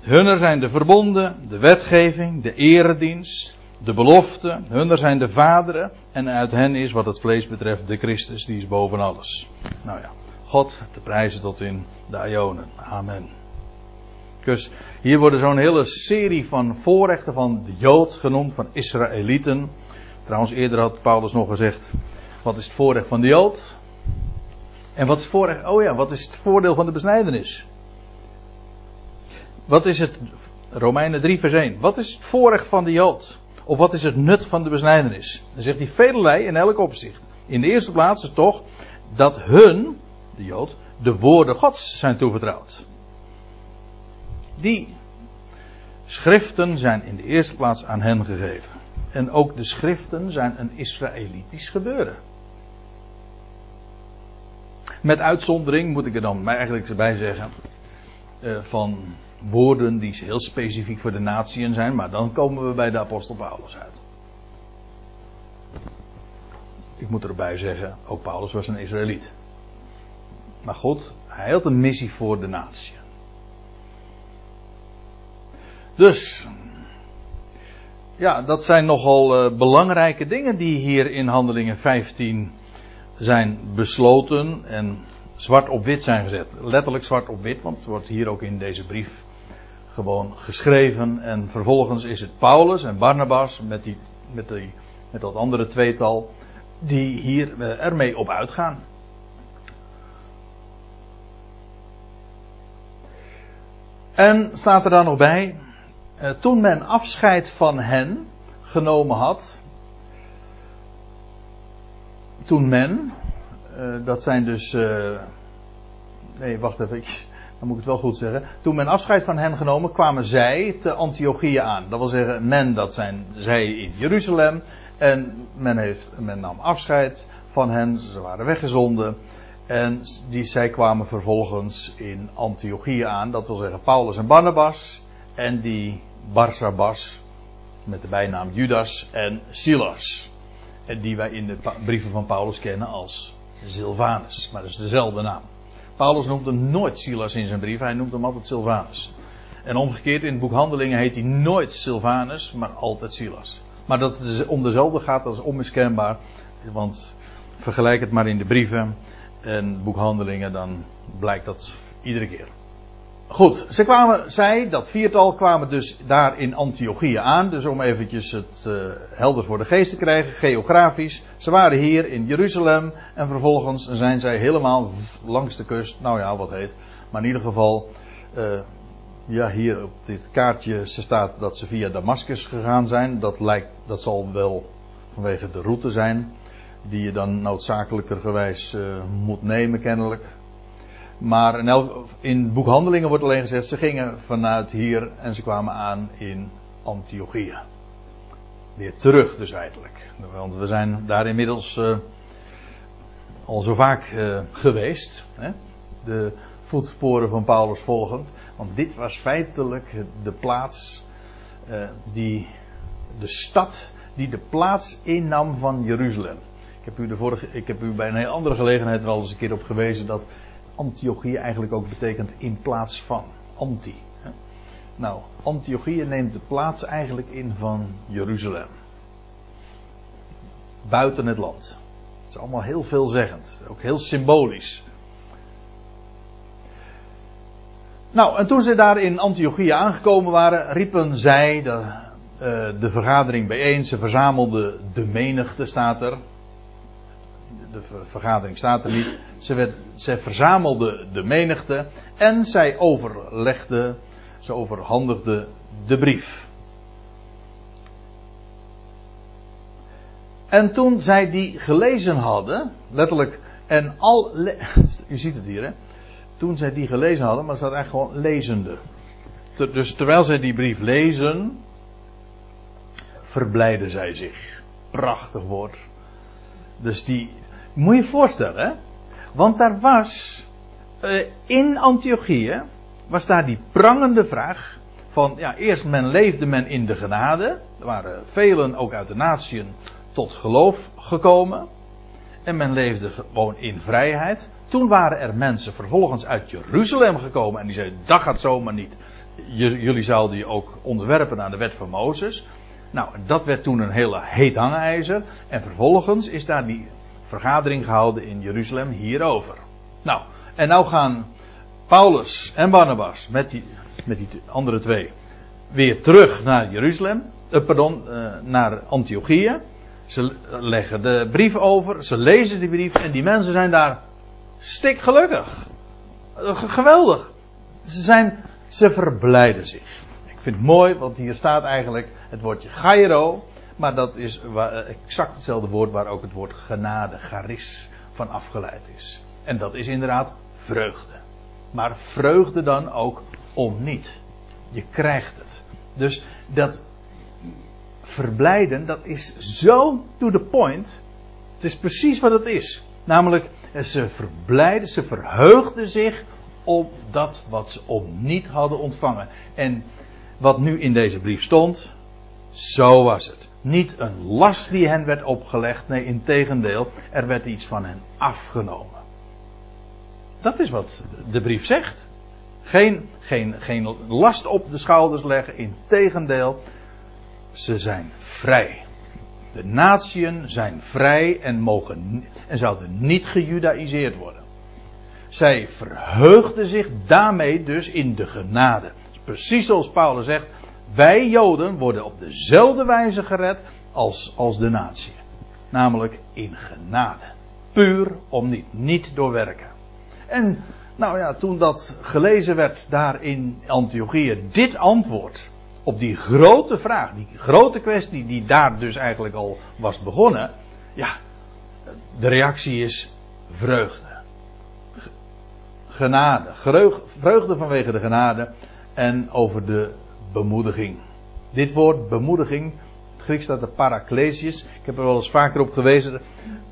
Hunner 0.00 0.36
zijn 0.36 0.60
de 0.60 0.70
verbonden, 0.70 1.36
de 1.48 1.58
wetgeving, 1.58 2.42
de 2.42 2.54
eredienst, 2.54 3.56
de 3.84 3.94
belofte. 3.94 4.60
Hunner 4.68 4.98
zijn 4.98 5.18
de 5.18 5.28
vaderen. 5.28 5.90
En 6.12 6.28
uit 6.28 6.50
hen 6.50 6.74
is, 6.74 6.92
wat 6.92 7.06
het 7.06 7.20
vlees 7.20 7.48
betreft, 7.48 7.86
de 7.86 7.96
Christus, 7.96 8.44
die 8.44 8.56
is 8.56 8.68
boven 8.68 9.00
alles. 9.00 9.48
Nou 9.82 10.00
ja, 10.00 10.10
God 10.44 10.78
te 10.92 11.00
prijzen 11.00 11.40
tot 11.40 11.60
in 11.60 11.84
de 12.10 12.28
Ionen. 12.28 12.64
Amen. 12.76 13.39
Dus 14.44 14.70
hier 15.02 15.18
worden 15.18 15.38
zo'n 15.38 15.58
hele 15.58 15.84
serie 15.84 16.48
van 16.48 16.76
voorrechten 16.76 17.32
van 17.32 17.62
de 17.64 17.72
Jood 17.76 18.14
genoemd, 18.14 18.54
van 18.54 18.66
Israëlieten. 18.72 19.70
Trouwens, 20.24 20.52
eerder 20.52 20.80
had 20.80 21.02
Paulus 21.02 21.32
nog 21.32 21.48
gezegd: 21.48 21.90
wat 22.42 22.56
is 22.56 22.64
het 22.64 22.74
voorrecht 22.74 23.06
van 23.06 23.20
de 23.20 23.26
Jood? 23.26 23.76
En 24.94 25.06
wat 25.06 25.18
is 25.18 25.30
het? 25.32 25.66
Oh 25.66 25.82
ja, 25.82 25.94
wat 25.94 26.10
is 26.10 26.24
het 26.24 26.36
voordeel 26.36 26.74
van 26.74 26.86
de 26.86 26.92
besnijdenis? 26.92 27.66
Wat 29.64 29.86
is 29.86 29.98
het, 29.98 30.18
Romeinen 30.70 31.20
3 31.20 31.38
vers 31.38 31.52
1, 31.52 31.80
wat 31.80 31.98
is 31.98 32.12
het 32.12 32.24
voorrecht 32.24 32.68
van 32.68 32.84
de 32.84 32.92
Jood? 32.92 33.38
Of 33.64 33.78
wat 33.78 33.92
is 33.92 34.02
het 34.02 34.16
nut 34.16 34.46
van 34.46 34.62
de 34.62 34.70
besnijdenis? 34.70 35.44
Dan 35.54 35.62
zegt 35.62 35.78
hij 35.78 35.86
velelei 35.86 36.46
in 36.46 36.56
elk 36.56 36.78
opzicht. 36.78 37.22
In 37.46 37.60
de 37.60 37.66
eerste 37.66 37.92
plaats 37.92 38.24
is 38.24 38.32
toch 38.32 38.62
dat 39.16 39.42
hun, 39.42 39.98
de 40.36 40.44
Jood, 40.44 40.76
de 41.02 41.18
woorden 41.18 41.54
Gods 41.54 41.98
zijn 41.98 42.18
toevertrouwd. 42.18 42.84
Die 44.60 44.94
schriften 46.04 46.78
zijn 46.78 47.02
in 47.02 47.16
de 47.16 47.24
eerste 47.24 47.56
plaats 47.56 47.84
aan 47.84 48.00
hen 48.00 48.24
gegeven. 48.24 48.70
En 49.12 49.30
ook 49.30 49.56
de 49.56 49.64
schriften 49.64 50.32
zijn 50.32 50.54
een 50.58 50.70
Israëlitisch 50.74 51.68
gebeuren. 51.68 52.16
Met 55.02 55.18
uitzondering 55.18 55.92
moet 55.92 56.06
ik 56.06 56.14
er 56.14 56.20
dan 56.20 56.48
eigenlijk 56.48 56.96
bij 56.96 57.16
zeggen. 57.16 57.50
Uh, 58.40 58.62
van 58.62 59.04
woorden 59.50 59.98
die 59.98 60.14
heel 60.14 60.40
specifiek 60.40 60.98
voor 60.98 61.12
de 61.12 61.18
natieën 61.18 61.74
zijn, 61.74 61.94
maar 61.94 62.10
dan 62.10 62.32
komen 62.32 62.68
we 62.68 62.74
bij 62.74 62.90
de 62.90 62.98
apostel 62.98 63.34
Paulus 63.34 63.76
uit. 63.76 64.00
Ik 66.96 67.08
moet 67.08 67.24
erbij 67.24 67.56
zeggen, 67.56 67.96
ook 68.06 68.22
Paulus 68.22 68.52
was 68.52 68.68
een 68.68 68.78
Israëliet. 68.78 69.32
Maar 70.64 70.74
goed, 70.74 71.14
hij 71.26 71.50
had 71.50 71.64
een 71.64 71.80
missie 71.80 72.12
voor 72.12 72.40
de 72.40 72.46
natie. 72.46 72.99
Dus, 76.00 76.46
ja, 78.16 78.42
dat 78.42 78.64
zijn 78.64 78.84
nogal 78.84 79.44
uh, 79.44 79.58
belangrijke 79.58 80.26
dingen 80.26 80.56
die 80.56 80.76
hier 80.76 81.10
in 81.10 81.26
Handelingen 81.26 81.78
15 81.78 82.52
zijn 83.18 83.58
besloten 83.74 84.64
en 84.66 84.98
zwart 85.36 85.68
op 85.68 85.84
wit 85.84 86.02
zijn 86.02 86.24
gezet. 86.24 86.46
Letterlijk 86.60 87.04
zwart 87.04 87.28
op 87.28 87.42
wit, 87.42 87.62
want 87.62 87.76
het 87.76 87.86
wordt 87.86 88.08
hier 88.08 88.28
ook 88.28 88.42
in 88.42 88.58
deze 88.58 88.86
brief 88.86 89.24
gewoon 89.92 90.36
geschreven. 90.36 91.18
En 91.22 91.48
vervolgens 91.48 92.04
is 92.04 92.20
het 92.20 92.38
Paulus 92.38 92.84
en 92.84 92.98
Barnabas 92.98 93.60
met, 93.60 93.82
die, 93.82 93.96
met, 94.32 94.48
die, 94.48 94.72
met 95.10 95.20
dat 95.20 95.34
andere 95.34 95.66
tweetal 95.66 96.30
die 96.78 97.20
hier 97.20 97.54
uh, 97.58 97.84
ermee 97.84 98.16
op 98.16 98.28
uitgaan. 98.28 98.78
En 104.14 104.50
staat 104.52 104.84
er 104.84 104.90
dan 104.90 105.04
nog 105.04 105.16
bij, 105.16 105.56
uh, 106.22 106.30
toen 106.30 106.60
men 106.60 106.86
afscheid 106.86 107.50
van 107.50 107.78
hen 107.78 108.26
genomen 108.62 109.16
had, 109.16 109.60
toen 112.44 112.68
men, 112.68 113.12
uh, 113.78 114.04
dat 114.04 114.22
zijn 114.22 114.44
dus, 114.44 114.72
nee 116.38 116.58
wacht 116.58 116.80
even, 116.80 117.02
dan 117.60 117.68
moet 117.68 117.78
ik 117.78 117.84
het 117.84 117.92
wel 117.92 117.98
goed 117.98 118.16
zeggen. 118.16 118.42
Toen 118.60 118.74
men 118.74 118.86
afscheid 118.86 119.24
van 119.24 119.38
hen 119.38 119.56
genomen, 119.56 119.92
kwamen 119.92 120.24
zij 120.24 120.76
te 120.80 120.92
Antiochieën 120.92 121.62
aan. 121.62 121.86
Dat 121.88 121.98
wil 121.98 122.08
zeggen, 122.08 122.48
men, 122.48 122.74
dat 122.74 122.94
zijn 122.94 123.26
zij 123.34 123.64
in 123.64 123.92
Jeruzalem. 123.96 124.62
En 124.98 125.46
men, 125.56 125.78
heeft, 125.78 126.12
men 126.18 126.40
nam 126.40 126.60
afscheid 126.60 127.28
van 127.46 127.70
hen, 127.70 127.98
ze 127.98 128.20
waren 128.20 128.46
weggezonden. 128.46 129.16
En 129.66 130.00
die, 130.28 130.42
zij 130.42 130.68
kwamen 130.68 131.06
vervolgens 131.06 131.94
in 131.96 132.30
Antiochieën 132.34 133.06
aan. 133.06 133.30
Dat 133.30 133.46
wil 133.46 133.56
zeggen 133.56 133.80
Paulus 133.80 134.16
en 134.16 134.26
Barnabas. 134.26 135.02
En 135.34 135.60
die 135.60 136.00
Barsabas, 136.32 137.20
met 137.84 138.02
de 138.02 138.08
bijnaam 138.08 138.50
Judas 138.52 139.08
en 139.12 139.40
Silas. 139.50 140.30
En 140.86 141.00
die 141.00 141.16
wij 141.16 141.30
in 141.30 141.46
de 141.46 141.56
brieven 141.84 142.10
van 142.10 142.26
Paulus 142.26 142.58
kennen 142.58 142.88
als 142.88 143.34
Silvanus. 143.66 144.50
Maar 144.52 144.62
dat 144.62 144.70
is 144.70 144.76
dezelfde 144.76 145.22
naam. 145.22 145.42
Paulus 145.96 146.26
noemt 146.26 146.46
hem 146.46 146.70
nooit 146.70 146.98
Silas 146.98 147.34
in 147.34 147.46
zijn 147.46 147.60
brief, 147.60 147.78
hij 147.78 147.94
noemt 147.94 148.12
hem 148.12 148.24
altijd 148.24 148.46
Silvanus. 148.46 149.12
En 149.64 149.76
omgekeerd, 149.76 150.22
in 150.22 150.30
het 150.30 150.40
boek 150.40 150.52
Handelingen 150.52 150.98
heet 150.98 151.14
hij 151.14 151.24
nooit 151.24 151.72
Silvanus, 151.72 152.52
maar 152.52 152.68
altijd 152.68 153.12
Silas. 153.12 153.60
Maar 153.86 153.98
dat 153.98 154.18
het 154.18 154.46
om 154.46 154.62
dezelfde 154.62 155.00
gaat, 155.00 155.24
dat 155.24 155.32
is 155.32 155.40
onmiskenbaar. 155.40 156.16
Want 156.72 157.16
vergelijk 157.58 158.00
het 158.00 158.10
maar 158.10 158.28
in 158.28 158.38
de 158.38 158.44
brieven 158.44 158.96
en 159.40 159.84
boekhandelingen, 159.84 160.52
dan 160.52 160.84
blijkt 161.18 161.44
dat 161.44 161.76
iedere 162.02 162.26
keer. 162.26 162.48
Goed, 163.32 163.66
ze 163.68 163.84
kwamen, 163.84 164.32
zij, 164.32 164.68
dat 164.68 164.90
viertal, 164.90 165.34
kwamen 165.34 165.68
dus 165.68 165.98
daar 166.06 166.38
in 166.38 166.54
Antiochieën 166.54 167.20
aan. 167.20 167.50
Dus 167.50 167.64
om 167.64 167.80
eventjes 167.80 168.32
het 168.32 168.64
uh, 168.68 168.74
helder 169.10 169.44
voor 169.44 169.58
de 169.58 169.64
geest 169.64 169.90
te 169.90 169.96
krijgen, 169.96 170.32
geografisch. 170.32 171.22
Ze 171.36 171.50
waren 171.50 171.78
hier 171.78 172.06
in 172.06 172.26
Jeruzalem 172.26 172.92
en 173.14 173.28
vervolgens 173.28 173.88
zijn 173.90 174.20
zij 174.20 174.38
helemaal 174.38 174.90
langs 175.26 175.56
de 175.56 175.64
kust. 175.64 176.00
Nou 176.00 176.18
ja, 176.18 176.36
wat 176.36 176.50
heet. 176.50 176.74
Maar 177.10 177.20
in 177.20 177.26
ieder 177.26 177.42
geval, 177.42 177.88
uh, 178.36 178.60
ja, 179.26 179.50
hier 179.50 179.82
op 179.82 179.92
dit 180.04 180.28
kaartje 180.32 180.84
staat 180.84 181.40
dat 181.40 181.56
ze 181.56 181.66
via 181.66 181.88
Damascus 181.88 182.46
gegaan 182.46 182.86
zijn. 182.86 183.20
Dat 183.20 183.40
lijkt, 183.40 183.70
dat 183.86 184.02
zal 184.02 184.32
wel 184.32 184.70
vanwege 185.14 185.50
de 185.50 185.60
route 185.60 185.90
zijn. 185.90 186.32
Die 186.82 187.02
je 187.02 187.12
dan 187.12 187.42
noodzakelijkerwijs 187.42 188.74
uh, 188.74 188.96
moet 189.24 189.42
nemen, 189.42 189.80
kennelijk. 189.80 190.24
Maar 191.20 191.64
in, 192.20 192.52
boekhandelingen 192.52 193.08
wordt 193.08 193.24
alleen 193.24 193.40
gezegd, 193.40 193.66
ze 193.66 193.76
gingen 193.76 194.20
vanuit 194.20 194.70
hier 194.70 195.10
en 195.18 195.34
ze 195.34 195.42
kwamen 195.42 195.72
aan 195.72 196.10
in 196.18 196.50
Antiochië. 196.82 197.58
Weer 198.76 198.96
terug 198.96 199.36
dus 199.36 199.52
eigenlijk. 199.52 200.10
Want 200.32 200.54
we 200.54 200.66
zijn 200.66 201.06
daar 201.06 201.26
inmiddels 201.26 201.76
uh, 201.76 201.96
al 203.44 203.60
zo 203.60 203.74
vaak 203.74 204.12
uh, 204.12 204.40
geweest. 204.52 205.24
Hè? 205.34 205.50
De 206.04 206.32
voetsporen 206.64 207.28
van 207.28 207.44
Paulus 207.44 207.80
volgend. 207.80 208.32
Want 208.56 208.76
dit 208.76 208.94
was 208.94 209.18
feitelijk 209.18 210.04
de 210.22 210.32
plaats, 210.32 211.06
uh, 211.70 211.88
die, 212.12 212.46
de 213.18 213.26
stad 213.26 213.90
die 214.14 214.28
de 214.28 214.40
plaats 214.48 215.00
innam 215.02 215.54
van 215.58 215.82
Jeruzalem. 215.82 216.36
Ik 216.80 216.84
heb 216.84 216.98
u, 216.98 217.06
de 217.06 217.16
vorige, 217.16 217.48
ik 217.52 217.66
heb 217.66 217.82
u 217.82 217.92
bij 217.92 218.08
een 218.08 218.16
heel 218.16 218.30
andere 218.30 218.54
gelegenheid 218.54 219.02
wel 219.02 219.20
eens 219.20 219.30
een 219.30 219.36
keer 219.36 219.52
op 219.52 219.62
gewezen 219.62 220.06
dat 220.06 220.22
Antiochieën 220.80 221.36
eigenlijk 221.36 221.72
ook 221.72 221.88
betekent 221.88 222.30
in 222.38 222.58
plaats 222.62 223.02
van. 223.02 223.24
Anti. 223.56 223.94
Nou, 224.96 225.20
Antiochieën 225.42 226.08
neemt 226.08 226.32
de 226.32 226.40
plaats 226.48 226.84
eigenlijk 226.84 227.28
in 227.28 227.54
van 227.58 227.86
Jeruzalem. 228.06 228.66
Buiten 230.88 231.26
het 231.26 231.38
land. 231.38 231.78
Het 232.24 232.34
is 232.34 232.38
allemaal 232.38 232.62
heel 232.62 232.82
veelzeggend. 232.82 233.60
Ook 233.68 233.82
heel 233.82 233.98
symbolisch. 233.98 234.84
Nou, 238.10 238.38
en 238.38 238.46
toen 238.46 238.62
ze 238.62 238.74
daar 238.74 238.98
in 238.98 239.18
Antiochieën 239.18 239.74
aangekomen 239.74 240.32
waren, 240.32 240.72
riepen 240.72 241.16
zij 241.16 241.62
de, 241.62 241.70
uh, 241.70 242.80
de 242.80 242.90
vergadering 242.90 243.48
bijeen. 243.48 243.84
Ze 243.84 243.98
verzamelden 243.98 244.90
de 244.92 245.06
menigte, 245.06 245.66
staat 245.66 246.02
er 246.02 246.18
de 247.72 247.80
vergadering 248.04 248.56
staat 248.56 248.84
er 248.84 248.90
niet. 248.90 249.18
Ze, 249.38 249.54
werd, 249.54 249.74
verzamelde 249.96 251.06
de 251.12 251.22
menigte 251.22 251.86
en 252.16 252.44
zij 252.44 252.78
overlegde, 252.78 253.94
ze 254.38 254.52
overhandigde 254.52 255.46
de 255.86 255.98
brief. 255.98 256.48
En 260.48 260.72
toen 260.72 261.00
zij 261.00 261.30
die 261.30 261.58
gelezen 261.58 262.16
hadden, 262.16 262.72
letterlijk, 262.90 263.38
en 263.66 263.94
al, 263.98 264.38
je 265.08 265.16
ziet 265.16 265.34
het 265.34 265.44
hier 265.44 265.62
hè, 265.62 265.70
toen 266.36 266.56
zij 266.56 266.72
die 266.72 266.86
gelezen 266.86 267.26
hadden, 267.26 267.44
maar 267.44 267.56
staat 267.56 267.72
eigenlijk 267.72 268.04
gewoon 268.10 268.22
lezende. 268.22 268.78
Dus 269.56 269.94
terwijl 269.94 270.24
zij 270.24 270.38
die 270.38 270.54
brief 270.54 270.78
lezen, 270.78 271.58
verblijden 273.20 273.90
zij 273.90 274.14
zich. 274.14 274.62
Prachtig 274.90 275.42
woord. 275.42 275.76
Dus 276.80 277.04
die, 277.04 277.30
moet 277.74 277.94
je 277.94 278.00
je 278.00 278.06
voorstellen, 278.06 278.66
hè? 278.66 278.72
Want 279.34 279.58
daar 279.58 279.80
was 279.80 280.44
uh, 281.04 281.20
in 281.46 281.78
Antiochië 281.78 282.62
was 283.08 283.26
daar 283.26 283.46
die 283.46 283.58
prangende 283.72 284.24
vraag 284.24 284.78
van 285.08 285.34
ja, 285.36 285.56
eerst 285.56 285.84
men 285.84 286.06
leefde 286.06 286.46
men 286.46 286.66
in 286.66 286.86
de 286.86 286.94
genade. 286.94 287.60
Er 287.80 287.86
waren 287.86 288.22
velen 288.26 288.74
ook 288.74 288.92
uit 288.92 289.08
de 289.08 289.14
natieën 289.14 289.66
tot 290.12 290.32
geloof 290.32 290.90
gekomen. 290.96 291.68
En 292.44 292.56
men 292.56 292.72
leefde 292.72 293.10
gewoon 293.10 293.56
in 293.56 293.80
vrijheid. 293.80 294.50
Toen 294.68 294.88
waren 294.88 295.18
er 295.18 295.34
mensen 295.34 295.72
vervolgens 295.72 296.26
uit 296.26 296.50
Jeruzalem 296.50 297.18
gekomen 297.18 297.60
en 297.60 297.66
die 297.66 297.74
zeiden 297.74 297.98
dat 298.06 298.20
gaat 298.20 298.40
zomaar 298.40 298.74
niet. 298.74 298.96
jullie 299.56 300.02
zouden 300.02 300.36
je 300.36 300.46
ook 300.46 300.78
onderwerpen 300.82 301.42
aan 301.42 301.50
de 301.50 301.56
wet 301.56 301.74
van 301.74 301.90
Mozes. 301.90 302.46
Nou, 302.90 303.08
dat 303.26 303.44
werd 303.44 303.62
toen 303.62 303.78
een 303.78 303.90
hele 303.90 304.20
heet 304.22 304.54
hangijzer. 304.54 305.22
En 305.48 305.62
vervolgens 305.62 306.28
is 306.28 306.46
daar 306.46 306.66
die 306.66 306.88
vergadering 307.22 307.84
gehouden 307.84 308.24
in 308.24 308.40
Jeruzalem 308.40 308.90
hierover. 308.90 309.54
Nou, 310.02 310.22
en 310.54 310.68
nou 310.68 310.86
gaan 310.86 311.26
Paulus 311.86 312.52
en 312.56 312.70
Barnabas 312.70 313.28
met 313.28 313.50
die, 313.50 313.64
met 314.06 314.18
die 314.18 314.28
andere 314.46 314.78
twee 314.78 315.10
weer 315.72 316.02
terug 316.02 316.44
naar 316.44 316.70
Jeruzalem, 316.70 317.22
uh, 317.50 317.64
pardon, 317.64 318.02
uh, 318.08 318.32
naar 318.42 318.78
Antiochië. 318.78 319.60
Ze 320.06 320.36
leggen 320.48 321.02
de 321.02 321.28
brief 321.32 321.56
over, 321.56 322.04
ze 322.04 322.18
lezen 322.18 322.60
die 322.60 322.68
brief 322.68 322.94
en 322.94 323.10
die 323.10 323.22
mensen 323.22 323.52
zijn 323.52 323.70
daar 323.70 323.98
stikgelukkig. 324.58 325.66
Geweldig. 326.66 327.30
Ze 327.84 328.00
zijn, 328.00 328.44
ze 328.68 328.90
verblijden 328.90 329.66
zich. 329.66 330.02
Ik 330.40 330.46
vind 330.46 330.56
het 330.56 330.66
mooi, 330.66 330.94
want 330.94 331.16
hier 331.16 331.34
staat 331.34 331.64
eigenlijk 331.64 332.08
het 332.28 332.40
woordje 332.40 332.68
Gairo. 332.68 333.44
Maar 333.76 333.94
dat 333.94 334.16
is 334.16 334.40
exact 335.04 335.34
hetzelfde 335.34 335.68
woord 335.68 335.90
waar 335.90 336.06
ook 336.06 336.22
het 336.22 336.32
woord 336.32 336.52
genade, 336.52 337.18
charis, 337.18 337.90
van 338.12 338.30
afgeleid 338.30 338.80
is. 338.96 339.24
En 339.44 339.58
dat 339.58 339.74
is 339.74 339.86
inderdaad 339.86 340.32
vreugde. 340.56 341.12
Maar 341.70 341.96
vreugde 341.96 342.62
dan 342.62 342.92
ook 342.92 343.22
om 343.54 343.82
niet. 343.82 344.10
Je 344.70 344.84
krijgt 344.90 345.38
het. 345.38 345.62
Dus 345.94 346.24
dat 346.46 346.82
verblijden, 348.02 348.86
dat 348.86 349.06
is 349.06 349.38
zo 349.38 350.04
to 350.16 350.30
the 350.30 350.40
point. 350.50 351.02
Het 351.54 351.64
is 351.64 351.76
precies 351.76 352.20
wat 352.20 352.32
het 352.32 352.46
is. 352.46 352.84
Namelijk, 353.04 353.50
ze 353.82 354.08
verblijden, 354.08 354.88
ze 354.88 355.02
verheugden 355.02 355.88
zich 355.88 356.24
op 356.64 356.92
dat 357.10 357.44
wat 357.48 357.70
ze 357.70 357.80
om 357.86 358.22
niet 358.22 358.48
hadden 358.48 358.78
ontvangen. 358.78 359.28
En 359.54 359.84
wat 360.40 360.58
nu 360.58 360.80
in 360.80 360.92
deze 360.92 361.20
brief 361.20 361.42
stond, 361.42 361.92
zo 362.50 363.02
was 363.04 363.26
het. 363.26 363.48
Niet 363.60 363.94
een 363.98 364.26
last 364.26 364.70
die 364.70 364.88
hen 364.88 365.04
werd 365.04 365.24
opgelegd, 365.24 365.88
nee, 365.88 366.04
in 366.04 366.22
tegendeel, 366.24 366.90
er 367.10 367.26
werd 367.26 367.44
iets 367.44 367.66
van 367.66 367.84
hen 367.84 367.98
afgenomen. 368.18 369.00
Dat 370.40 370.58
is 370.58 370.70
wat 370.70 371.02
de 371.30 371.40
brief 371.40 371.66
zegt. 371.66 372.08
Geen, 372.62 373.08
geen, 373.18 373.54
geen 373.58 373.96
last 374.08 374.46
op 374.46 374.70
de 374.70 374.78
schouders 374.78 375.22
leggen, 375.22 375.56
in 375.56 375.74
tegendeel, 375.86 376.62
ze 377.52 377.78
zijn 377.78 378.10
vrij. 378.18 378.82
De 379.52 379.64
natieën 379.64 380.50
zijn 380.50 380.80
vrij 380.80 381.40
en, 381.40 381.60
mogen, 381.60 382.24
en 382.48 382.58
zouden 382.58 382.96
niet 383.06 383.26
gejudaïseerd 383.26 384.16
worden. 384.16 384.42
Zij 385.28 385.68
verheugden 385.68 386.66
zich 386.66 386.88
daarmee 387.06 387.64
dus 387.64 387.90
in 387.90 388.14
de 388.14 388.26
genade. 388.26 388.92
Precies 389.30 389.66
zoals 389.66 389.90
Paulus 389.90 390.24
zegt, 390.24 390.48
wij 390.94 391.28
Joden 391.28 391.78
worden 391.78 392.04
op 392.04 392.18
dezelfde 392.18 392.84
wijze 392.84 393.22
gered 393.22 393.58
als, 393.92 394.34
als 394.36 394.58
de 394.58 394.68
natie. 394.68 395.12
Namelijk 395.68 396.18
in 396.32 396.56
genade. 396.56 397.24
Puur 397.72 398.16
om 398.28 398.48
niet, 398.48 398.66
niet 398.70 399.14
door 399.14 399.32
werken. 399.32 399.66
En 400.26 400.64
nou 400.96 401.18
ja, 401.18 401.34
toen 401.34 401.58
dat 401.58 401.98
gelezen 402.00 402.56
werd 402.56 402.90
daar 402.90 403.22
in 403.22 403.62
Antiochië, 403.66 404.48
dit 404.52 404.76
antwoord 404.76 405.50
op 405.82 405.98
die 405.98 406.16
grote 406.16 406.78
vraag, 406.78 407.12
die 407.14 407.28
grote 407.36 407.80
kwestie 407.80 408.26
die 408.26 408.44
daar 408.44 408.78
dus 408.78 408.96
eigenlijk 408.96 409.34
al 409.34 409.58
was 409.76 410.02
begonnen. 410.02 410.50
Ja, 410.94 411.16
de 412.18 412.28
reactie 412.28 412.82
is 412.82 413.12
vreugde. 413.50 414.08
Genade. 415.88 416.50
Vreugde 417.20 417.56
vanwege 417.56 417.92
de 417.92 418.00
genade 418.00 418.52
en 418.94 419.30
over 419.30 419.66
de 419.66 419.90
bemoediging. 420.32 420.96
Dit 421.50 421.72
woord 421.72 422.08
bemoediging, 422.08 422.72
het 423.12 423.22
Grieks 423.22 423.44
staat 423.44 423.60
de 423.60 423.66
paraklesius. 423.66 424.62
Ik 424.62 424.86
heb 424.86 424.98
er 424.98 425.04
wel 425.04 425.16
eens 425.16 425.30
vaker 425.30 425.60
op 425.60 425.72
gewezen. 425.72 426.20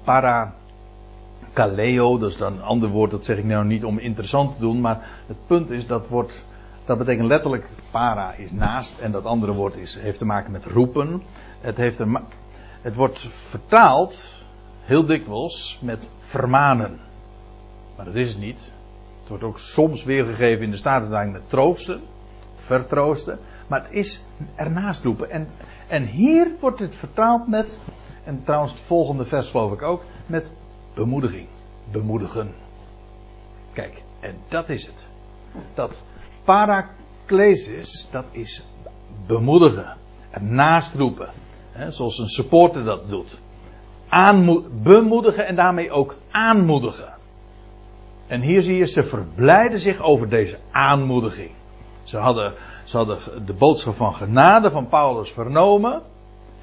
Parakaleo, 0.05 0.59
dat 2.19 2.31
is 2.31 2.37
dan 2.37 2.53
een 2.53 2.63
ander 2.63 2.89
woord, 2.89 3.11
dat 3.11 3.25
zeg 3.25 3.39
ik 3.39 3.45
nou 3.45 3.65
niet 3.65 3.85
om 3.85 3.99
interessant 3.99 4.55
te 4.55 4.61
doen. 4.61 4.81
Maar 4.81 5.09
het 5.27 5.37
punt 5.47 5.71
is, 5.71 5.87
dat 5.87 6.09
wordt, 6.09 6.45
dat 6.85 6.99
betekent 6.99 7.27
letterlijk, 7.27 7.69
para 7.91 8.35
is 8.35 8.53
naast. 8.53 9.01
En 9.01 9.13
dat 9.13 9.25
andere 9.25 9.53
woord 9.53 9.77
is, 9.77 9.99
heeft 9.99 10.19
te 10.19 10.27
maken 10.27 10.53
met 10.53 10.65
roepen. 10.65 11.23
Het, 11.61 11.77
heeft 11.77 11.99
er, 11.99 12.23
het 12.83 12.95
wordt 12.95 13.19
vertaald, 13.31 14.35
heel 14.81 15.07
dikwijls, 15.07 15.79
met 15.83 16.11
vermanen. 16.19 16.99
Maar 17.97 18.05
dat 18.05 18.15
is 18.15 18.29
het 18.29 18.41
niet. 18.41 18.77
Het 19.29 19.41
wordt 19.41 19.55
ook 19.55 19.59
soms 19.59 20.05
weergegeven 20.05 20.65
in 20.65 20.71
de 20.71 20.77
Statenvertaling 20.77 21.33
met 21.33 21.49
troosten 21.49 22.01
vertroosten. 22.57 23.39
Maar 23.67 23.83
het 23.83 23.93
is 23.93 24.25
ernaast 24.55 25.05
roepen. 25.05 25.31
En, 25.31 25.49
en 25.89 26.07
hier 26.07 26.51
wordt 26.61 26.79
het 26.79 26.95
vertaald 26.95 27.49
met, 27.49 27.79
en 28.25 28.45
trouwens 28.45 28.73
het 28.73 28.81
volgende 28.81 29.25
vers 29.25 29.51
geloof 29.51 29.73
ik 29.73 29.83
ook, 29.83 30.05
met 30.27 30.51
bemoediging. 30.95 31.47
Bemoedigen. 31.93 32.55
Kijk, 33.73 34.03
en 34.21 34.35
dat 34.49 34.69
is 34.69 34.87
het. 34.87 35.07
Dat 35.75 36.03
paraklesis, 36.45 38.09
dat 38.11 38.25
is 38.31 38.69
bemoedigen. 39.27 39.97
Ernaast 40.31 40.95
roepen. 40.95 41.29
Zoals 41.89 42.19
een 42.19 42.29
supporter 42.29 42.85
dat 42.85 43.09
doet. 43.09 43.41
Aanmo 44.09 44.65
bemoedigen 44.83 45.47
en 45.47 45.57
daarmee 45.57 45.91
ook 45.91 46.15
aanmoedigen. 46.31 47.18
En 48.29 48.41
hier 48.41 48.63
zie 48.63 48.77
je, 48.77 48.87
ze 48.87 49.05
verblijden 49.05 49.79
zich 49.79 50.01
over 50.01 50.29
deze 50.29 50.59
aanmoediging. 50.71 51.51
Ze 52.03 52.17
hadden, 52.17 52.55
ze 52.85 52.97
hadden 52.97 53.47
de 53.47 53.53
boodschap 53.53 53.95
van 53.95 54.15
genade 54.15 54.71
van 54.71 54.89
Paulus 54.89 55.33
vernomen. 55.33 56.03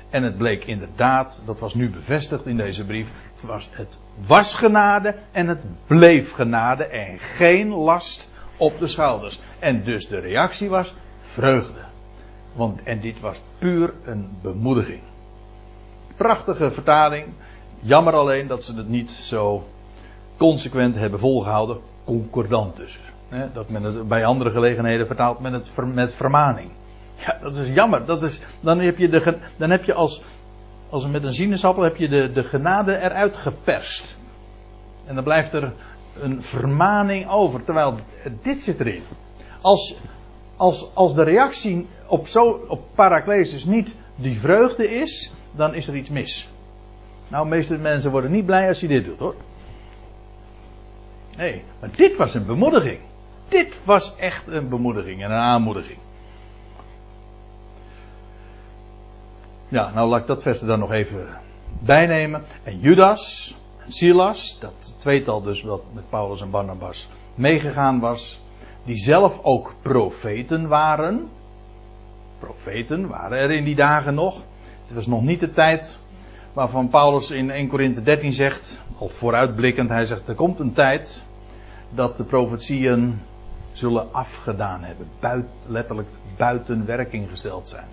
En 0.09 0.23
het 0.23 0.37
bleek 0.37 0.65
inderdaad, 0.65 1.43
dat 1.45 1.59
was 1.59 1.73
nu 1.73 1.89
bevestigd 1.89 2.45
in 2.45 2.57
deze 2.57 2.85
brief. 2.85 3.11
Het 3.33 3.43
was, 3.43 3.69
het 3.71 3.99
was 4.27 4.55
genade 4.55 5.15
en 5.31 5.47
het 5.47 5.63
bleef 5.87 6.33
genade 6.33 6.83
en 6.83 7.19
geen 7.19 7.69
last 7.69 8.31
op 8.57 8.79
de 8.79 8.87
schouders. 8.87 9.39
En 9.59 9.83
dus 9.83 10.07
de 10.07 10.19
reactie 10.19 10.69
was 10.69 10.95
vreugde. 11.19 11.79
Want, 12.53 12.83
en 12.83 12.99
dit 12.99 13.19
was 13.19 13.41
puur 13.57 13.93
een 14.05 14.29
bemoediging. 14.41 15.01
Prachtige 16.17 16.71
vertaling. 16.71 17.25
Jammer 17.79 18.13
alleen 18.13 18.47
dat 18.47 18.63
ze 18.63 18.75
het 18.75 18.87
niet 18.87 19.09
zo 19.09 19.63
consequent 20.37 20.95
hebben 20.95 21.19
volgehouden. 21.19 21.77
Concordant 22.03 22.77
dus. 22.77 22.99
Dat 23.53 23.69
men 23.69 23.83
het 23.83 24.07
bij 24.07 24.25
andere 24.25 24.51
gelegenheden 24.51 25.07
vertaalt 25.07 25.39
met, 25.39 25.51
het, 25.51 25.93
met 25.93 26.13
vermaning. 26.13 26.71
Ja, 27.17 27.37
dat 27.41 27.55
is 27.55 27.73
jammer. 27.73 28.05
Dat 28.05 28.23
is, 28.23 28.43
dan 28.59 28.79
heb 28.79 28.97
je, 28.97 29.09
de, 29.09 29.37
dan 29.57 29.69
heb 29.69 29.83
je 29.83 29.93
als, 29.93 30.23
als 30.89 31.07
met 31.07 31.23
een 31.23 31.33
sinaasappel 31.33 31.83
heb 31.83 31.95
je 31.95 32.09
de, 32.09 32.31
de 32.31 32.43
genade 32.43 32.97
eruit 32.97 33.35
geperst. 33.35 34.17
En 35.05 35.15
dan 35.15 35.23
blijft 35.23 35.53
er 35.53 35.73
een 36.19 36.41
vermaning 36.41 37.29
over. 37.29 37.63
Terwijl 37.63 37.99
dit 38.41 38.63
zit 38.63 38.79
erin. 38.79 39.03
Als, 39.61 39.99
als, 40.55 40.91
als 40.93 41.15
de 41.15 41.23
reactie 41.23 41.87
op, 42.07 42.27
zo, 42.27 42.65
op 42.67 42.81
Paraklesis 42.95 43.65
niet 43.65 43.95
die 44.15 44.39
vreugde 44.39 44.89
is, 44.89 45.33
dan 45.55 45.73
is 45.73 45.87
er 45.87 45.95
iets 45.95 46.09
mis. 46.09 46.49
Nou, 47.27 47.47
meeste 47.47 47.77
mensen 47.77 48.11
worden 48.11 48.31
niet 48.31 48.45
blij 48.45 48.67
als 48.67 48.79
je 48.79 48.87
dit 48.87 49.05
doet 49.05 49.19
hoor. 49.19 49.35
Nee, 51.37 51.63
maar 51.79 51.89
dit 51.95 52.15
was 52.15 52.33
een 52.33 52.45
bemoediging. 52.45 52.99
Dit 53.47 53.81
was 53.83 54.15
echt 54.15 54.47
een 54.47 54.69
bemoediging 54.69 55.23
en 55.23 55.31
een 55.31 55.37
aanmoediging. 55.37 55.99
Ja, 59.67 59.91
nou 59.93 60.09
laat 60.09 60.21
ik 60.21 60.27
dat 60.27 60.41
vers 60.41 60.61
er 60.61 60.67
dan 60.67 60.79
nog 60.79 60.91
even 60.91 61.27
bijnemen. 61.79 62.43
En 62.63 62.79
Judas 62.79 63.55
en 63.85 63.91
Silas, 63.91 64.59
dat 64.59 64.95
tweetal 64.99 65.41
dus 65.41 65.61
wat 65.61 65.83
met 65.93 66.09
Paulus 66.09 66.41
en 66.41 66.49
Barnabas 66.49 67.09
meegegaan 67.35 67.99
was, 67.99 68.39
die 68.83 68.97
zelf 68.97 69.39
ook 69.43 69.73
profeten 69.81 70.67
waren. 70.67 71.29
Profeten 72.39 73.07
waren 73.07 73.37
er 73.37 73.51
in 73.51 73.63
die 73.63 73.75
dagen 73.75 74.13
nog. 74.13 74.43
Het 74.85 74.95
was 74.95 75.07
nog 75.07 75.21
niet 75.21 75.39
de 75.39 75.51
tijd 75.51 75.99
waarvan 76.55 76.89
Paulus 76.89 77.31
in 77.31 77.49
1 77.49 77.67
Korinthe 77.67 78.01
13 78.01 78.33
zegt, 78.33 78.83
al 78.97 79.09
vooruitblikkend, 79.09 79.89
hij 79.89 80.05
zegt 80.05 80.27
er 80.27 80.35
komt 80.35 80.59
een 80.59 80.73
tijd 80.73 81.23
dat 81.89 82.17
de 82.17 82.23
profetieën 82.23 83.21
zullen 83.71 84.13
afgedaan 84.13 84.83
hebben, 84.83 85.07
letterlijk 85.67 86.07
buiten 86.37 86.85
werking 86.85 87.29
gesteld 87.29 87.67
zijn. 87.67 87.87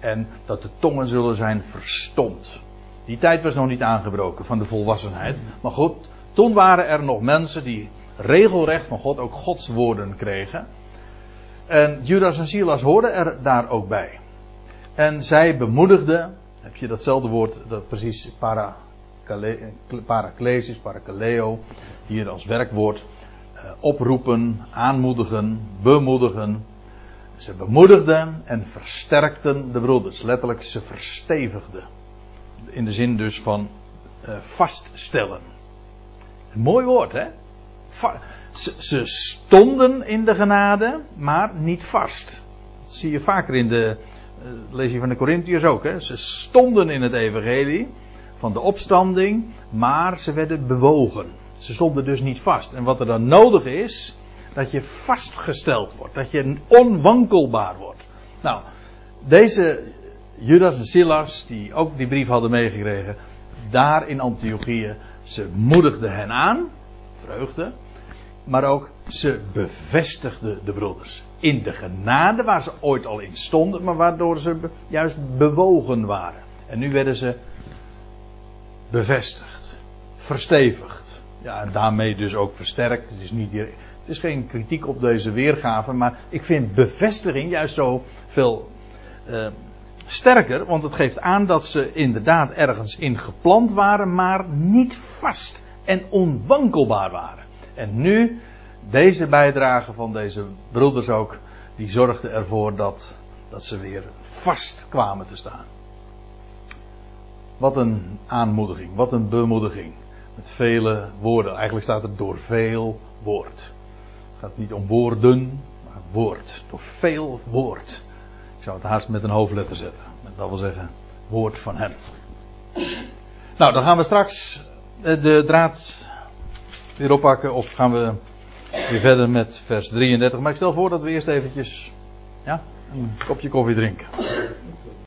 En 0.00 0.26
dat 0.46 0.62
de 0.62 0.68
tongen 0.78 1.06
zullen 1.06 1.34
zijn 1.34 1.62
verstomd. 1.62 2.60
Die 3.04 3.18
tijd 3.18 3.42
was 3.42 3.54
nog 3.54 3.66
niet 3.66 3.82
aangebroken 3.82 4.44
van 4.44 4.58
de 4.58 4.64
volwassenheid. 4.64 5.40
Maar 5.60 5.72
goed, 5.72 5.94
toen 6.32 6.52
waren 6.52 6.88
er 6.88 7.04
nog 7.04 7.20
mensen 7.20 7.64
die 7.64 7.88
regelrecht 8.16 8.86
van 8.86 8.98
God 8.98 9.18
ook 9.18 9.32
Gods 9.32 9.68
woorden 9.68 10.16
kregen. 10.16 10.66
En 11.66 12.00
Judas 12.02 12.38
en 12.38 12.46
Silas 12.46 12.82
hoorden 12.82 13.14
er 13.14 13.42
daar 13.42 13.68
ook 13.68 13.88
bij. 13.88 14.18
En 14.94 15.24
zij 15.24 15.56
bemoedigden, 15.56 16.34
heb 16.62 16.76
je 16.76 16.86
datzelfde 16.86 17.28
woord, 17.28 17.58
dat 17.68 17.88
precies 17.88 18.30
para, 18.38 18.76
paraklesis, 20.06 20.80
hier 22.06 22.28
als 22.28 22.44
werkwoord, 22.44 23.04
eh, 23.54 23.70
oproepen, 23.80 24.66
aanmoedigen, 24.70 25.60
bemoedigen. 25.82 26.64
Ze 27.36 27.54
bemoedigden 27.54 28.42
en 28.44 28.66
versterkten 28.66 29.72
de 29.72 29.80
broeders. 29.80 30.22
Letterlijk, 30.22 30.62
ze 30.62 30.80
verstevigden. 30.80 31.84
In 32.70 32.84
de 32.84 32.92
zin 32.92 33.16
dus 33.16 33.40
van 33.40 33.68
uh, 34.28 34.36
vaststellen. 34.38 35.40
Een 36.54 36.60
mooi 36.60 36.84
woord, 36.84 37.12
hè? 37.12 37.26
Ze, 38.78 39.04
stonden 39.04 40.06
in 40.06 40.24
de 40.24 40.34
genade, 40.34 41.00
maar 41.16 41.54
niet 41.54 41.84
vast. 41.84 42.42
Dat 42.82 42.92
zie 42.92 43.10
je 43.10 43.20
vaker 43.20 43.54
in 43.54 43.68
de. 43.68 43.96
Uh, 44.44 44.74
lees 44.74 44.92
je 44.92 44.98
van 44.98 45.08
de 45.08 45.16
Corinthiërs 45.16 45.64
ook, 45.64 45.84
hè? 45.84 45.98
Ze 45.98 46.16
stonden 46.16 46.88
in 46.88 47.02
het 47.02 47.12
evangelie 47.12 47.88
van 48.38 48.52
de 48.52 48.60
opstanding, 48.60 49.44
maar 49.70 50.18
ze 50.18 50.32
werden 50.32 50.66
bewogen. 50.66 51.26
Ze 51.56 51.72
stonden 51.72 52.04
dus 52.04 52.20
niet 52.20 52.40
vast. 52.40 52.72
En 52.72 52.84
wat 52.84 53.00
er 53.00 53.06
dan 53.06 53.26
nodig 53.26 53.64
is, 53.64 54.16
dat 54.54 54.70
je 54.70 54.82
vastgesteld 54.82 55.96
wordt. 55.96 56.14
Dat 56.14 56.30
je 56.30 56.56
onwankelbaar 56.68 57.76
wordt. 57.76 58.08
Nou, 58.42 58.62
deze 59.26 59.82
Judas 60.38 60.78
en 60.78 60.84
Silas, 60.84 61.46
die 61.46 61.74
ook 61.74 61.96
die 61.96 62.08
brief 62.08 62.28
hadden 62.28 62.50
meegekregen, 62.50 63.16
daar 63.70 64.08
in 64.08 64.20
Antiochië, 64.20 64.96
ze 65.22 65.48
moedigden 65.54 66.12
hen 66.12 66.30
aan, 66.30 66.68
vreugde, 67.14 67.72
maar 68.44 68.64
ook 68.64 68.90
ze 69.06 69.40
bevestigden 69.52 70.58
de 70.64 70.72
broeders. 70.72 71.22
In 71.40 71.62
de 71.62 71.72
genade 71.72 72.42
waar 72.42 72.62
ze 72.62 72.72
ooit 72.80 73.06
al 73.06 73.20
in 73.20 73.36
stonden, 73.36 73.82
maar 73.82 73.96
waardoor 73.96 74.38
ze 74.38 74.70
juist 74.88 75.38
bewogen 75.38 76.06
waren. 76.06 76.42
En 76.66 76.78
nu 76.78 76.92
werden 76.92 77.14
ze 77.14 77.36
bevestigd, 78.90 79.78
verstevigd. 80.16 81.22
Ja, 81.42 81.62
en 81.62 81.72
daarmee 81.72 82.16
dus 82.16 82.34
ook 82.34 82.54
versterkt. 82.54 83.10
Het 83.10 83.20
is 83.20 83.30
niet 83.30 83.52
het 83.52 84.10
is 84.10 84.18
geen 84.18 84.46
kritiek 84.46 84.88
op 84.88 85.00
deze 85.00 85.30
weergave, 85.30 85.92
maar 85.92 86.18
ik 86.28 86.42
vind 86.42 86.74
bevestiging 86.74 87.50
juist 87.50 87.74
zo 87.74 88.02
veel 88.26 88.68
uh, 89.28 89.46
sterker, 90.06 90.64
want 90.66 90.82
het 90.82 90.94
geeft 90.94 91.20
aan 91.20 91.46
dat 91.46 91.64
ze 91.64 91.92
inderdaad 91.92 92.50
ergens 92.50 92.98
in 92.98 93.18
geplant 93.18 93.72
waren, 93.72 94.14
maar 94.14 94.48
niet 94.48 94.96
vast 94.96 95.66
en 95.84 96.02
onwankelbaar 96.10 97.10
waren. 97.10 97.44
En 97.74 98.00
nu, 98.00 98.40
deze 98.90 99.26
bijdrage 99.26 99.92
van 99.92 100.12
deze 100.12 100.44
broeders 100.72 101.08
ook, 101.08 101.38
die 101.76 101.90
zorgde 101.90 102.28
ervoor 102.28 102.76
dat, 102.76 103.16
dat 103.48 103.64
ze 103.64 103.78
weer 103.78 104.02
vast 104.22 104.86
kwamen 104.88 105.26
te 105.26 105.36
staan. 105.36 105.64
Wat 107.56 107.76
een 107.76 108.18
aanmoediging, 108.26 108.94
wat 108.94 109.12
een 109.12 109.28
bemoediging. 109.28 109.92
Met 110.34 110.48
vele 110.48 111.08
woorden. 111.20 111.52
Eigenlijk 111.54 111.84
staat 111.84 112.02
er 112.02 112.16
door 112.16 112.38
veel 112.38 113.00
woord 113.22 113.72
gaat 114.42 114.56
niet 114.56 114.72
om 114.72 114.86
woorden, 114.86 115.60
maar 115.84 116.02
woord. 116.12 116.62
Door 116.70 116.80
veel 116.80 117.40
woord. 117.44 118.02
Ik 118.58 118.64
zou 118.64 118.76
het 118.76 118.86
haast 118.86 119.08
met 119.08 119.22
een 119.22 119.30
hoofdletter 119.30 119.76
zetten. 119.76 120.02
Dat 120.36 120.48
wil 120.48 120.58
zeggen, 120.58 120.90
woord 121.28 121.58
van 121.58 121.76
hem. 121.76 121.94
Nou, 123.56 123.72
dan 123.72 123.82
gaan 123.82 123.96
we 123.96 124.04
straks 124.04 124.62
eh, 125.02 125.22
de 125.22 125.44
draad 125.46 125.92
weer 126.96 127.10
oppakken. 127.10 127.54
Of 127.54 127.74
gaan 127.74 127.92
we 127.92 128.12
weer 128.90 129.00
verder 129.00 129.30
met 129.30 129.62
vers 129.64 129.88
33. 129.88 130.40
Maar 130.40 130.50
ik 130.50 130.56
stel 130.56 130.72
voor 130.72 130.90
dat 130.90 131.02
we 131.02 131.10
eerst 131.10 131.28
eventjes 131.28 131.90
ja, 132.44 132.60
een 132.92 133.10
kopje 133.26 133.48
koffie 133.48 133.74
drinken. 133.74 134.06